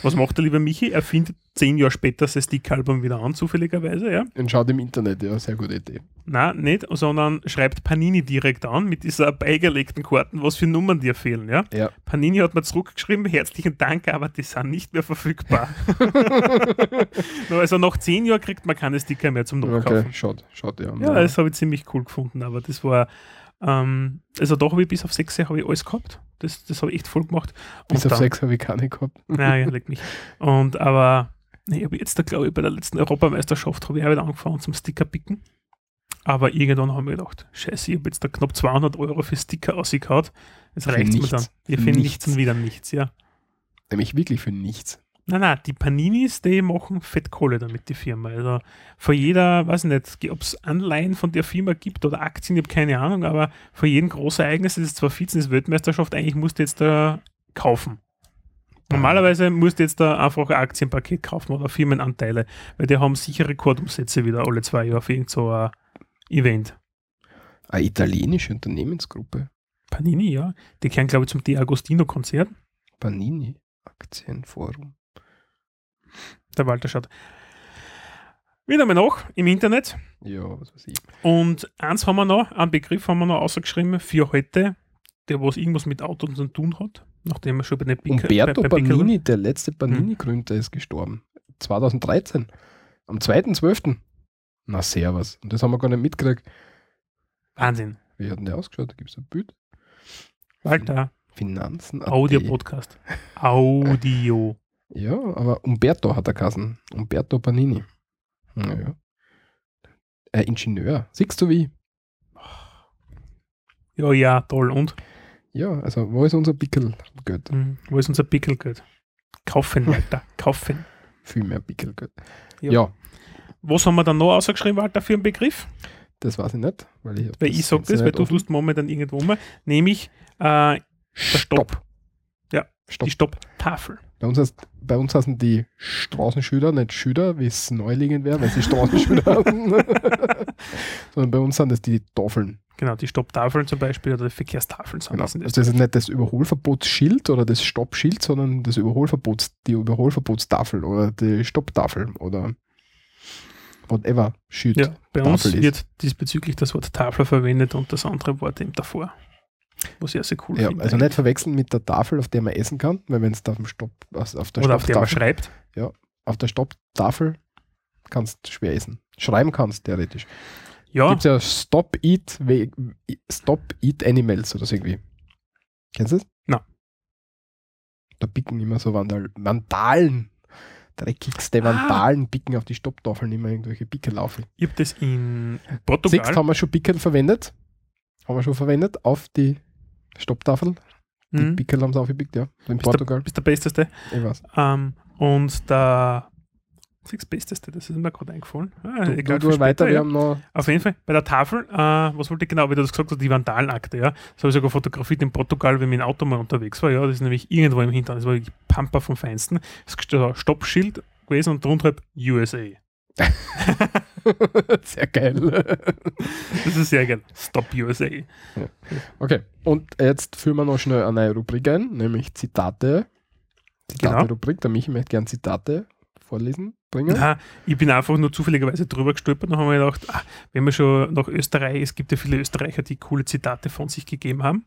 Was 0.03 0.15
macht 0.15 0.37
der 0.37 0.45
lieber 0.45 0.59
Michi? 0.59 0.91
Er 0.91 1.03
findet 1.03 1.37
zehn 1.55 1.79
Jahre 1.79 1.91
später 1.91 2.27
sein 2.27 2.43
Stick-Album 2.43 3.03
wieder 3.03 3.19
an, 3.21 3.35
zufälligerweise, 3.35 4.13
ja. 4.13 4.25
Und 4.37 4.51
schaut 4.51 4.69
im 4.71 4.79
Internet, 4.79 5.23
ja, 5.23 5.39
sehr 5.39 5.55
gute 5.57 5.75
Idee. 5.75 6.01
Nein, 6.27 6.59
nicht, 6.59 6.85
sondern 6.91 7.41
schreibt 7.47 7.83
Panini 7.85 8.23
direkt 8.23 8.67
an 8.67 8.85
mit 8.85 9.05
dieser 9.05 9.33
beigelegten 9.33 10.03
Karten, 10.03 10.43
was 10.43 10.57
für 10.57 10.67
Nummern 10.67 11.01
dir 11.01 11.15
fehlen, 11.15 11.49
ja. 11.49 11.65
Ja. 11.73 11.91
Panini 12.05 12.39
hat 12.39 12.55
mir 12.55 12.63
zurückgeschrieben, 12.63 13.25
herzlichen 13.27 13.79
Dank, 13.79 14.09
aber 14.09 14.29
die 14.29 14.43
sind 14.43 14.71
nicht 14.71 14.93
mehr 14.93 15.03
verfügbar. 15.03 15.69
Also 17.51 17.79
nach 17.79 17.97
zehn 17.97 18.27
Jahren 18.27 18.41
kriegt 18.41 18.67
man 18.67 18.77
keine 18.77 18.99
Sticker 19.01 19.31
mehr 19.31 19.45
zum 19.45 19.61
Nachkaufen. 19.61 19.99
Okay, 19.99 20.09
schaut, 20.13 20.45
schaut, 20.53 20.81
ja. 20.81 20.93
Ja, 21.01 21.15
das 21.15 21.39
habe 21.39 21.49
ich 21.49 21.55
ziemlich 21.55 21.85
cool 21.95 22.05
gefunden, 22.05 22.43
aber 22.43 22.61
das 22.61 22.83
war, 22.85 23.09
ähm, 23.63 24.21
also 24.39 24.57
da 24.57 24.71
habe 24.71 24.83
ich 24.83 24.89
bis 24.89 25.05
auf 25.05 25.13
sechs 25.13 25.39
habe 25.39 25.59
ich 25.61 25.67
alles 25.67 25.85
gehabt. 25.85 26.21
Das, 26.39 26.65
das 26.65 26.83
habe 26.83 26.93
ich 26.93 26.97
echt 26.99 27.09
voll 27.09 27.25
gemacht. 27.25 27.55
Bis 27.89 28.05
Und 28.05 28.13
auf 28.13 28.19
dann- 28.19 28.25
sechs 28.27 28.43
habe 28.43 28.53
ich 28.55 28.59
keine 28.61 28.89
gehabt. 28.89 29.17
Nein, 29.29 29.67
ja, 29.67 29.67
leck 29.73 29.89
mich. 29.89 30.01
Und 30.39 30.79
aber, 30.81 31.33
nee, 31.67 31.85
aber 31.85 31.97
jetzt 31.97 32.19
da 32.19 32.23
glaube 32.23 32.49
ich 32.49 32.55
bei 32.55 32.63
der 32.63 32.71
letzten 32.71 32.99
Europameisterschaft 32.99 33.89
habe 33.89 33.99
ich 33.99 34.05
auch 34.05 34.11
wieder 34.11 34.23
angefangen 34.23 34.61
zum 34.61 34.75
Sticker 34.75 35.05
picken. 35.05 35.43
Aber 36.25 36.53
irgendwann 36.55 36.93
haben 36.93 37.07
wir 37.07 37.17
gedacht, 37.17 37.47
scheiße, 37.53 37.93
ich 37.93 37.99
habe 37.99 38.09
jetzt 38.11 38.23
da 38.25 38.29
knapp 38.29 38.55
200 38.57 38.97
Euro 38.97 39.23
für 39.23 39.37
Sticker. 39.37 39.77
Jetzt 39.77 39.95
Für 40.01 40.93
reicht 40.93 41.15
es 41.15 41.21
mir 41.21 41.29
dann. 41.29 41.47
Wir 41.67 41.79
finden 41.79 42.01
nichts. 42.01 42.03
nichts 42.03 42.27
und 42.29 42.37
wieder 42.37 42.53
nichts, 42.53 42.91
ja. 42.91 43.13
Nämlich 43.91 44.17
wirklich 44.17 44.41
für 44.41 44.51
nichts. 44.51 45.01
Nein, 45.29 45.41
nein, 45.41 45.59
die 45.67 45.73
Paninis, 45.73 46.41
die 46.41 46.63
machen 46.63 47.01
Fettkohle 47.01 47.59
damit, 47.59 47.89
die 47.89 47.95
Firma. 47.95 48.29
Also 48.29 48.61
für 48.97 49.13
jeder, 49.13 49.67
weiß 49.67 49.85
ich 49.85 49.91
nicht, 49.91 50.31
ob 50.31 50.41
es 50.41 50.63
Anleihen 50.63 51.15
von 51.15 51.33
der 51.33 51.43
Firma 51.43 51.73
gibt 51.73 52.05
oder 52.05 52.21
Aktien, 52.21 52.57
ich 52.57 52.63
habe 52.63 52.73
keine 52.73 53.01
Ahnung, 53.01 53.25
aber 53.25 53.51
für 53.73 53.89
jeden 53.89 54.09
großen 54.09 54.45
Ereignis, 54.45 54.77
das 54.77 54.85
ist 54.85 54.97
zwar 54.97 55.11
Vize, 55.11 55.37
das 55.37 55.47
ist 55.47 55.51
Weltmeisterschaft, 55.51 56.15
eigentlich 56.15 56.37
musst 56.37 56.59
du 56.59 56.63
jetzt 56.63 56.81
da 56.81 57.21
kaufen. 57.55 57.99
Normalerweise 58.89 59.51
musst 59.51 59.81
du 59.81 59.83
jetzt 59.83 59.99
da 59.99 60.25
einfach 60.25 60.49
ein 60.51 60.57
Aktienpaket 60.57 61.25
kaufen 61.25 61.53
oder 61.53 61.69
Firmenanteile, 61.69 62.47
weil 62.77 62.87
die 62.87 62.99
haben 62.99 63.17
sicher 63.17 63.49
Rekordumsätze 63.49 64.25
wieder 64.25 64.47
alle 64.47 64.63
zwei 64.63 64.85
Jahre 64.85 65.03
für 65.03 65.15
irgend 65.15 65.31
so 65.31 65.51
ein 65.51 65.71
Event. 66.31 66.79
Eine 67.69 67.85
italienische 67.85 68.53
Unternehmensgruppe. 68.53 69.51
Panini, 69.91 70.31
ja. 70.31 70.55
Die 70.85 70.89
kehren, 70.89 71.09
glaube 71.09 71.25
ich, 71.25 71.31
zum 71.31 71.43
Di 71.43 71.57
Agostino-Konzert. 71.57 72.49
Panini 73.01 73.57
Aktienforum. 73.85 74.95
Der 76.57 76.67
Walter 76.67 76.89
schaut. 76.89 77.09
Wieder 78.67 78.85
mal 78.87 78.95
nach 78.95 79.29
im 79.35 79.47
Internet. 79.47 79.97
Ja, 80.23 80.43
was 80.61 80.75
weiß 80.75 80.89
ich. 80.89 80.97
Und 81.23 81.71
eins 81.79 82.07
haben 82.07 82.17
wir 82.17 82.25
noch, 82.25 82.51
einen 82.53 82.71
Begriff 82.71 83.07
haben 83.09 83.19
wir 83.21 83.27
noch 83.27 83.41
ausgeschrieben 83.41 84.01
für 84.01 84.33
heute, 84.33 84.75
der 85.29 85.41
was 85.41 85.57
irgendwas 85.57 85.87
mit 85.87 86.03
Autos 86.03 86.35
zu 86.35 86.47
tun 86.49 86.79
hat, 86.81 87.07
nachdem 87.25 87.59
wir 87.59 87.65
schon 87.65 87.79
bei 87.79 87.85
den 87.85 87.99
Pick- 87.99 88.23
Umberto 88.25 88.63
bei- 88.63 88.69
bei 88.69 88.81
Panini, 88.83 89.19
der 89.23 89.37
letzte 89.37 89.71
Panini-Gründer, 89.73 90.55
ist 90.57 90.73
gestorben. 90.73 91.23
2013. 91.61 92.47
Am 93.07 93.19
2.12. 93.19 93.99
Na, 94.67 94.83
servus. 94.83 95.39
Und 95.45 95.53
das 95.53 95.63
haben 95.63 95.71
wir 95.71 95.79
gar 95.79 95.89
nicht 95.89 96.01
mitgekriegt. 96.03 96.45
Wahnsinn. 97.55 97.99
Wie 98.19 98.29
hat 98.31 98.39
denn 98.39 98.47
der 98.47 98.57
ausgeschaut? 98.57 98.91
Da 98.91 98.95
gibt 98.97 99.11
es 99.11 99.17
ein 99.17 99.27
Bild. 99.27 99.55
Walter, 100.65 101.13
Finanzen. 101.29 102.03
Audio-Podcast. 102.05 102.99
Audio. 103.37 104.57
Ja, 104.89 105.15
aber 105.15 105.65
Umberto 105.65 106.15
hat 106.15 106.29
er 106.29 106.35
geheißen. 106.35 106.79
Umberto 106.95 107.39
Panini. 107.39 107.85
Naja. 108.55 108.95
Ein 110.33 110.45
Ingenieur. 110.45 111.09
Siehst 111.13 111.41
du 111.41 111.49
wie? 111.49 111.71
Ja, 113.97 114.13
ja, 114.13 114.41
toll. 114.43 114.71
Und 114.71 114.95
Ja, 115.53 115.81
also 115.81 116.11
wo 116.13 116.25
ist 116.25 116.35
unser 116.35 116.53
Pickelgeld? 116.55 117.51
hm, 117.51 117.79
wo 117.89 117.99
ist 117.99 118.09
unser 118.09 118.25
Pickelgeld? 118.25 118.83
Kaufen, 119.45 119.87
Walter, 119.89 120.23
kaufen. 120.37 120.85
Viel 121.23 121.45
mehr 121.45 121.61
Pickelgeld. 121.61 122.13
Ja. 122.61 122.73
Ja. 122.73 122.93
Was 123.63 123.87
haben 123.87 123.97
wir 123.97 124.05
dann 124.05 124.19
noch 124.19 124.35
ausgeschrieben, 124.35 124.77
Walter, 124.77 125.01
für 125.01 125.15
einen 125.15 125.23
Begriff? 125.23 125.67
das 126.21 126.39
weiß 126.39 126.55
ich 126.55 126.61
nicht. 126.61 126.87
Weil 127.03 127.19
ich, 127.19 127.31
Weil 127.41 127.51
ich 127.51 127.67
sage 127.67 127.81
jetzt 127.83 127.91
das, 127.91 127.99
weil 128.01 128.07
nicht 128.07 128.19
du 128.19 128.23
offen. 128.23 128.31
tust 128.37 128.49
momentan 128.51 128.89
irgendwo 128.89 129.21
mal, 129.21 129.39
nämlich 129.65 130.11
äh, 130.39 130.81
Stopp. 131.13 131.83
Ja, 132.53 132.67
Stopp. 132.89 133.07
die 133.07 133.11
Stopptafel. 133.11 133.99
Bei 134.19 134.27
uns, 134.27 134.39
heißt, 134.39 134.55
bei 134.81 134.97
uns 134.97 135.15
heißen 135.15 135.37
die 135.37 135.67
Straßenschüler 135.77 136.73
nicht 136.73 136.93
Schüler, 136.95 137.39
wie 137.39 137.47
es 137.47 137.71
neuliegend 137.71 138.25
wäre, 138.25 138.41
weil 138.41 138.49
sie 138.51 138.63
Straßenschüler 138.63 139.25
heißen. 139.27 139.75
Sondern 141.15 141.31
bei 141.31 141.39
uns 141.39 141.57
sind 141.57 141.71
das 141.71 141.83
die 141.83 142.01
Tafeln. 142.15 142.59
Genau, 142.79 142.95
die 142.95 143.07
Stopptafeln 143.09 143.67
zum 143.67 143.79
Beispiel 143.79 144.13
oder 144.15 144.25
die 144.25 144.31
Verkehrstafeln 144.35 145.01
sind 145.01 145.13
Genau. 145.13 145.25
das. 145.25 145.35
Also 145.35 145.61
das 145.61 145.69
ist 145.69 145.79
nicht 145.79 145.95
das 145.95 146.09
Überholverbotsschild 146.09 147.31
oder 147.31 147.45
das 147.45 147.63
Stoppschild, 147.63 148.23
sondern 148.23 148.63
das 148.63 148.77
Überholverbots, 148.77 149.55
die 149.67 149.73
Überholverbotstafel 149.73 150.85
oder 150.85 151.11
die 151.13 151.45
Stopptafel 151.45 152.11
oder 152.19 152.53
whatever 153.89 154.35
Schild. 154.49 154.77
Ja, 154.79 154.95
bei 155.13 155.23
uns 155.23 155.43
Tafel 155.45 155.59
ist. 155.59 155.63
wird 155.63 155.87
diesbezüglich 156.03 156.57
das 156.57 156.75
Wort 156.75 156.93
Tafel 156.93 157.25
verwendet 157.25 157.75
und 157.75 157.93
das 157.93 158.05
andere 158.05 158.41
Wort 158.41 158.61
eben 158.61 158.73
davor. 158.73 159.13
Was 160.01 160.17
auch 160.17 160.25
sehr 160.25 160.39
cool 160.49 160.59
Ja, 160.61 160.69
finde. 160.69 160.83
also 160.85 160.97
nicht 160.97 161.15
verwechseln 161.15 161.55
mit 161.55 161.73
der 161.73 161.85
Tafel, 161.85 162.19
auf 162.19 162.29
der 162.29 162.43
man 162.43 162.55
essen 162.55 162.79
kann, 162.79 163.03
weil 163.09 163.21
wenn 163.23 163.33
es 163.33 163.43
da 163.43 163.53
auf 163.53 163.57
dem 163.57 163.67
Stopp, 163.67 163.93
also 164.15 164.39
auf 164.41 164.51
der 164.53 164.65
Oder 164.65 164.77
auf 164.77 164.87
der 164.87 164.97
man 164.97 165.07
schreibt. 165.07 165.51
auf 166.25 166.37
der 166.37 166.49
Stopptafel 166.49 167.35
kannst 168.11 168.39
du 168.47 168.51
schwer 168.53 168.75
essen. 168.75 169.01
Schreiben 169.19 169.53
kannst 169.53 169.85
theoretisch. 169.85 170.27
Ja, 170.93 171.09
Gibt 171.11 171.21
es 171.21 171.25
ja 171.25 171.41
Stop 171.41 171.99
Eat, 172.03 172.39
Stop 173.31 173.75
Eat 173.83 174.05
Animals 174.07 174.55
oder 174.55 174.65
so 174.65 174.75
irgendwie. 174.77 174.99
Kennst 175.95 176.13
du 176.13 176.19
das? 176.19 176.27
Na. 176.47 176.65
Da 178.19 178.27
picken 178.27 178.59
immer 178.61 178.79
so 178.79 178.95
Vandal 178.95 179.31
Vandalen. 179.37 180.31
Dreckigste 180.97 181.61
Ah. 181.61 181.65
Vandalen 181.65 182.29
picken 182.29 182.57
auf 182.57 182.65
die 182.65 182.75
Stopptafeln 182.75 183.31
immer 183.31 183.49
irgendwelche 183.51 183.85
Pickel 183.85 184.15
laufen. 184.15 184.47
ich 184.57 184.67
habe 184.67 184.77
das 184.79 184.95
in 184.95 185.61
Siehst 185.69 185.85
Portugal. 185.85 186.35
haben 186.37 186.47
wir 186.47 186.55
schon 186.55 186.71
Pickel 186.71 186.99
verwendet. 186.99 187.53
Haben 188.27 188.37
wir 188.39 188.43
schon 188.43 188.55
verwendet 188.55 189.05
auf 189.05 189.29
die 189.29 189.59
Stopptafel. 190.19 190.75
Die 191.33 191.43
Mhm, 191.43 191.57
Pickel 191.57 191.81
haben 191.83 191.93
sie 191.93 192.01
aufgepickt, 192.01 192.37
ja. 192.37 192.43
In 192.69 192.77
Bist 192.77 192.83
Portugal. 192.85 193.21
bist 193.21 193.37
der 193.37 193.43
Besteste. 193.43 193.89
Ich 194.13 194.23
weiß. 194.23 194.43
Ähm, 194.57 194.95
und 195.19 195.69
der 195.69 196.29
das 197.15 197.25
Besteste, 197.27 197.71
das 197.71 197.89
ist 197.89 197.97
mir 197.97 198.11
gerade 198.11 198.33
eingefallen. 198.33 198.73
Ah, 198.83 199.05
Du, 199.05 199.13
egal, 199.17 199.39
du, 199.39 199.49
du 199.51 199.61
weiter, 199.61 199.85
später, 199.85 199.87
wir 199.87 199.93
ja. 199.95 200.01
haben 200.01 200.13
noch. 200.13 200.39
Auf 200.53 200.67
jeden 200.67 200.81
Fall, 200.81 200.97
bei 201.07 201.13
der 201.13 201.23
Tafel, 201.25 201.65
äh, 201.71 201.77
was 201.77 202.31
wollte 202.31 202.45
ich 202.45 202.49
genau, 202.49 202.69
wie 202.69 202.75
du 202.75 202.83
das 202.83 202.91
gesagt 202.91 203.11
hast, 203.13 203.21
die 203.21 203.31
Vandalenakte, 203.31 203.97
ja. 203.99 204.11
Das 204.11 204.39
habe 204.39 204.49
ich 204.49 204.55
sogar 204.55 204.71
fotografiert 204.71 205.23
in 205.23 205.31
Portugal, 205.31 205.79
wenn 205.81 205.91
dem 205.91 206.01
Auto 206.01 206.25
mal 206.25 206.37
unterwegs 206.41 206.83
war, 206.83 206.91
ja. 206.91 207.03
Das 207.07 207.17
ist 207.17 207.21
nämlich 207.21 207.51
irgendwo 207.51 207.81
im 207.83 207.91
Hintern, 207.91 208.17
das 208.17 208.25
war 208.25 208.33
wirklich 208.35 208.53
Pampa 208.69 209.01
vom 209.01 209.17
Feinsten. 209.17 209.61
Das 209.85 209.95
ist 209.95 210.15
ein 210.15 210.35
Stoppschild 210.35 211.03
gewesen 211.29 211.51
und 211.51 211.65
drunter 211.65 211.85
halt 211.85 212.03
USA. 212.17 212.59
Sehr 214.83 215.07
geil. 215.07 215.35
Das 216.65 216.77
ist 216.77 216.91
sehr 216.91 217.07
geil. 217.07 217.21
Stop 217.35 217.67
USA. 217.75 218.09
Okay, 219.19 219.41
und 219.65 219.91
jetzt 220.01 220.37
führen 220.37 220.57
wir 220.57 220.65
noch 220.65 220.79
schnell 220.79 221.03
eine 221.03 221.13
neue 221.13 221.35
Rubrik 221.35 221.69
ein, 221.69 221.91
nämlich 221.93 222.35
Zitate. 222.35 223.07
Genau. 223.89 224.13
Zitate-Rubrik. 224.13 224.61
Der 224.61 224.71
Michi 224.71 224.91
möchte 224.91 225.11
gerne 225.11 225.27
Zitate 225.27 225.87
vorlesen, 226.27 226.75
bringen. 226.91 227.15
Ja, 227.15 227.39
ich 227.67 227.77
bin 227.77 227.91
einfach 227.91 228.17
nur 228.17 228.33
zufälligerweise 228.33 228.87
drüber 228.87 229.13
gestolpert 229.13 229.51
und 229.51 229.57
habe 229.57 229.71
mir 229.71 229.79
gedacht, 229.79 230.03
ah, 230.09 230.23
wenn 230.53 230.65
man 230.65 230.73
schon 230.73 231.15
nach 231.15 231.29
Österreich, 231.29 231.83
es 231.83 231.95
gibt 231.95 232.11
ja 232.11 232.19
viele 232.19 232.39
Österreicher, 232.39 232.83
die 232.83 232.97
coole 232.97 233.25
Zitate 233.25 233.69
von 233.69 233.89
sich 233.89 234.07
gegeben 234.07 234.43
haben. 234.43 234.67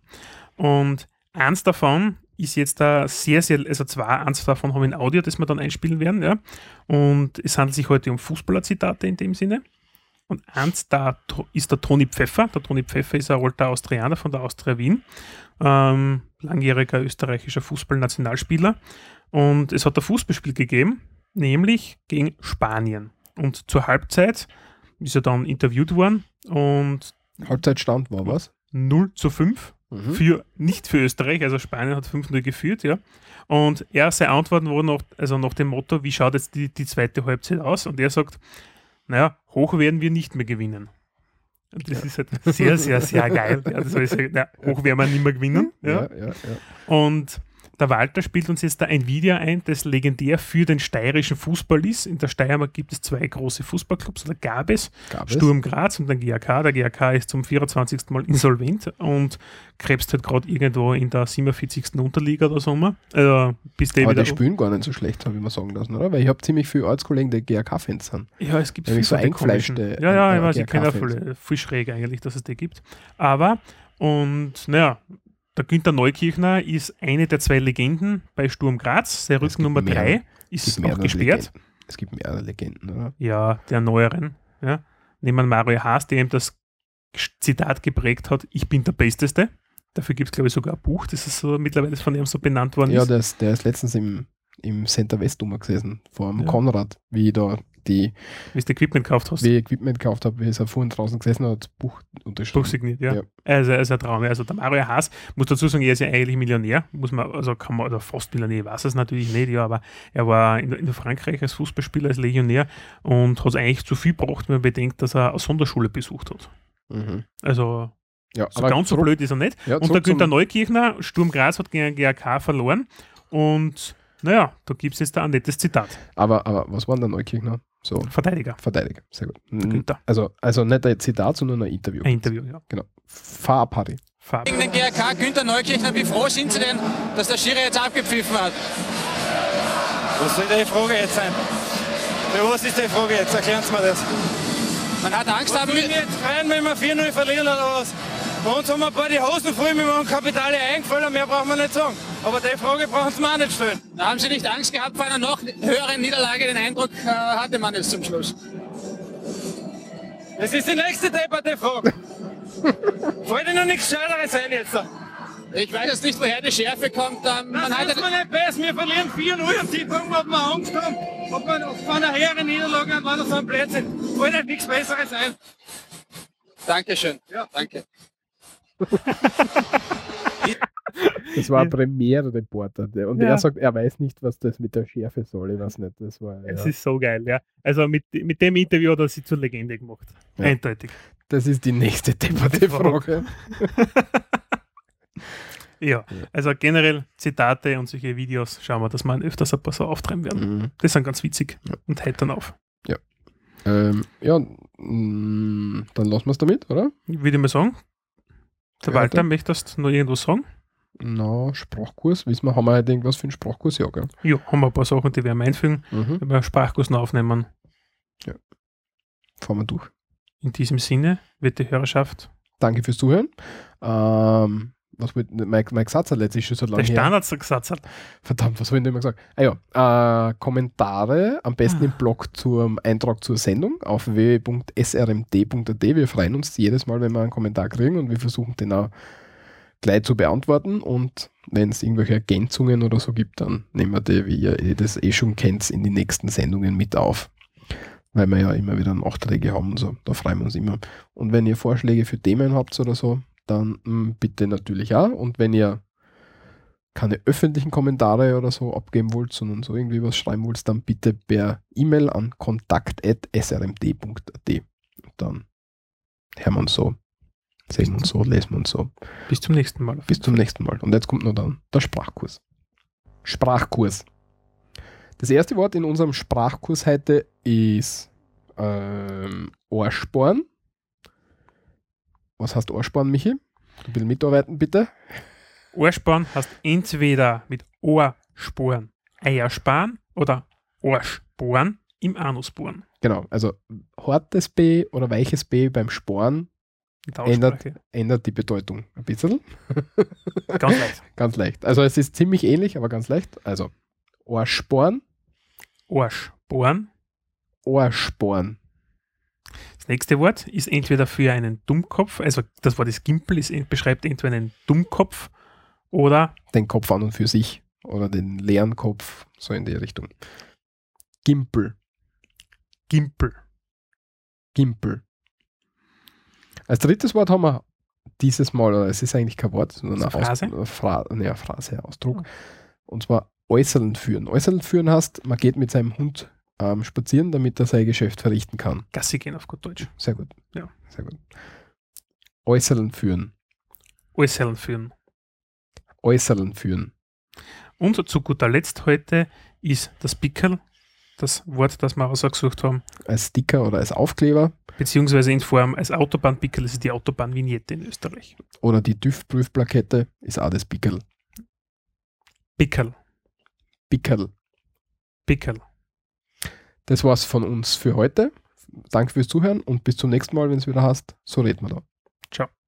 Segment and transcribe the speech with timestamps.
[0.56, 4.94] Und eins davon ist jetzt da sehr, sehr, also zwei, eins davon haben wir in
[4.94, 6.38] Audio, das wir dann einspielen werden, ja.
[6.88, 9.62] Und es handelt sich heute um Fußballer-Zitate in dem Sinne.
[10.28, 11.18] Und eins da
[11.54, 12.48] ist der Toni Pfeffer.
[12.54, 15.04] Der Toni Pfeffer ist ein alter Austrianer von der Austria Wien.
[15.60, 18.76] Ähm, langjähriger österreichischer Fußballnationalspieler.
[19.32, 21.02] Und es hat ein Fußballspiel gegeben,
[21.34, 23.12] nämlich gegen Spanien.
[23.36, 24.48] Und zur Halbzeit
[25.00, 27.14] ist er dann interviewt worden und
[27.48, 28.52] Halbzeitstand war was?
[28.72, 30.14] 0 zu 5 Mhm.
[30.14, 33.00] für, nicht für Österreich, also Spanien hat 5-0 geführt, ja.
[33.48, 36.86] Und er, seine Antworten waren noch, also nach dem Motto, wie schaut jetzt die, die
[36.86, 37.88] zweite Halbzeit aus?
[37.88, 38.40] Und er sagt,
[39.08, 40.90] naja, hoch werden wir nicht mehr gewinnen.
[41.74, 43.64] Und das ist halt sehr, sehr, sehr geil.
[43.66, 45.72] Ja, das sagen, na, hoch werden wir nicht mehr gewinnen.
[45.82, 46.04] Ja.
[46.04, 46.26] ja, ja.
[46.28, 46.34] ja.
[46.86, 47.42] Und
[47.80, 51.86] der Walter spielt uns jetzt da ein Video ein, das legendär für den steirischen Fußball
[51.86, 52.06] ist.
[52.06, 55.36] In der Steiermark gibt es zwei große Fußballclubs, oder gab es, Gab es?
[55.36, 56.64] Sturm Graz und den GAK.
[56.64, 58.10] Der GAK ist zum 24.
[58.10, 59.40] Mal insolvent und
[59.78, 61.96] krebst halt gerade irgendwo in der 47.
[61.96, 62.76] Unterliga oder so.
[62.76, 62.96] mal.
[63.14, 65.96] Also, bis der Aber die spielen gar nicht so schlecht, habe ich mal sagen lassen,
[65.96, 66.12] oder?
[66.12, 68.28] Weil ich habe ziemlich viele Ortskollegen, die GRK-Fans sind.
[68.40, 70.92] Ja, es gibt so viele den eingefleischte, Ja, ja, äh, ich weiß, ich kenne ja
[70.92, 72.84] viele, viel schräg eigentlich, dass es die gibt.
[73.18, 73.60] Aber,
[74.00, 74.98] und naja,
[75.60, 79.28] der Günther Neukirchner ist eine der zwei Legenden bei Sturm Graz.
[79.28, 79.94] Der Rücken Nummer mehr.
[79.96, 81.52] 3 Es ist auch gesperrt.
[81.52, 81.62] Legenden.
[81.88, 83.14] Es gibt mehrere Legenden, oder?
[83.18, 84.36] Ja, der neueren.
[84.62, 84.84] Ja.
[85.20, 86.58] Nehmen wir Mario Haas, der ihm das
[87.42, 89.50] Zitat geprägt hat: Ich bin der Besteste.
[89.96, 92.40] Dafür gibt es, glaube ich, sogar ein Buch, das ist so mittlerweile von ihm so
[92.40, 93.10] benannt worden Ja, ist.
[93.10, 94.28] der ist, der ist letztens im,
[94.62, 96.46] im Center West gesessen, vor dem Ja.
[96.46, 97.58] Konrad, wie ich da
[97.90, 98.14] die
[98.54, 99.44] Wie du Equipment gekauft hast.
[99.44, 102.02] wie ich Equipment gekauft habe, wie ist er vorhin draußen gesessen und hat das Buch
[102.24, 102.62] unterschrieben.
[102.64, 103.16] Buch signiert, ja.
[103.16, 103.22] Ja.
[103.44, 104.24] Also, also ein Traum.
[104.24, 107.56] Also der Mario Haas, muss dazu sagen, er ist ja eigentlich Millionär, muss man, also
[107.56, 109.82] kann man, oder fast Millionär, weiß es natürlich nicht, ja, aber
[110.14, 112.68] er war in, in Frankreich als Fußballspieler, als Legionär
[113.02, 116.30] und hat es eigentlich zu viel gebracht, wenn man bedenkt, dass er eine Sonderschule besucht
[116.32, 116.50] hat.
[116.90, 117.24] Mhm.
[117.42, 117.92] Also
[118.36, 119.58] Ja, so ganz so blöd ist er nicht.
[119.66, 122.88] Ja, Und der Günther Neukirchner, Sturm Graz hat gegen GAK verloren
[123.30, 125.98] und naja, da gibt es jetzt da ein nettes Zitat.
[126.16, 127.62] aber, aber was war denn der Neukirchner?
[127.82, 129.38] So, Verteidiger, Verteidiger, sehr gut.
[129.50, 130.00] Günther.
[130.06, 132.04] Also, also nicht ein Zitat, sondern ein Interview.
[132.04, 132.62] Ein Interview, ja.
[132.68, 132.84] Genau.
[133.06, 133.96] Fahr ab, Harry.
[134.20, 134.54] Fabio.
[134.54, 136.78] Gegen den GRK, Günther Neukirchner, wie froh sind Sie denn,
[137.16, 138.52] dass der Schiri jetzt abgepfiffen hat?
[140.22, 141.32] Was soll die Frage jetzt sein?
[142.34, 143.34] Für was ist die Frage jetzt?
[143.34, 144.04] Erklären Sie mir das.
[145.02, 147.94] Man hat Angst haben wir jetzt freuen, wenn wir 4-0 verlieren oder was?
[148.44, 151.48] Bei uns haben wir ein paar die Hosen voll mit einem Kapitale eingefallen, mehr brauchen
[151.48, 151.96] wir nicht sagen.
[152.24, 153.82] Aber die Frage brauchen Sie mir auch nicht stellen.
[153.98, 156.46] Haben Sie nicht Angst gehabt vor einer noch höheren Niederlage?
[156.46, 158.36] Den Eindruck äh, hatte man jetzt zum Schluss.
[160.38, 161.94] Das ist die nächste depperte Frage.
[163.26, 164.78] Fällt Ihnen noch nichts Scheideres ein jetzt?
[165.54, 167.26] Ich weiß jetzt nicht, woher die Schärfe kommt.
[167.26, 170.26] Ähm, man Das hatte, ist mir nicht besser, wir verlieren 4-0 und Sie fragen, ob
[170.28, 170.96] wir Angst haben,
[171.32, 174.18] ob wir von einer höheren Niederlage an war so ein Blödsinn.
[174.20, 175.36] Fällt Ihnen nichts Besseres ein.
[176.68, 177.20] Dankeschön.
[177.30, 177.48] Ja.
[177.52, 177.84] Danke.
[181.36, 182.84] Das war ein Premiere-Reporter.
[183.08, 183.30] Und Ja.
[183.30, 185.52] er sagt, er weiß nicht, was das mit der Schärfe soll.
[185.52, 185.94] Ich weiß nicht.
[186.00, 186.70] Das war, Es ja.
[186.70, 187.40] ist so geil, ja.
[187.64, 190.08] Also mit, mit dem Interview hat er sie zur Legende gemacht.
[190.38, 190.46] Ja.
[190.46, 190.90] Eindeutig.
[191.28, 193.24] das ist die nächste depperte Frage.
[195.82, 196.04] Ja,
[196.34, 200.26] also generell Zitate und solche Videos schauen wir, dass wir öfters ein paar so auftreiben
[200.26, 200.58] werden.
[200.58, 200.72] Mhm.
[200.80, 201.76] Das sind ganz witzig Ja.
[201.88, 202.54] und heitern auf.
[203.66, 206.92] Ähm, ja, mh, dann lassen wir es damit, oder?
[207.08, 207.76] Würde ich mal sagen.
[208.86, 209.28] Der Ja, Walter, dann.
[209.28, 210.46] möchtest du noch irgendwas sagen?
[211.02, 212.26] Na, Sprachkurs.
[212.28, 213.78] Wissen wir, haben wir heute irgendwas für einen Sprachkurs?
[213.78, 214.08] Ja, gell?
[214.24, 216.18] Ja, haben wir ein paar Sachen, die werden wir einfügen, Mhm.
[216.22, 217.46] wenn wir Sprachkurs noch aufnehmen.
[219.42, 219.88] Fahren wir durch.
[220.42, 223.30] In diesem Sinne wird die Hörerschaft, Danke fürs Zuhören.
[223.82, 226.94] Ähm, was wird mein, mein Satz letztlich schon so lange der her?
[226.96, 227.80] Standardsatz hat.
[228.22, 229.18] Verdammt, was habe ich denn immer gesagt?
[229.38, 229.44] Ah
[229.74, 231.86] ja, äh, Kommentare am besten Ah.
[231.86, 235.82] im Blog zum Eintrag zur Sendung auf www.srmd.at.
[235.82, 238.90] Wir freuen uns jedes Mal, wenn wir einen Kommentar kriegen und wir versuchen den auch
[239.82, 240.82] gleich zu beantworten.
[240.82, 244.76] Und wenn es irgendwelche Ergänzungen oder so gibt, dann nehmen wir die, wie ihr eh
[244.76, 247.30] das eh schon kennt, in die nächsten Sendungen mit auf.
[248.14, 249.96] Weil wir ja immer wieder Nachträge haben und so.
[250.04, 250.80] Da freuen wir uns immer.
[251.14, 255.12] Und wenn ihr Vorschläge für Themen habt oder so, dann mh, bitte natürlich auch.
[255.12, 255.82] Und wenn ihr
[256.94, 261.14] keine öffentlichen Kommentare oder so abgeben wollt, sondern so irgendwie was schreiben wollt, dann bitte
[261.14, 264.62] per E-Mail an kontakt.srmd.at.
[265.18, 265.46] Dann
[266.38, 266.96] hören wir uns so,
[267.72, 268.90] sehen wir uns so, lesen wir uns so.
[269.30, 269.98] Bis zum nächsten Mal.
[270.08, 270.80] Bis zum nächsten Mal.
[270.82, 272.42] Und jetzt kommt noch dann der Sprachkurs.
[273.24, 274.06] Sprachkurs.
[275.18, 278.10] Das erste Wort in unserem Sprachkurs heute ist
[278.58, 280.44] ähm, Ohrsporn.
[282.38, 283.32] Was heißt Ohrsporn, Michi?
[283.32, 284.88] Ein bisschen mitarbeiten, bitte.
[285.74, 288.92] Ohrsporn heißt entweder mit Ohrsporen
[289.22, 290.48] Eiersparen oder
[290.82, 292.86] Ohrsporen im Anusbohren.
[293.02, 293.54] Genau, also
[294.00, 296.49] hartes B oder weiches B beim Sporn
[297.18, 297.66] Ändert.
[297.92, 299.42] Ändert die Bedeutung ein bisschen.
[300.48, 301.04] Ganz leicht.
[301.16, 301.66] Ganz leicht.
[301.66, 303.46] Also es ist ziemlich ähnlich, aber ganz leicht.
[303.46, 303.72] Also
[304.26, 305.02] Ohrsporn,
[305.88, 306.92] Ohrsporen.
[307.66, 308.58] Ohrsporn.
[309.78, 314.06] Das nächste Wort ist entweder für einen Dummkopf, also das Wort ist Gimpel, ist, beschreibt
[314.06, 315.30] entweder einen Dummkopf
[315.90, 317.64] oder Den Kopf an und für sich.
[317.84, 320.10] Oder den leeren Kopf, so in die Richtung.
[321.24, 321.76] Gimpel.
[322.90, 323.34] Gimpel.
[324.54, 325.04] Gimpel.
[326.70, 327.64] Als drittes Wort haben wir
[328.22, 330.54] dieses Mal, oder es ist eigentlich kein Wort, sondern eine Phrase?
[330.54, 332.22] Aus, Fra ja, Phrase, Ausdruck.
[332.86, 334.28] Und zwar äußernd führen.
[334.28, 336.30] Äußernd führen heißt, man geht mit seinem Hund
[336.60, 338.86] ähm, spazieren, damit er sein Geschäft verrichten kann.
[338.92, 339.88] Gassi gehen auf gut Deutsch.
[339.98, 340.28] Sehr gut.
[340.54, 340.70] Ja.
[340.90, 341.18] Sehr gut.
[342.46, 343.34] Äußernd führen.
[344.14, 344.94] Äußerl führen.
[346.04, 346.94] Äußernd führen.
[347.80, 349.28] Und zu guter Letzt heute
[349.62, 350.60] ist das Pickel,
[351.22, 355.92] das Wort, das wir ausgesucht haben, Als Sticker oder als Aufkleber beziehungsweise in Form als
[355.92, 358.36] Autobahnpickel, das ist die Autobahnvignette in Österreich.
[358.62, 361.00] oder die TÜV-Prüfplakette ist auch das Pickel.
[362.58, 362.94] Pickel,
[363.90, 364.30] Pickel.
[365.26, 365.56] Pickel.
[366.86, 368.32] Das war's von uns für heute.
[368.92, 371.16] Danke fürs Zuhören und bis zum nächsten Mal, wenn es wieder hast.
[371.24, 371.82] So reden wir da.
[372.32, 372.59] Ciao.